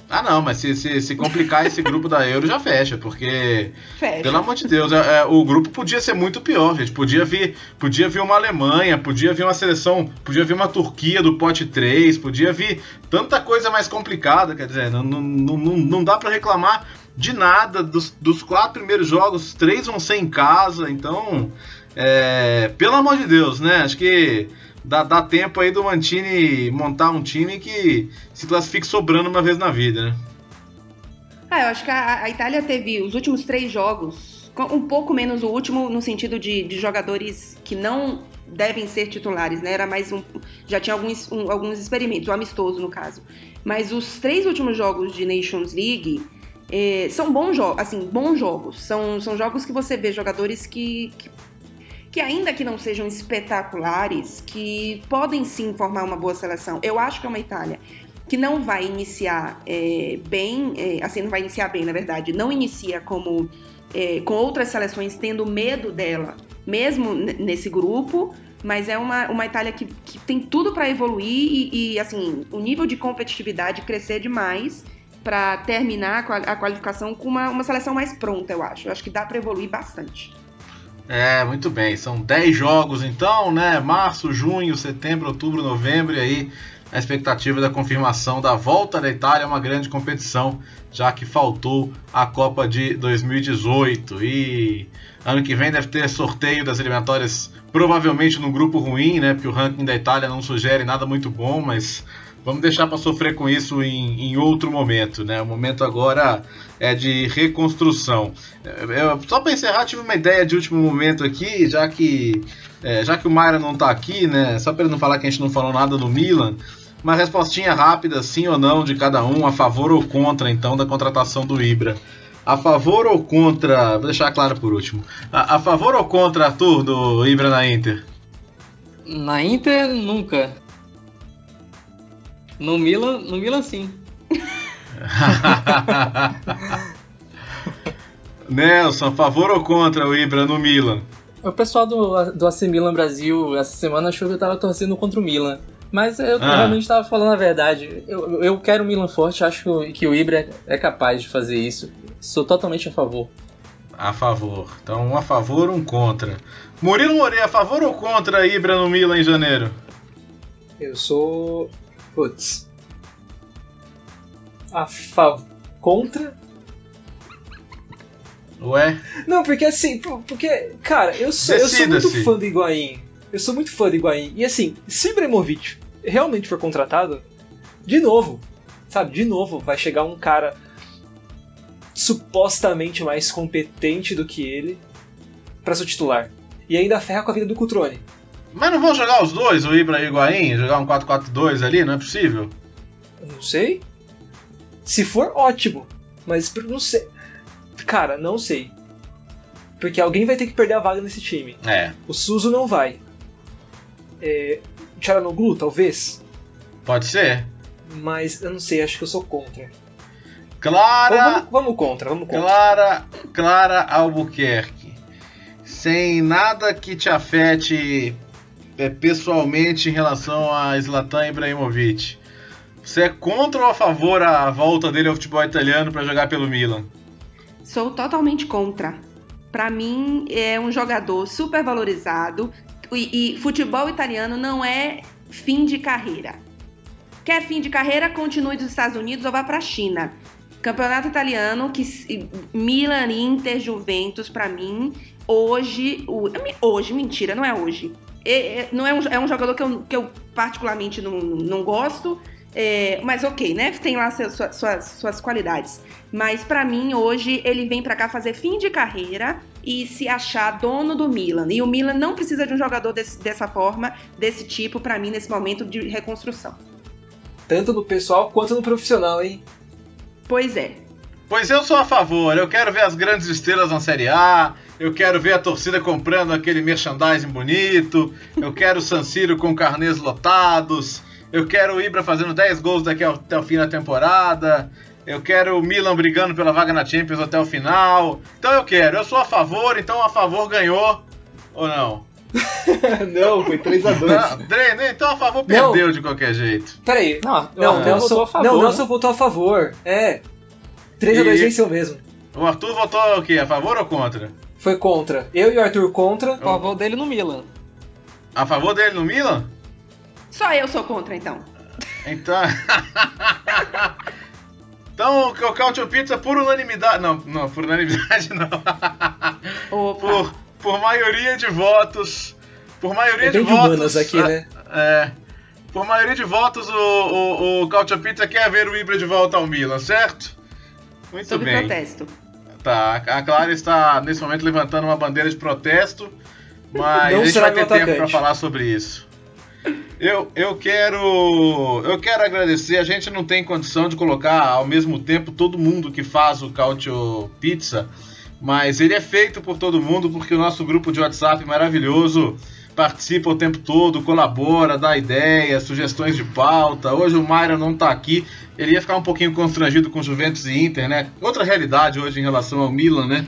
Ah, 0.09 0.23
não, 0.23 0.41
mas 0.41 0.57
se, 0.57 0.73
se, 0.73 1.01
se 1.01 1.15
complicar 1.15 1.65
esse 1.65 1.81
grupo 1.81 2.07
da 2.07 2.25
Euro 2.27 2.47
já 2.47 2.59
fecha, 2.59 2.97
porque. 2.97 3.71
Fecha. 3.99 4.23
Pelo 4.23 4.37
amor 4.37 4.55
de 4.55 4.65
Deus, 4.65 4.91
é, 4.93 5.19
é, 5.19 5.25
o 5.25 5.43
grupo 5.43 5.69
podia 5.69 5.99
ser 5.99 6.13
muito 6.13 6.39
pior, 6.39 6.77
gente. 6.77 6.93
Podia 6.93 7.25
vir, 7.25 7.55
podia 7.77 8.07
vir 8.07 8.21
uma 8.21 8.35
Alemanha, 8.35 8.97
podia 8.97 9.33
vir 9.33 9.43
uma 9.43 9.53
seleção, 9.53 10.09
podia 10.23 10.45
vir 10.45 10.53
uma 10.53 10.67
Turquia 10.69 11.21
do 11.21 11.37
pote 11.37 11.65
3, 11.65 12.17
podia 12.17 12.53
vir 12.53 12.81
tanta 13.09 13.41
coisa 13.41 13.69
mais 13.69 13.89
complicada, 13.89 14.55
quer 14.55 14.67
dizer, 14.67 14.89
não, 14.89 15.03
não, 15.03 15.21
não, 15.21 15.77
não 15.77 16.03
dá 16.03 16.15
para 16.17 16.29
reclamar 16.29 16.87
de 17.17 17.33
nada. 17.33 17.83
Dos, 17.83 18.15
dos 18.21 18.41
quatro 18.41 18.79
primeiros 18.79 19.09
jogos, 19.09 19.53
três 19.53 19.87
vão 19.87 19.99
ser 19.99 20.15
em 20.15 20.29
casa, 20.29 20.89
então. 20.89 21.51
É, 21.99 22.71
pelo 22.77 22.93
amor 22.93 23.17
de 23.17 23.25
Deus, 23.25 23.59
né? 23.59 23.77
Acho 23.77 23.97
que 23.97 24.47
dá, 24.87 25.03
dá 25.03 25.21
tempo 25.21 25.59
aí 25.59 25.69
do 25.69 25.83
Mantini 25.83 26.71
montar 26.71 27.11
um 27.11 27.21
time 27.21 27.59
que 27.59 28.09
se 28.33 28.47
classifique 28.47 28.87
sobrando 28.87 29.29
uma 29.29 29.41
vez 29.41 29.57
na 29.57 29.69
vida, 29.69 30.09
né? 30.09 30.15
Ah, 31.51 31.61
eu 31.63 31.67
acho 31.67 31.83
que 31.83 31.91
a, 31.91 32.23
a 32.23 32.29
Itália 32.29 32.61
teve 32.61 33.01
os 33.01 33.13
últimos 33.13 33.43
três 33.43 33.71
jogos, 33.71 34.51
um 34.71 34.87
pouco 34.87 35.13
menos 35.13 35.43
o 35.43 35.47
último 35.47 35.89
no 35.89 36.01
sentido 36.01 36.39
de, 36.39 36.63
de 36.63 36.79
jogadores 36.79 37.57
que 37.63 37.75
não 37.75 38.23
devem 38.47 38.87
ser 38.87 39.07
titulares, 39.07 39.61
né? 39.61 39.73
Era 39.73 39.85
mais 39.85 40.11
um. 40.11 40.23
Já 40.65 40.79
tinha 40.79 40.93
alguns, 40.93 41.29
um, 41.31 41.51
alguns 41.51 41.79
experimentos, 41.79 42.27
o 42.27 42.31
amistoso 42.31 42.79
no 42.79 42.89
caso. 42.89 43.21
Mas 43.63 43.91
os 43.91 44.19
três 44.19 44.45
últimos 44.45 44.77
jogos 44.77 45.13
de 45.13 45.25
Nations 45.25 45.73
League 45.73 46.21
eh, 46.71 47.07
são 47.11 47.31
bons 47.31 47.55
jogos, 47.55 47.81
assim, 47.81 47.99
bons 47.99 48.39
jogos. 48.39 48.81
São, 48.81 49.19
são 49.19 49.37
jogos 49.37 49.65
que 49.65 49.73
você 49.73 49.97
vê 49.97 50.11
jogadores 50.11 50.65
que, 50.65 51.11
que 51.17 51.29
que 52.17 52.21
ainda 52.21 52.51
que 52.51 52.63
não 52.63 52.79
sejam 52.79 53.05
espetaculares, 53.05 54.41
que 54.43 55.03
podem 55.07 55.45
sim 55.45 55.75
formar 55.75 56.03
uma 56.03 56.17
boa 56.17 56.33
seleção. 56.33 56.79
Eu 56.81 56.97
acho 56.97 57.21
que 57.21 57.27
é 57.27 57.29
uma 57.29 57.37
Itália 57.37 57.79
que 58.27 58.35
não 58.35 58.63
vai 58.63 58.85
iniciar 58.85 59.61
é, 59.67 60.17
bem, 60.27 60.73
é, 60.77 61.05
assim, 61.05 61.21
não 61.21 61.29
vai 61.29 61.41
iniciar 61.41 61.67
bem, 61.67 61.85
na 61.85 61.93
verdade, 61.93 62.33
não 62.33 62.51
inicia 62.51 62.99
como 62.99 63.47
é, 63.93 64.19
com 64.21 64.33
outras 64.33 64.69
seleções 64.69 65.15
tendo 65.15 65.45
medo 65.45 65.91
dela, 65.91 66.35
mesmo 66.65 67.13
nesse 67.13 67.69
grupo, 67.69 68.33
mas 68.63 68.89
é 68.89 68.97
uma, 68.97 69.29
uma 69.29 69.45
Itália 69.45 69.71
que, 69.71 69.85
que 69.85 70.17
tem 70.17 70.39
tudo 70.39 70.73
para 70.73 70.89
evoluir 70.89 71.27
e, 71.27 71.93
e, 71.93 71.99
assim, 71.99 72.47
o 72.51 72.59
nível 72.59 72.87
de 72.87 72.97
competitividade 72.97 73.83
crescer 73.83 74.19
demais 74.19 74.83
para 75.23 75.57
terminar 75.57 76.25
a 76.31 76.55
qualificação 76.55 77.13
com 77.13 77.27
uma, 77.27 77.51
uma 77.51 77.63
seleção 77.63 77.93
mais 77.93 78.11
pronta, 78.17 78.53
eu 78.53 78.63
acho. 78.63 78.87
Eu 78.87 78.91
acho 78.91 79.03
que 79.03 79.11
dá 79.11 79.23
para 79.23 79.37
evoluir 79.37 79.69
bastante. 79.69 80.33
É, 81.07 81.43
muito 81.45 81.69
bem. 81.69 81.95
São 81.95 82.19
10 82.19 82.55
jogos 82.55 83.03
então, 83.03 83.51
né? 83.51 83.79
Março, 83.79 84.33
junho, 84.33 84.75
setembro, 84.75 85.27
outubro, 85.27 85.63
novembro 85.63 86.15
e 86.15 86.19
aí 86.19 86.51
a 86.91 86.99
expectativa 86.99 87.59
da 87.59 87.69
confirmação 87.69 88.39
da 88.39 88.55
volta 88.55 88.99
da 89.01 89.09
Itália 89.09 89.43
é 89.43 89.45
uma 89.45 89.59
grande 89.59 89.89
competição, 89.89 90.59
já 90.91 91.11
que 91.11 91.25
faltou 91.25 91.91
a 92.13 92.25
Copa 92.25 92.67
de 92.67 92.93
2018 92.95 94.23
e 94.23 94.89
ano 95.25 95.43
que 95.43 95.53
vem 95.55 95.71
deve 95.71 95.87
ter 95.87 96.07
sorteio 96.09 96.63
das 96.63 96.79
eliminatórias, 96.79 97.51
provavelmente 97.71 98.39
num 98.39 98.51
grupo 98.51 98.79
ruim, 98.79 99.19
né? 99.19 99.33
Porque 99.33 99.47
o 99.47 99.51
ranking 99.51 99.83
da 99.83 99.95
Itália 99.95 100.29
não 100.29 100.41
sugere 100.41 100.85
nada 100.85 101.05
muito 101.05 101.29
bom, 101.29 101.61
mas 101.61 102.05
vamos 102.45 102.61
deixar 102.61 102.87
para 102.87 102.97
sofrer 102.97 103.35
com 103.35 103.49
isso 103.49 103.83
em, 103.83 104.31
em, 104.31 104.37
outro 104.37 104.71
momento, 104.71 105.25
né? 105.25 105.41
O 105.41 105.45
momento 105.45 105.83
agora 105.83 106.43
é 106.79 106.93
de 106.93 107.27
reconstrução. 107.27 108.33
Eu, 108.63 109.19
só 109.27 109.39
para 109.39 109.51
encerrar, 109.51 109.85
tive 109.85 110.01
uma 110.01 110.15
ideia 110.15 110.45
de 110.45 110.55
último 110.55 110.81
momento 110.81 111.23
aqui, 111.23 111.67
já 111.67 111.87
que 111.87 112.41
é, 112.83 113.03
já 113.03 113.17
que 113.17 113.27
o 113.27 113.31
Mayra 113.31 113.57
não 113.57 113.73
está 113.73 113.89
aqui, 113.89 114.27
né? 114.27 114.59
Só 114.59 114.71
para 114.71 114.83
ele 114.83 114.91
não 114.91 114.99
falar 114.99 115.17
que 115.19 115.27
a 115.27 115.29
gente 115.29 115.41
não 115.41 115.49
falou 115.49 115.73
nada 115.73 115.97
do 115.97 116.07
Milan. 116.07 116.55
Uma 117.03 117.15
respostinha 117.15 117.73
rápida, 117.73 118.21
sim 118.21 118.47
ou 118.47 118.57
não, 118.57 118.83
de 118.83 118.95
cada 118.95 119.23
um, 119.23 119.45
a 119.45 119.51
favor 119.51 119.91
ou 119.91 120.03
contra, 120.03 120.49
então, 120.49 120.75
da 120.75 120.85
contratação 120.85 121.45
do 121.45 121.61
Ibra. 121.61 121.97
A 122.45 122.57
favor 122.57 123.05
ou 123.05 123.23
contra. 123.23 123.97
Vou 123.97 124.05
deixar 124.05 124.31
claro 124.31 124.59
por 124.59 124.73
último. 124.73 125.03
A, 125.31 125.55
a 125.55 125.59
favor 125.59 125.95
ou 125.95 126.05
contra, 126.05 126.45
Arthur, 126.45 126.83
do 126.83 127.25
Ibra 127.25 127.49
na 127.49 127.67
Inter? 127.67 128.05
Na 129.05 129.43
Inter, 129.43 129.87
nunca. 129.89 130.55
No 132.59 132.77
Milan, 132.77 133.19
no 133.19 133.37
Milan 133.37 133.61
sim. 133.61 133.89
Nelson, 138.49 139.07
a 139.07 139.11
favor 139.11 139.51
ou 139.51 139.61
contra 139.63 140.07
o 140.07 140.15
Ibra 140.15 140.45
no 140.45 140.57
Milan? 140.57 141.01
O 141.43 141.51
pessoal 141.51 141.85
do, 141.85 142.31
do 142.31 142.47
AC 142.47 142.63
Milan 142.63 142.93
Brasil 142.93 143.57
essa 143.57 143.75
semana 143.75 144.09
achou 144.09 144.27
que 144.27 144.33
eu 144.33 144.39
tava 144.39 144.57
torcendo 144.57 144.97
contra 144.97 145.19
o 145.19 145.23
Milan. 145.23 145.59
Mas 145.91 146.19
eu 146.19 146.37
ah. 146.41 146.57
realmente 146.57 146.87
tava 146.87 147.07
falando 147.07 147.33
a 147.33 147.37
verdade. 147.37 148.03
Eu, 148.07 148.43
eu 148.43 148.59
quero 148.59 148.83
o 148.83 148.87
Milan 148.87 149.07
forte, 149.07 149.43
acho 149.43 149.91
que 149.93 150.07
o 150.07 150.13
Ibra 150.13 150.49
é 150.65 150.77
capaz 150.77 151.21
de 151.21 151.29
fazer 151.29 151.55
isso. 151.55 151.91
Sou 152.19 152.43
totalmente 152.43 152.89
a 152.89 152.91
favor. 152.91 153.29
A 153.97 154.13
favor. 154.13 154.69
Então, 154.83 155.07
um 155.07 155.17
a 155.17 155.21
favor, 155.21 155.69
um 155.69 155.83
contra. 155.83 156.37
Murilo 156.81 157.15
Moreira, 157.15 157.45
a 157.45 157.47
favor 157.47 157.81
ou 157.83 157.93
contra 157.93 158.39
a 158.39 158.47
Ibra 158.47 158.77
no 158.77 158.89
Milan 158.89 159.19
em 159.19 159.23
janeiro? 159.23 159.71
Eu 160.79 160.95
sou 160.95 161.69
Putz. 162.13 162.66
A 164.77 164.85
favor. 164.85 165.43
Contra? 165.81 166.37
Ué? 168.61 169.01
Não, 169.25 169.41
porque 169.41 169.65
assim, 169.65 169.97
porque, 169.97 170.73
cara, 170.83 171.17
eu 171.17 171.31
sou, 171.31 171.55
eu 171.55 171.67
sou 171.67 171.87
muito 171.87 172.23
fã 172.23 172.37
do 172.37 172.45
Higuaín. 172.45 172.99
Eu 173.33 173.39
sou 173.39 173.55
muito 173.55 173.71
fã 173.71 173.89
do 173.89 173.95
Higuaín. 173.95 174.33
E 174.35 174.45
assim, 174.45 174.75
se 174.87 175.09
Ibrahimovic 175.09 175.77
realmente 176.03 176.47
for 176.47 176.59
contratado, 176.59 177.23
de 177.87 177.99
novo, 177.99 178.39
sabe, 178.87 179.13
de 179.13 179.25
novo, 179.25 179.57
vai 179.57 179.79
chegar 179.79 180.03
um 180.03 180.15
cara 180.15 180.55
supostamente 181.95 183.03
mais 183.03 183.31
competente 183.31 184.13
do 184.13 184.25
que 184.25 184.43
ele 184.43 184.77
para 185.63 185.73
ser 185.73 185.87
titular. 185.87 186.29
E 186.69 186.77
ainda 186.77 186.99
ferra 186.99 187.23
com 187.23 187.31
a 187.31 187.33
vida 187.33 187.47
do 187.47 187.55
Cutrone. 187.55 187.99
Mas 188.53 188.71
não 188.71 188.79
vão 188.79 188.93
jogar 188.93 189.23
os 189.23 189.33
dois, 189.33 189.65
o 189.65 189.73
Ibra 189.73 189.99
e 189.99 190.05
o 190.05 190.09
Higuaín? 190.09 190.55
Jogar 190.55 190.77
um 190.77 190.85
4-4-2 190.85 191.65
ali? 191.65 191.83
Não 191.83 191.95
é 191.95 191.97
possível? 191.97 192.47
Não 193.19 193.41
sei. 193.41 193.81
Se 194.87 195.03
for, 195.03 195.33
ótimo. 195.35 195.85
Mas 196.25 196.53
não 196.55 196.79
sei. 196.79 197.07
Cara, 197.85 198.17
não 198.17 198.37
sei. 198.37 198.71
Porque 199.81 199.99
alguém 199.99 200.25
vai 200.25 200.37
ter 200.37 200.47
que 200.47 200.53
perder 200.53 200.75
a 200.75 200.79
vaga 200.79 201.01
nesse 201.01 201.19
time. 201.19 201.57
É. 201.67 201.91
O 202.07 202.13
Suzu 202.13 202.49
não 202.49 202.65
vai. 202.65 202.99
É, 204.21 204.59
Charanoglu, 204.99 205.57
talvez? 205.57 206.23
Pode 206.85 207.05
ser. 207.05 207.45
Mas 207.95 208.41
eu 208.41 208.49
não 208.49 208.59
sei, 208.61 208.81
acho 208.81 208.97
que 208.97 209.03
eu 209.03 209.07
sou 209.07 209.23
contra. 209.23 209.69
Clara. 210.59 211.31
Vamos, 211.31 211.51
vamos 211.51 211.75
contra, 211.75 212.09
vamos 212.09 212.27
contra. 212.27 212.41
Clara, 212.41 213.05
Clara 213.33 213.81
Albuquerque. 213.83 214.95
Sem 215.65 216.21
nada 216.21 216.73
que 216.73 216.95
te 216.95 217.09
afete 217.09 218.15
é, 218.77 218.89
pessoalmente 218.89 219.89
em 219.89 219.91
relação 219.91 220.51
a 220.51 220.79
Zlatan 220.79 221.27
Ibrahimovic. 221.27 222.17
Você 222.87 223.01
é 223.01 223.09
contra 223.09 223.61
ou 223.61 223.69
a 223.69 223.73
favor 223.73 224.23
a 224.23 224.49
volta 224.49 224.89
dele 224.89 225.09
ao 225.09 225.15
futebol 225.15 225.43
italiano 225.43 225.91
para 225.91 226.05
jogar 226.05 226.29
pelo 226.29 226.47
Milan? 226.47 226.85
Sou 227.61 227.91
totalmente 227.91 228.45
contra. 228.45 228.95
Para 229.51 229.69
mim 229.69 230.25
é 230.29 230.57
um 230.57 230.71
jogador 230.71 231.27
super 231.27 231.61
valorizado 231.61 232.49
e, 232.89 233.33
e 233.33 233.37
futebol 233.39 233.89
italiano 233.89 234.37
não 234.37 234.63
é 234.63 235.01
fim 235.29 235.65
de 235.65 235.79
carreira. 235.79 236.35
Quer 237.25 237.41
fim 237.41 237.59
de 237.59 237.69
carreira? 237.69 238.09
Continue 238.09 238.55
dos 238.55 238.67
Estados 238.67 238.95
Unidos 238.95 239.25
ou 239.25 239.33
vá 239.33 239.43
para 239.43 239.57
a 239.57 239.61
China. 239.61 240.13
Campeonato 240.61 241.09
italiano, 241.09 241.69
que 241.71 242.29
Milan, 242.53 243.11
Inter, 243.11 243.59
Juventus, 243.59 244.29
para 244.29 244.47
mim, 244.47 244.93
hoje, 245.27 246.05
hoje, 246.61 246.93
mentira, 246.93 247.35
não 247.35 247.43
é 247.43 247.53
hoje. 247.53 247.91
É, 248.23 248.59
é, 248.59 248.69
não 248.71 248.87
é, 248.87 248.93
um, 248.93 248.99
é 249.09 249.19
um 249.19 249.27
jogador 249.27 249.53
que 249.55 249.63
eu, 249.63 249.81
que 249.81 249.95
eu 249.95 250.09
particularmente 250.33 251.01
não, 251.01 251.19
não 251.19 251.63
gosto, 251.63 252.17
é, 252.55 252.99
mas 253.03 253.23
ok, 253.23 253.53
né? 253.53 253.71
Tem 253.71 253.95
lá 253.95 254.09
suas, 254.11 254.55
suas, 254.55 254.85
suas 254.85 255.21
qualidades. 255.21 255.81
Mas 256.11 256.43
para 256.43 256.63
mim, 256.63 256.93
hoje, 256.93 257.41
ele 257.43 257.67
vem 257.67 257.83
para 257.83 257.95
cá 257.95 258.09
fazer 258.09 258.33
fim 258.33 258.57
de 258.57 258.69
carreira 258.69 259.39
e 259.63 259.85
se 259.85 260.07
achar 260.07 260.51
dono 260.59 260.95
do 260.95 261.09
Milan. 261.09 261.47
E 261.51 261.61
o 261.61 261.67
Milan 261.67 261.93
não 261.93 262.15
precisa 262.15 262.47
de 262.47 262.53
um 262.53 262.57
jogador 262.57 262.93
desse, 262.93 263.19
dessa 263.19 263.47
forma, 263.47 263.93
desse 264.17 264.45
tipo, 264.45 264.79
para 264.79 264.97
mim, 264.97 265.11
nesse 265.11 265.29
momento 265.29 265.65
de 265.65 265.87
reconstrução. 265.87 266.55
Tanto 267.47 267.73
no 267.73 267.83
pessoal 267.83 268.31
quanto 268.31 268.55
no 268.55 268.61
profissional, 268.61 269.21
hein? 269.21 269.43
Pois 270.27 270.55
é. 270.57 270.87
Pois 271.29 271.49
eu 271.49 271.63
sou 271.63 271.75
a 271.75 271.83
favor. 271.83 272.37
Eu 272.37 272.47
quero 272.47 272.71
ver 272.71 272.81
as 272.81 272.95
grandes 272.95 273.27
estrelas 273.27 273.69
na 273.69 273.79
Série 273.79 274.07
A. 274.07 274.55
eu 274.79 274.93
quero 274.93 275.19
ver 275.19 275.33
a 275.33 275.39
torcida 275.39 275.81
comprando 275.81 276.31
aquele 276.31 276.61
merchandising 276.61 277.27
bonito, 277.27 278.13
eu 278.35 278.53
quero 278.53 278.79
o 278.79 278.81
San 278.81 279.03
Siro 279.03 279.35
com 279.35 279.55
carnês 279.55 279.97
lotados, 279.97 281.01
eu 281.31 281.45
quero 281.47 281.75
o 281.75 281.81
Ibra 281.81 282.03
fazendo 282.03 282.33
10 282.33 282.61
gols 282.61 282.83
daqui 282.83 283.03
até 283.03 283.37
o 283.37 283.43
fim 283.43 283.57
da 283.57 283.67
temporada, 283.67 284.69
eu 285.05 285.21
quero 285.21 285.57
o 285.57 285.61
Milan 285.61 285.95
brigando 285.95 286.35
pela 286.35 286.51
vaga 286.51 286.73
na 286.73 286.85
Champions 286.85 287.19
até 287.19 287.39
o 287.39 287.45
final. 287.45 288.19
Então 288.37 288.51
eu 288.51 288.63
quero, 288.63 288.97
eu 288.97 289.03
sou 289.03 289.17
a 289.17 289.25
favor, 289.25 289.77
então 289.77 290.03
a 290.03 290.09
favor 290.09 290.47
ganhou 290.49 291.01
ou 291.53 291.67
não? 291.67 292.05
não, 293.13 293.43
foi 293.45 293.57
3x2. 293.57 294.91
Então 294.91 295.11
a 295.11 295.17
favor 295.17 295.45
perdeu 295.45 295.87
não. 295.87 295.93
de 295.93 296.01
qualquer 296.01 296.33
jeito. 296.33 296.77
Peraí. 296.83 297.21
Não, 297.23 297.49
não, 297.55 297.79
Nelson, 297.83 298.21
a 298.21 298.27
favor, 298.27 298.45
não, 298.45 298.61
Nelson 298.61 298.81
né? 298.81 298.87
votou 298.87 299.09
a 299.09 299.13
favor. 299.13 299.73
É. 299.85 300.21
3x2 300.99 301.25
e... 301.25 301.37
venceu 301.37 301.69
mesmo. 301.69 301.97
O 302.35 302.45
Arthur 302.45 302.75
votou 302.75 303.17
o 303.17 303.23
quê? 303.23 303.39
A 303.39 303.45
favor 303.45 303.77
ou 303.77 303.85
contra? 303.85 304.29
Foi 304.59 304.75
contra. 304.75 305.29
Eu 305.33 305.53
e 305.53 305.57
o 305.57 305.61
Arthur 305.61 305.91
contra. 305.91 306.33
A 306.33 306.37
favor 306.37 306.75
dele 306.75 306.95
no 306.95 307.05
Milan. 307.05 307.43
A 308.35 308.45
favor 308.45 308.73
dele 308.73 308.93
no 308.93 309.05
Milan? 309.05 309.45
Só 310.37 310.53
eu 310.53 310.67
sou 310.67 310.83
contra, 310.83 311.15
então. 311.15 311.43
Então. 312.05 312.43
então, 314.93 315.29
o 315.29 315.55
Couch 315.55 315.83
Pizza 315.87 316.15
por 316.15 316.37
unanimidade. 316.37 317.01
Não, 317.01 317.15
não, 317.25 317.49
por 317.49 317.65
unanimidade 317.65 318.29
não. 318.35 318.47
Opa. 319.71 319.99
Por, 319.99 320.33
por 320.59 320.79
maioria 320.79 321.37
de 321.37 321.47
votos. 321.47 322.35
Por 322.79 322.93
maioria 322.93 323.29
é 323.29 323.31
de, 323.31 323.39
de 323.39 323.43
votos. 323.43 323.97
aqui, 323.97 324.21
né? 324.21 324.45
É. 324.71 325.11
Por 325.73 325.87
maioria 325.87 326.13
de 326.13 326.23
votos, 326.23 326.69
o, 326.69 326.73
o, 326.73 327.63
o 327.63 327.69
Couch 327.69 327.97
Pizza 327.97 328.27
quer 328.27 328.47
ver 328.51 328.67
o 328.67 328.75
Ibra 328.75 328.95
de 328.95 329.05
volta 329.05 329.37
ao 329.37 329.47
Milan, 329.47 329.79
certo? 329.79 330.37
Muito 331.11 331.27
Sob 331.27 331.43
bem. 331.43 331.59
protesto. 331.59 332.05
Tá, 332.63 332.97
a 332.97 333.23
Clara 333.23 333.51
está 333.51 334.01
nesse 334.01 334.21
momento 334.21 334.43
levantando 334.43 334.85
uma 334.85 334.97
bandeira 334.97 335.29
de 335.29 335.35
protesto, 335.35 336.11
mas 336.71 337.13
Não 337.13 337.21
a 337.21 337.25
gente 337.25 337.39
vai 337.39 337.51
ter 337.51 337.61
atacante. 337.61 337.85
tempo 337.85 337.97
para 337.97 338.07
falar 338.07 338.35
sobre 338.35 338.65
isso. 338.65 339.06
Eu, 339.99 340.31
eu 340.35 340.55
quero 340.55 341.81
eu 341.83 341.99
quero 341.99 342.23
agradecer. 342.23 342.77
A 342.77 342.83
gente 342.83 343.09
não 343.09 343.23
tem 343.23 343.43
condição 343.43 343.89
de 343.89 343.95
colocar 343.95 344.47
ao 344.47 344.65
mesmo 344.65 344.99
tempo 344.99 345.31
todo 345.31 345.57
mundo 345.57 345.91
que 345.91 346.03
faz 346.03 346.41
o 346.41 346.51
Cautio 346.51 347.31
Pizza, 347.39 347.89
mas 348.39 348.79
ele 348.79 348.93
é 348.93 349.01
feito 349.01 349.41
por 349.41 349.57
todo 349.57 349.81
mundo 349.81 350.09
porque 350.09 350.35
o 350.35 350.37
nosso 350.37 350.63
grupo 350.63 350.91
de 350.91 350.99
WhatsApp 350.99 351.43
maravilhoso 351.45 352.37
participa 352.75 353.31
o 353.31 353.35
tempo 353.35 353.57
todo, 353.57 354.03
colabora, 354.03 354.77
dá 354.77 354.95
ideias, 354.95 355.63
sugestões 355.63 356.15
de 356.15 356.23
pauta. 356.23 356.93
Hoje 356.93 357.15
o 357.15 357.27
Mário 357.27 357.57
não 357.57 357.71
está 357.71 357.89
aqui, 357.89 358.23
ele 358.55 358.73
ia 358.73 358.81
ficar 358.81 358.95
um 358.95 359.01
pouquinho 359.01 359.33
constrangido 359.33 359.89
com 359.89 360.03
Juventus 360.03 360.45
e 360.45 360.65
Inter, 360.65 360.87
né? 360.87 361.07
Outra 361.19 361.43
realidade 361.43 361.99
hoje 361.99 362.19
em 362.19 362.23
relação 362.23 362.59
ao 362.59 362.71
Milan, 362.71 363.07
né? 363.07 363.25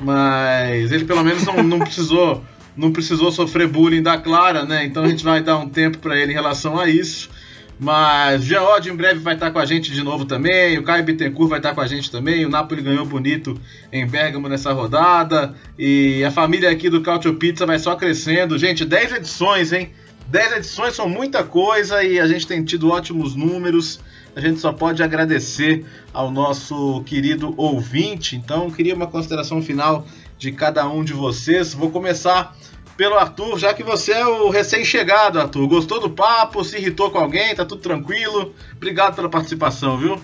Mas 0.00 0.92
ele 0.92 1.04
pelo 1.04 1.24
menos 1.24 1.44
não, 1.44 1.64
não 1.64 1.80
precisou 1.80 2.44
não 2.76 2.92
precisou 2.92 3.32
sofrer 3.32 3.66
bullying 3.66 4.02
da 4.02 4.18
Clara, 4.18 4.64
né? 4.64 4.84
Então 4.84 5.04
a 5.04 5.08
gente 5.08 5.24
vai 5.24 5.42
dar 5.42 5.56
um 5.56 5.68
tempo 5.68 5.98
para 5.98 6.16
ele 6.16 6.32
em 6.32 6.34
relação 6.34 6.78
a 6.78 6.88
isso. 6.88 7.30
Mas 7.78 8.42
Geode 8.42 8.88
em 8.88 8.96
breve 8.96 9.20
vai 9.20 9.34
estar 9.34 9.50
com 9.50 9.58
a 9.58 9.66
gente 9.66 9.92
de 9.92 10.02
novo 10.02 10.24
também. 10.24 10.78
O 10.78 10.82
Caio 10.82 11.04
Bittencourt 11.04 11.50
vai 11.50 11.58
estar 11.58 11.74
com 11.74 11.80
a 11.80 11.86
gente 11.86 12.10
também. 12.10 12.46
O 12.46 12.48
Napoli 12.48 12.80
ganhou 12.80 13.04
bonito 13.04 13.58
em 13.92 14.06
Bergamo 14.06 14.48
nessa 14.48 14.72
rodada. 14.72 15.54
E 15.78 16.24
a 16.24 16.30
família 16.30 16.70
aqui 16.70 16.88
do 16.88 17.02
Cautio 17.02 17.34
Pizza 17.34 17.66
vai 17.66 17.78
só 17.78 17.94
crescendo. 17.94 18.58
Gente, 18.58 18.84
10 18.84 19.12
edições, 19.12 19.72
hein? 19.72 19.90
10 20.28 20.52
edições 20.52 20.94
são 20.94 21.08
muita 21.08 21.44
coisa 21.44 22.02
e 22.02 22.18
a 22.18 22.26
gente 22.26 22.46
tem 22.46 22.64
tido 22.64 22.90
ótimos 22.90 23.34
números. 23.34 24.00
A 24.34 24.40
gente 24.40 24.58
só 24.58 24.72
pode 24.72 25.02
agradecer 25.02 25.84
ao 26.12 26.30
nosso 26.30 27.02
querido 27.04 27.54
ouvinte. 27.58 28.36
Então, 28.36 28.70
queria 28.70 28.94
uma 28.94 29.06
consideração 29.06 29.62
final 29.62 30.06
de 30.38 30.50
cada 30.50 30.88
um 30.88 31.04
de 31.04 31.12
vocês. 31.12 31.74
Vou 31.74 31.90
começar 31.90 32.56
pelo 32.96 33.16
Arthur, 33.16 33.58
já 33.58 33.74
que 33.74 33.82
você 33.82 34.12
é 34.12 34.26
o 34.26 34.48
recém-chegado, 34.48 35.38
Arthur. 35.38 35.68
Gostou 35.68 36.00
do 36.00 36.10
papo? 36.10 36.64
Se 36.64 36.76
irritou 36.76 37.10
com 37.10 37.18
alguém? 37.18 37.54
Tá 37.54 37.64
tudo 37.64 37.80
tranquilo? 37.80 38.54
Obrigado 38.74 39.14
pela 39.14 39.28
participação, 39.28 39.98
viu? 39.98 40.18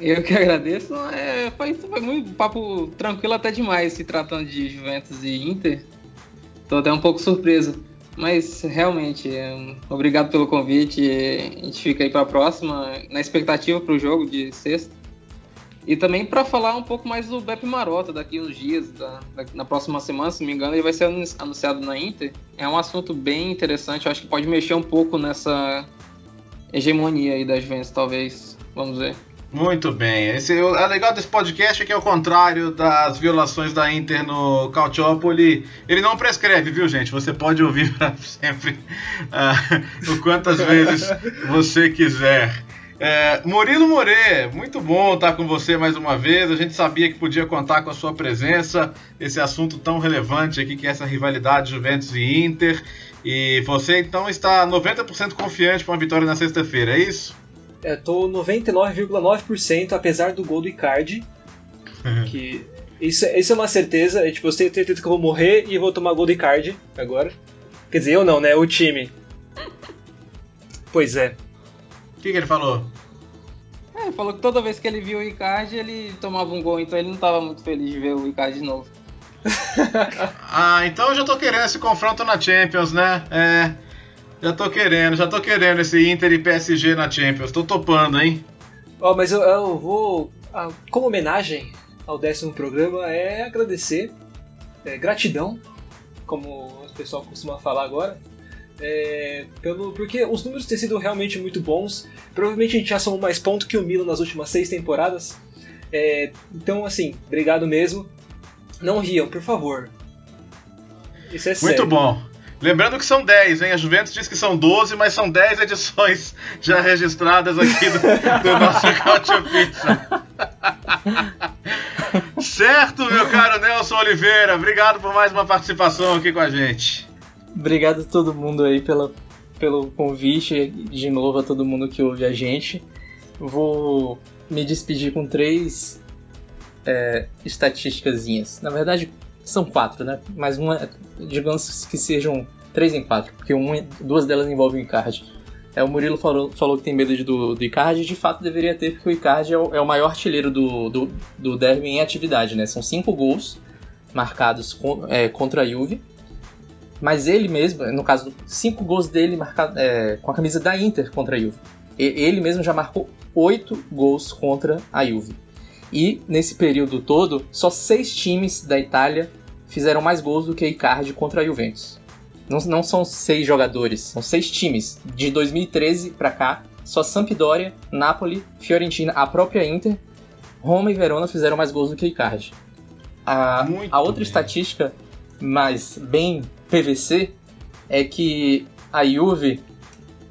Eu 0.00 0.22
que 0.22 0.34
agradeço. 0.34 0.94
É, 0.94 1.50
foi, 1.56 1.74
foi 1.74 2.00
muito 2.00 2.32
papo 2.34 2.88
tranquilo 2.98 3.34
até 3.34 3.50
demais, 3.50 3.94
se 3.94 4.04
tratando 4.04 4.44
de 4.44 4.68
Juventus 4.68 5.24
e 5.24 5.48
Inter. 5.48 5.84
Tô 6.68 6.76
até 6.76 6.92
um 6.92 7.00
pouco 7.00 7.18
surpreso. 7.18 7.84
Mas 8.16 8.62
realmente, 8.62 9.28
é, 9.28 9.76
obrigado 9.90 10.30
pelo 10.30 10.46
convite. 10.46 11.02
A 11.02 11.64
gente 11.66 11.82
fica 11.82 12.04
aí 12.04 12.10
para 12.10 12.22
a 12.22 12.26
próxima, 12.26 12.92
na 13.10 13.20
expectativa 13.20 13.80
para 13.80 13.94
o 13.94 13.98
jogo 13.98 14.24
de 14.26 14.52
sexta. 14.52 14.95
E 15.86 15.96
também 15.96 16.24
para 16.24 16.44
falar 16.44 16.74
um 16.74 16.82
pouco 16.82 17.08
mais 17.08 17.28
do 17.28 17.40
Beppe 17.40 17.64
Marota 17.64 18.12
daqui 18.12 18.40
uns 18.40 18.56
dias, 18.56 18.90
da, 18.90 19.20
da, 19.36 19.46
na 19.54 19.64
próxima 19.64 20.00
semana, 20.00 20.30
se 20.30 20.40
não 20.40 20.48
me 20.48 20.54
engano, 20.54 20.74
ele 20.74 20.82
vai 20.82 20.92
ser 20.92 21.04
anunciado 21.38 21.80
na 21.80 21.96
Inter. 21.96 22.32
É 22.58 22.68
um 22.68 22.76
assunto 22.76 23.14
bem 23.14 23.52
interessante, 23.52 24.06
eu 24.06 24.12
acho 24.12 24.22
que 24.22 24.26
pode 24.26 24.48
mexer 24.48 24.74
um 24.74 24.82
pouco 24.82 25.16
nessa 25.16 25.86
hegemonia 26.72 27.34
aí 27.34 27.44
das 27.44 27.62
Juventus, 27.62 27.90
talvez. 27.90 28.58
Vamos 28.74 28.98
ver. 28.98 29.14
Muito 29.52 29.92
bem. 29.92 30.28
Esse, 30.28 30.60
o 30.60 30.86
legal 30.88 31.14
desse 31.14 31.28
podcast 31.28 31.82
é 31.82 31.86
que, 31.86 31.92
ao 31.92 32.02
contrário 32.02 32.72
das 32.72 33.18
violações 33.18 33.72
da 33.72 33.90
Inter 33.90 34.26
no 34.26 34.70
Cautiópoli, 34.70 35.64
ele 35.88 36.00
não 36.00 36.16
prescreve, 36.16 36.70
viu, 36.70 36.88
gente? 36.88 37.12
Você 37.12 37.32
pode 37.32 37.62
ouvir 37.62 37.94
para 37.96 38.14
sempre 38.16 38.78
uh, 39.22 40.12
o 40.12 40.20
quantas 40.20 40.58
vezes 40.58 41.08
você 41.48 41.88
quiser. 41.88 42.65
É, 42.98 43.42
Murilo 43.44 43.86
More, 43.86 44.48
muito 44.54 44.80
bom 44.80 45.14
estar 45.14 45.34
com 45.34 45.46
você 45.46 45.76
mais 45.76 45.96
uma 45.96 46.16
vez. 46.16 46.50
A 46.50 46.56
gente 46.56 46.72
sabia 46.72 47.12
que 47.12 47.18
podia 47.18 47.44
contar 47.44 47.82
com 47.82 47.90
a 47.90 47.94
sua 47.94 48.14
presença, 48.14 48.94
esse 49.20 49.38
assunto 49.38 49.78
tão 49.78 49.98
relevante 49.98 50.60
aqui 50.60 50.76
que 50.76 50.86
é 50.86 50.90
essa 50.90 51.04
rivalidade 51.04 51.70
Juventus 51.70 52.14
e 52.14 52.44
Inter. 52.44 52.82
E 53.22 53.62
você 53.66 54.00
então 54.00 54.28
está 54.30 54.66
90% 54.66 55.34
confiante 55.34 55.84
para 55.84 55.92
uma 55.92 56.00
vitória 56.00 56.26
na 56.26 56.36
sexta-feira, 56.36 56.96
é 56.96 57.00
isso? 57.00 57.36
É, 57.82 57.96
tô 57.96 58.28
99,9% 58.28 59.92
apesar 59.92 60.32
do 60.32 60.42
gol 60.42 60.62
do 60.62 60.68
Icardi. 60.68 61.22
que 62.30 62.64
isso, 62.98 63.26
isso 63.26 63.52
é 63.52 63.54
uma 63.54 63.68
certeza. 63.68 64.26
É, 64.26 64.30
tipo, 64.30 64.48
eu 64.48 64.56
tenho 64.56 64.72
certeza 64.72 65.02
que 65.02 65.06
eu 65.06 65.12
vou 65.12 65.20
morrer 65.20 65.66
e 65.68 65.76
vou 65.76 65.92
tomar 65.92 66.14
gol 66.14 66.24
do 66.24 66.32
Icardi 66.32 66.74
agora. 66.96 67.30
Quer 67.90 67.98
dizer, 67.98 68.12
eu 68.12 68.24
não, 68.24 68.40
né? 68.40 68.54
O 68.54 68.64
time. 68.64 69.10
Pois 70.90 71.14
é 71.14 71.34
que, 72.26 72.32
que 72.32 72.38
ele 72.38 72.46
falou? 72.46 72.84
É, 73.94 74.02
ele 74.02 74.12
falou 74.12 74.34
que 74.34 74.40
toda 74.40 74.60
vez 74.60 74.78
que 74.78 74.86
ele 74.86 75.00
viu 75.00 75.18
o 75.18 75.22
Icardi, 75.22 75.76
ele 75.76 76.12
tomava 76.20 76.52
um 76.52 76.62
gol, 76.62 76.80
então 76.80 76.98
ele 76.98 77.08
não 77.08 77.14
estava 77.14 77.40
muito 77.40 77.62
feliz 77.62 77.90
de 77.90 78.00
ver 78.00 78.14
o 78.14 78.26
Icardi 78.26 78.58
de 78.58 78.66
novo. 78.66 78.86
ah, 80.50 80.84
então 80.84 81.10
eu 81.10 81.14
já 81.14 81.24
tô 81.24 81.36
querendo 81.36 81.64
esse 81.64 81.78
confronto 81.78 82.24
na 82.24 82.40
Champions, 82.40 82.92
né? 82.92 83.24
É. 83.30 83.74
Já 84.42 84.52
tô 84.52 84.68
querendo, 84.68 85.16
já 85.16 85.26
tô 85.26 85.40
querendo 85.40 85.80
esse 85.80 86.10
Inter 86.10 86.32
e 86.32 86.38
PSG 86.38 86.94
na 86.94 87.10
Champions. 87.10 87.52
Tô 87.52 87.62
topando, 87.62 88.20
hein? 88.20 88.44
Ó, 89.00 89.12
oh, 89.12 89.16
mas 89.16 89.32
eu, 89.32 89.40
eu 89.40 89.78
vou. 89.78 90.32
Como 90.90 91.06
homenagem 91.06 91.72
ao 92.06 92.18
décimo 92.18 92.52
programa, 92.52 93.06
é 93.06 93.44
agradecer. 93.44 94.12
É, 94.84 94.98
gratidão, 94.98 95.58
como 96.26 96.68
o 96.68 96.92
pessoal 96.94 97.24
costuma 97.24 97.58
falar 97.58 97.84
agora. 97.84 98.18
É, 98.80 99.46
pelo, 99.62 99.92
porque 99.92 100.24
os 100.24 100.44
números 100.44 100.66
têm 100.66 100.76
sido 100.76 100.98
realmente 100.98 101.38
muito 101.38 101.60
bons. 101.60 102.06
Provavelmente 102.34 102.76
a 102.76 102.78
gente 102.78 102.88
já 102.90 102.98
somou 102.98 103.18
mais 103.18 103.38
pontos 103.38 103.66
que 103.66 103.76
o 103.76 103.82
Milan 103.82 104.04
nas 104.04 104.20
últimas 104.20 104.50
seis 104.50 104.68
temporadas. 104.68 105.36
É, 105.92 106.30
então, 106.54 106.84
assim, 106.84 107.14
obrigado 107.26 107.66
mesmo. 107.66 108.08
Não 108.80 108.98
riam, 108.98 109.28
por 109.28 109.40
favor. 109.40 109.88
Isso 111.32 111.48
é 111.48 111.52
Muito 111.52 111.60
sério. 111.60 111.86
bom. 111.86 112.22
Lembrando 112.60 112.98
que 112.98 113.04
são 113.04 113.22
10, 113.22 113.62
hein? 113.62 113.72
A 113.72 113.76
Juventus 113.76 114.14
diz 114.14 114.26
que 114.28 114.36
são 114.36 114.56
12, 114.56 114.96
mas 114.96 115.12
são 115.12 115.28
10 115.28 115.60
edições 115.60 116.34
já 116.60 116.80
registradas 116.80 117.58
aqui 117.58 117.90
do, 117.90 117.98
do 117.98 118.58
nosso 118.58 118.86
Cautio 119.04 119.42
Pizza. 119.42 120.26
certo, 122.40 123.04
meu 123.12 123.28
caro 123.28 123.60
Nelson 123.60 123.96
Oliveira. 123.96 124.54
Obrigado 124.54 125.00
por 125.00 125.12
mais 125.12 125.32
uma 125.32 125.44
participação 125.44 126.14
aqui 126.14 126.32
com 126.32 126.40
a 126.40 126.48
gente. 126.48 127.05
Obrigado 127.58 128.02
a 128.02 128.04
todo 128.04 128.34
mundo 128.34 128.64
aí 128.64 128.82
pela, 128.82 129.10
pelo 129.58 129.90
convite, 129.90 130.68
de 130.68 131.10
novo 131.10 131.38
a 131.38 131.42
todo 131.42 131.64
mundo 131.64 131.88
que 131.88 132.02
ouve 132.02 132.24
a 132.24 132.32
gente. 132.32 132.82
Vou 133.38 134.18
me 134.50 134.62
despedir 134.62 135.12
com 135.12 135.26
três 135.26 136.00
é. 136.84 137.26
Na 138.62 138.70
verdade, 138.70 139.10
são 139.42 139.64
quatro, 139.64 140.04
né? 140.04 140.20
Mas 140.36 140.58
uma, 140.58 140.88
digamos 141.18 141.86
que 141.86 141.96
sejam 141.96 142.46
três 142.74 142.92
em 142.92 143.02
quatro, 143.02 143.32
porque 143.34 143.54
uma, 143.54 143.80
duas 144.00 144.26
delas 144.26 144.48
envolvem 144.48 144.82
o 144.82 144.84
Icardi. 144.84 145.24
É, 145.74 145.82
o 145.82 145.88
Murilo 145.88 146.16
falou, 146.16 146.50
falou 146.52 146.76
que 146.76 146.84
tem 146.84 146.94
medo 146.94 147.16
de, 147.16 147.24
do, 147.24 147.54
do 147.54 147.64
Icardi, 147.64 148.04
de 148.04 148.16
fato 148.16 148.42
deveria 148.42 148.74
ter, 148.74 148.92
porque 148.92 149.08
o 149.08 149.12
Icardi 149.12 149.54
é 149.54 149.58
o, 149.58 149.74
é 149.74 149.80
o 149.80 149.86
maior 149.86 150.08
artilheiro 150.08 150.50
do, 150.50 150.88
do, 150.88 151.10
do 151.38 151.56
derby 151.56 151.88
em 151.88 152.00
atividade, 152.00 152.54
né? 152.54 152.66
São 152.66 152.82
cinco 152.82 153.12
gols 153.14 153.58
marcados 154.12 154.72
com, 154.72 155.06
é, 155.08 155.28
contra 155.28 155.62
a 155.62 155.66
Juve 155.66 156.00
mas 157.00 157.26
ele 157.26 157.48
mesmo, 157.48 157.84
no 157.92 158.02
caso, 158.02 158.32
cinco 158.46 158.84
gols 158.84 159.08
dele 159.08 159.36
marcado, 159.36 159.78
é, 159.78 160.18
com 160.20 160.30
a 160.30 160.34
camisa 160.34 160.58
da 160.58 160.76
Inter 160.76 161.10
contra 161.10 161.36
a 161.36 161.38
Juve. 161.38 161.58
Ele 161.98 162.40
mesmo 162.40 162.62
já 162.62 162.72
marcou 162.72 163.08
oito 163.34 163.82
gols 163.90 164.32
contra 164.32 164.78
a 164.92 165.04
Juve. 165.04 165.34
E 165.92 166.20
nesse 166.26 166.54
período 166.54 167.00
todo, 167.00 167.46
só 167.50 167.70
seis 167.70 168.14
times 168.14 168.62
da 168.62 168.78
Itália 168.78 169.30
fizeram 169.68 170.00
mais 170.00 170.20
gols 170.20 170.46
do 170.46 170.54
que 170.54 170.66
Icardi 170.66 171.12
contra 171.12 171.40
a 171.40 171.44
Juventus. 171.44 171.98
Não, 172.48 172.58
não 172.60 172.82
são 172.82 173.04
seis 173.04 173.46
jogadores, 173.46 174.00
são 174.00 174.22
seis 174.22 174.50
times. 174.50 175.00
De 175.04 175.30
2013 175.30 176.10
para 176.10 176.30
cá, 176.30 176.62
só 176.84 177.02
Sampdoria, 177.02 177.74
Napoli, 177.90 178.44
Fiorentina, 178.60 179.12
a 179.12 179.26
própria 179.26 179.66
Inter, 179.66 179.96
Roma 180.60 180.90
e 180.90 180.94
Verona 180.94 181.26
fizeram 181.26 181.56
mais 181.56 181.70
gols 181.70 181.90
do 181.90 181.96
que 181.96 182.06
Icardi. 182.06 182.52
A, 183.24 183.66
a 183.90 184.00
outra 184.00 184.16
bem. 184.16 184.22
estatística, 184.22 184.92
mais 185.40 185.98
bem 185.98 186.42
PVC, 186.70 187.32
é 187.88 188.04
que 188.04 188.66
a 188.92 189.04
Juve, 189.04 189.60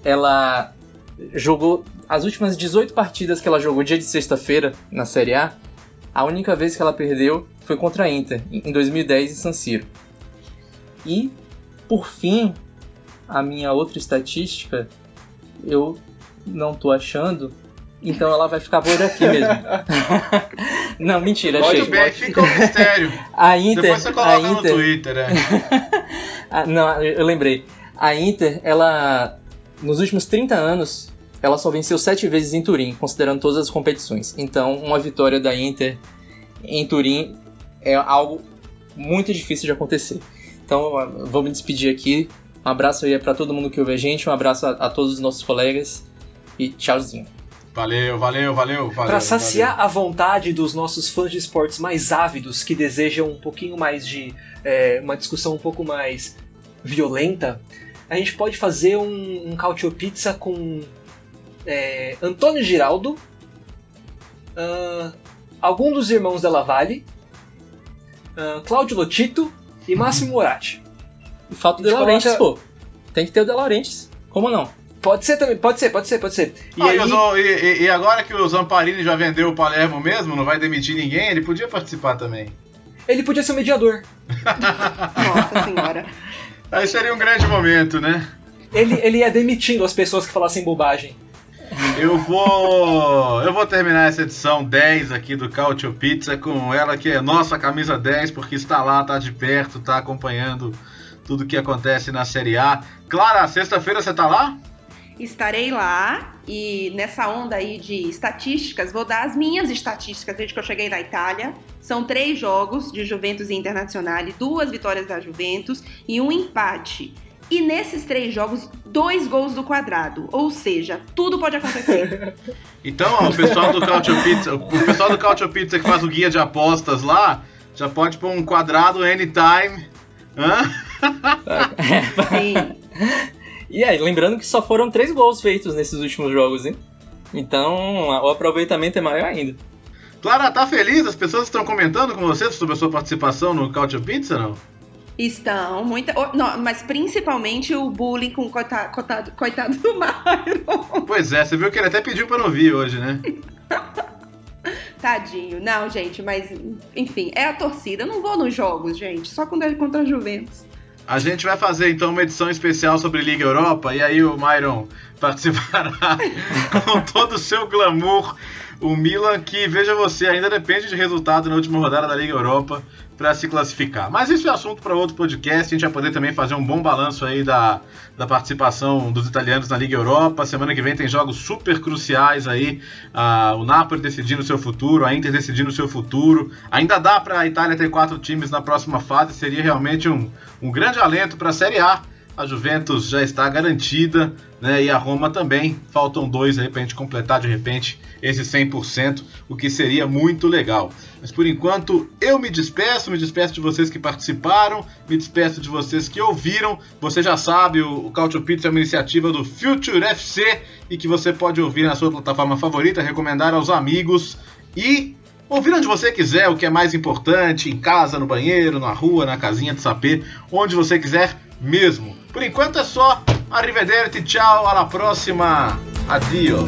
ela 0.03 0.73
jogou 1.33 1.83
as 2.07 2.23
últimas 2.23 2.57
18 2.57 2.93
partidas 2.93 3.41
que 3.41 3.47
ela 3.47 3.59
jogou 3.59 3.83
dia 3.83 3.97
de 3.97 4.03
sexta-feira 4.03 4.73
na 4.91 5.05
Série 5.05 5.33
A, 5.33 5.53
a 6.13 6.23
única 6.23 6.55
vez 6.55 6.75
que 6.75 6.81
ela 6.81 6.93
perdeu 6.93 7.47
foi 7.61 7.75
contra 7.75 8.05
a 8.05 8.09
Inter, 8.09 8.41
em 8.51 8.71
2010 8.71 9.31
em 9.31 9.35
San 9.35 9.53
Siro. 9.53 9.85
E, 11.05 11.31
por 11.87 12.07
fim, 12.07 12.53
a 13.27 13.41
minha 13.41 13.71
outra 13.73 13.97
estatística, 13.97 14.87
eu 15.63 15.97
não 16.45 16.73
tô 16.73 16.91
achando, 16.91 17.51
então 18.05 18.31
ela 18.31 18.47
vai 18.47 18.59
ficar 18.59 18.81
por 18.81 19.01
aqui 19.01 19.25
mesmo. 19.27 19.47
não, 20.99 21.19
mentira, 21.19 21.59
Muito 21.59 21.81
achei. 21.81 21.91
bem, 21.91 22.11
fica 22.11 22.41
um 22.41 22.59
mistério. 22.59 23.11
a 23.33 23.57
Inter, 23.57 23.81
Depois 23.81 24.03
você 24.03 24.13
coloca 24.13 24.39
Inter, 24.39 24.51
no 24.51 24.61
Twitter, 24.61 25.17
é. 25.17 25.27
ah, 26.49 26.65
não, 26.65 27.03
eu 27.03 27.25
lembrei. 27.25 27.65
A 27.97 28.13
Inter, 28.15 28.59
ela 28.63 29.39
nos 29.81 29.99
últimos 29.99 30.25
30 30.25 30.55
anos, 30.55 31.11
ela 31.41 31.57
só 31.57 31.69
venceu 31.69 31.97
7 31.97 32.27
vezes 32.27 32.53
em 32.53 32.61
Turim, 32.61 32.93
considerando 32.93 33.39
todas 33.39 33.57
as 33.57 33.69
competições. 33.69 34.33
Então, 34.37 34.75
uma 34.75 34.99
vitória 34.99 35.39
da 35.39 35.55
Inter 35.55 35.97
em 36.63 36.85
Turim 36.87 37.35
é 37.81 37.95
algo 37.95 38.41
muito 38.95 39.33
difícil 39.33 39.65
de 39.65 39.71
acontecer. 39.71 40.19
Então, 40.65 41.25
vou 41.25 41.43
me 41.43 41.51
despedir 41.51 41.93
aqui. 41.93 42.29
Um 42.65 42.69
abraço 42.69 43.05
aí 43.05 43.17
para 43.19 43.35
todo 43.35 43.53
mundo 43.53 43.69
que 43.69 43.79
ouve 43.79 43.93
a 43.93 43.97
gente, 43.97 44.27
um 44.27 44.31
abraço 44.31 44.65
a, 44.65 44.71
a 44.71 44.89
todos 44.89 45.13
os 45.13 45.19
nossos 45.19 45.43
colegas 45.43 46.03
e 46.57 46.69
tchauzinho. 46.69 47.27
Valeu, 47.75 48.17
valeu, 48.17 48.53
valeu, 48.53 48.89
valeu. 48.89 49.11
Para 49.11 49.19
saciar 49.19 49.71
valeu. 49.71 49.83
a 49.83 49.87
vontade 49.87 50.53
dos 50.53 50.73
nossos 50.73 51.09
fãs 51.09 51.29
de 51.29 51.37
esportes 51.37 51.77
mais 51.77 52.13
ávidos, 52.13 52.63
que 52.63 52.73
desejam 52.73 53.29
um 53.29 53.37
pouquinho 53.37 53.77
mais 53.77 54.07
de. 54.07 54.33
É, 54.63 55.01
uma 55.03 55.17
discussão 55.17 55.53
um 55.53 55.57
pouco 55.57 55.83
mais 55.83 56.37
violenta, 56.83 57.61
a 58.09 58.15
gente 58.15 58.33
pode 58.35 58.55
fazer 58.55 58.95
um, 58.95 59.51
um 59.51 59.55
Cautio 59.57 59.91
Pizza 59.91 60.33
com 60.33 60.81
é, 61.65 62.17
Antônio 62.21 62.63
Giraldo, 62.63 63.17
uh, 64.55 65.13
algum 65.59 65.91
dos 65.91 66.09
irmãos 66.09 66.41
Della 66.41 66.63
Valle, 66.63 67.05
uh, 68.37 68.61
Cláudio 68.61 68.95
Lotito 68.95 69.51
e 69.87 69.95
Máximo 69.95 70.31
Moratti. 70.33 70.81
Falta 71.51 71.81
o 71.81 71.85
De 71.85 71.91
Laurentiis, 71.91 72.35
coloca... 72.37 72.61
pô. 72.61 73.11
Tem 73.13 73.25
que 73.25 73.31
ter 73.31 73.41
o 73.41 73.45
De 73.45 73.51
Laurentiis. 73.51 74.09
Como 74.29 74.49
não? 74.49 74.69
Pode 75.05 75.23
ser 75.23 75.37
também, 75.37 75.55
pode 75.55 75.79
ser, 75.79 75.91
pode 75.91 76.07
ser, 76.07 76.17
pode 76.17 76.33
ser. 76.33 76.55
E, 76.75 76.81
ah, 76.81 76.87
aí... 76.87 77.39
e, 77.39 77.83
e, 77.83 77.89
agora 77.91 78.23
que 78.23 78.33
o 78.33 78.47
Zamparini 78.47 79.03
já 79.03 79.15
vendeu 79.15 79.49
o 79.49 79.55
Palermo 79.55 79.99
mesmo, 79.99 80.35
não 80.35 80.43
vai 80.43 80.57
demitir 80.57 80.95
ninguém, 80.95 81.29
ele 81.29 81.41
podia 81.41 81.67
participar 81.67 82.15
também. 82.15 82.49
Ele 83.07 83.21
podia 83.21 83.43
ser 83.43 83.51
o 83.51 83.55
mediador. 83.55 84.01
Nossa 84.33 85.63
senhora. 85.63 86.07
Aí 86.71 86.87
seria 86.87 87.13
um 87.13 87.19
grande 87.19 87.45
momento, 87.45 88.01
né? 88.01 88.27
Ele, 88.73 88.95
ele 88.95 89.19
ia 89.19 89.29
demitindo 89.29 89.85
as 89.85 89.93
pessoas 89.93 90.25
que 90.25 90.33
falassem 90.33 90.63
bobagem. 90.63 91.15
Eu 91.99 92.17
vou. 92.17 93.43
Eu 93.43 93.53
vou 93.53 93.67
terminar 93.67 94.09
essa 94.09 94.23
edição 94.23 94.63
10 94.63 95.11
aqui 95.11 95.35
do 95.35 95.49
Cautio 95.49 95.93
Pizza 95.93 96.35
com 96.35 96.73
ela 96.73 96.97
que 96.97 97.11
é 97.11 97.21
nossa 97.21 97.59
camisa 97.59 97.95
10, 97.95 98.31
porque 98.31 98.55
está 98.55 98.83
lá, 98.83 99.01
está 99.01 99.19
de 99.19 99.31
perto, 99.31 99.77
está 99.77 99.97
acompanhando 99.97 100.73
tudo 101.23 101.45
que 101.45 101.55
acontece 101.55 102.11
na 102.11 102.25
Série 102.25 102.57
A. 102.57 102.81
Clara, 103.07 103.47
sexta-feira 103.47 104.01
você 104.01 104.09
está 104.09 104.25
lá? 104.25 104.57
Estarei 105.19 105.71
lá 105.71 106.35
e 106.47 106.91
nessa 106.95 107.27
onda 107.29 107.55
aí 107.55 107.77
de 107.77 108.09
estatísticas, 108.09 108.91
vou 108.91 109.05
dar 109.05 109.25
as 109.25 109.35
minhas 109.35 109.69
estatísticas 109.69 110.35
desde 110.35 110.53
que 110.53 110.59
eu 110.59 110.63
cheguei 110.63 110.89
na 110.89 110.99
Itália. 110.99 111.53
São 111.79 112.03
três 112.03 112.37
jogos 112.37 112.91
de 112.91 113.05
Juventus 113.05 113.49
e 113.49 113.55
Internacional, 113.55 114.23
duas 114.37 114.69
vitórias 114.69 115.07
da 115.07 115.19
Juventus 115.19 115.83
e 116.07 116.19
um 116.19 116.31
empate. 116.31 117.13
E 117.49 117.61
nesses 117.61 118.03
três 118.05 118.33
jogos, 118.33 118.69
dois 118.85 119.27
gols 119.27 119.53
do 119.53 119.63
quadrado. 119.63 120.27
Ou 120.31 120.49
seja, 120.49 121.01
tudo 121.15 121.37
pode 121.37 121.55
acontecer. 121.55 122.33
então, 122.83 123.11
ó, 123.21 123.29
o 123.29 123.35
pessoal 123.35 123.71
do 123.71 123.79
Cautio 123.81 124.21
Pizza, 124.23 124.55
o 124.55 124.85
pessoal 124.85 125.09
do 125.09 125.17
Cautio 125.17 125.49
Pizza 125.49 125.77
que 125.77 125.87
faz 125.87 126.03
o 126.03 126.07
guia 126.07 126.29
de 126.29 126.39
apostas 126.39 127.03
lá, 127.03 127.43
já 127.75 127.87
pode 127.87 128.17
pôr 128.17 128.31
um 128.31 128.43
quadrado 128.43 129.03
anytime. 129.03 129.87
Hã? 130.35 130.71
Sim. 132.29 132.55
E 133.69 133.83
aí, 133.83 133.97
lembrando 133.97 134.37
que 134.37 134.45
só 134.45 134.61
foram 134.61 134.91
três 134.91 135.11
gols 135.11 135.41
feitos 135.41 135.75
nesses 135.75 135.99
últimos 135.99 136.31
jogos, 136.31 136.65
hein? 136.65 136.75
Então, 137.33 138.07
o 138.07 138.29
aproveitamento 138.29 138.97
é 138.97 139.01
maior 139.01 139.25
ainda. 139.25 139.55
Clara, 140.21 140.51
tá 140.51 140.65
feliz? 140.65 141.05
As 141.05 141.15
pessoas 141.15 141.43
estão 141.43 141.65
comentando 141.65 142.15
com 142.15 142.21
você 142.21 142.51
sobre 142.51 142.73
a 142.73 142.77
sua 142.77 142.89
participação 142.89 143.53
no 143.53 143.71
Cautio 143.71 144.01
Pizza, 144.01 144.37
não? 144.37 144.55
Estão, 145.17 145.85
muita. 145.85 146.13
Não, 146.33 146.57
mas 146.57 146.81
principalmente 146.81 147.73
o 147.73 147.89
bullying 147.89 148.31
com 148.31 148.43
o 148.43 148.49
coitado, 148.49 148.91
coitado, 148.91 149.31
coitado 149.31 149.77
do 149.77 149.93
Myron. 149.93 151.05
Pois 151.05 151.31
é, 151.31 151.45
você 151.45 151.55
viu 151.55 151.71
que 151.71 151.77
ele 151.77 151.87
até 151.87 152.01
pediu 152.01 152.27
para 152.27 152.37
não 152.37 152.51
vir 152.51 152.73
hoje, 152.73 152.99
né? 152.99 153.21
Tadinho. 154.99 155.61
Não, 155.61 155.89
gente, 155.89 156.21
mas 156.21 156.49
enfim, 156.95 157.31
é 157.33 157.45
a 157.45 157.53
torcida. 157.53 158.03
Eu 158.03 158.07
não 158.07 158.21
vou 158.21 158.37
nos 158.37 158.53
jogos, 158.53 158.97
gente, 158.97 159.29
só 159.29 159.45
quando 159.45 159.63
é 159.63 159.73
contra 159.73 160.01
a 160.01 160.05
Juventus. 160.05 160.65
A 161.07 161.19
gente 161.19 161.45
vai 161.45 161.55
fazer 161.55 161.91
então 161.91 162.09
uma 162.09 162.23
edição 162.23 162.49
especial 162.49 162.97
sobre 162.97 163.21
Liga 163.21 163.43
Europa 163.43 163.93
e 163.93 164.01
aí 164.01 164.23
o 164.23 164.35
Myron 164.37 164.87
participará 165.19 166.17
com 166.83 167.01
todo 167.01 167.33
o 167.33 167.37
seu 167.37 167.67
glamour. 167.67 168.35
O 168.81 168.95
Milan, 168.95 169.39
que 169.39 169.67
veja 169.67 169.95
você, 169.95 170.27
ainda 170.27 170.49
depende 170.49 170.89
de 170.89 170.95
resultado 170.95 171.47
na 171.49 171.55
última 171.55 171.79
rodada 171.79 172.07
da 172.07 172.15
Liga 172.15 172.33
Europa 172.33 172.83
para 173.17 173.33
se 173.33 173.47
classificar. 173.47 174.11
Mas 174.11 174.29
isso 174.29 174.47
é 174.47 174.51
assunto 174.51 174.81
para 174.81 174.93
outro 174.93 175.15
podcast. 175.15 175.67
A 175.67 175.77
gente 175.77 175.81
vai 175.81 175.91
poder 175.91 176.11
também 176.11 176.33
fazer 176.33 176.55
um 176.55 176.63
bom 176.63 176.81
balanço 176.81 177.25
aí 177.25 177.43
da, 177.43 177.81
da 178.17 178.27
participação 178.27 179.11
dos 179.11 179.27
italianos 179.27 179.69
na 179.69 179.77
Liga 179.77 179.95
Europa. 179.95 180.45
Semana 180.45 180.75
que 180.75 180.81
vem 180.81 180.95
tem 180.95 181.07
jogos 181.07 181.37
super 181.37 181.79
cruciais 181.79 182.47
aí. 182.47 182.81
Uh, 183.13 183.57
o 183.57 183.65
Napoli 183.65 184.01
decidindo 184.01 184.43
seu 184.43 184.57
futuro, 184.57 185.05
a 185.05 185.13
Inter 185.13 185.31
decidindo 185.31 185.71
seu 185.71 185.87
futuro. 185.87 186.51
Ainda 186.69 186.97
dá 186.97 187.19
para 187.19 187.39
a 187.39 187.47
Itália 187.47 187.77
ter 187.77 187.89
quatro 187.89 188.17
times 188.17 188.51
na 188.51 188.61
próxima 188.61 188.99
fase. 188.99 189.33
Seria 189.33 189.63
realmente 189.63 190.09
um, 190.09 190.29
um 190.61 190.71
grande 190.71 190.99
alento 190.99 191.37
para 191.37 191.49
a 191.49 191.53
Série 191.53 191.79
A 191.79 192.01
a 192.37 192.45
Juventus 192.45 193.09
já 193.09 193.23
está 193.23 193.47
garantida, 193.47 194.33
né? 194.59 194.83
E 194.83 194.89
a 194.89 194.97
Roma 194.97 195.29
também. 195.29 195.79
Faltam 195.89 196.27
dois 196.27 196.57
aí 196.59 196.69
para 196.69 196.81
a 196.81 196.83
gente 196.83 196.95
completar 196.95 197.39
de 197.39 197.47
repente 197.47 197.99
esse 198.21 198.41
100%, 198.41 199.23
o 199.47 199.55
que 199.55 199.69
seria 199.69 200.07
muito 200.07 200.47
legal. 200.47 200.91
Mas 201.21 201.31
por 201.31 201.45
enquanto 201.45 202.09
eu 202.19 202.37
me 202.39 202.49
despeço, 202.49 203.11
me 203.11 203.17
despeço 203.17 203.53
de 203.53 203.61
vocês 203.61 203.89
que 203.89 203.99
participaram, 203.99 204.85
me 205.07 205.15
despeço 205.15 205.61
de 205.61 205.69
vocês 205.69 206.09
que 206.09 206.19
ouviram. 206.19 206.79
Você 206.99 207.21
já 207.21 207.37
sabe, 207.37 207.81
o, 207.81 208.09
Cautio 208.11 208.41
Pizza 208.41 208.67
é 208.67 208.71
uma 208.71 208.79
iniciativa 208.79 209.31
do 209.31 209.45
Future 209.45 210.03
FC 210.03 210.61
e 210.89 210.97
que 210.97 211.07
você 211.07 211.31
pode 211.31 211.61
ouvir 211.61 211.83
na 211.83 211.95
sua 211.95 212.11
plataforma 212.11 212.57
favorita, 212.57 213.01
recomendar 213.01 213.53
aos 213.53 213.69
amigos 213.69 214.37
e 214.75 215.15
Ouvir 215.47 215.73
onde 215.73 215.87
você 215.87 216.11
quiser, 216.11 216.49
o 216.49 216.57
que 216.57 216.65
é 216.65 216.69
mais 216.69 216.93
importante, 216.93 217.69
em 217.69 217.77
casa, 217.77 218.17
no 218.17 218.25
banheiro, 218.25 218.79
na 218.79 218.91
rua, 218.91 219.25
na 219.25 219.37
casinha 219.37 219.73
de 219.73 219.81
sapê, 219.81 220.23
onde 220.51 220.75
você 220.75 220.97
quiser 220.97 221.37
mesmo. 221.61 222.15
Por 222.33 222.41
enquanto 222.41 222.79
é 222.79 222.83
só. 222.83 223.21
Arrivederci, 223.51 224.23
tchau, 224.23 224.67
alla 224.67 224.85
próxima. 224.85 225.79
Adio. 226.09 226.67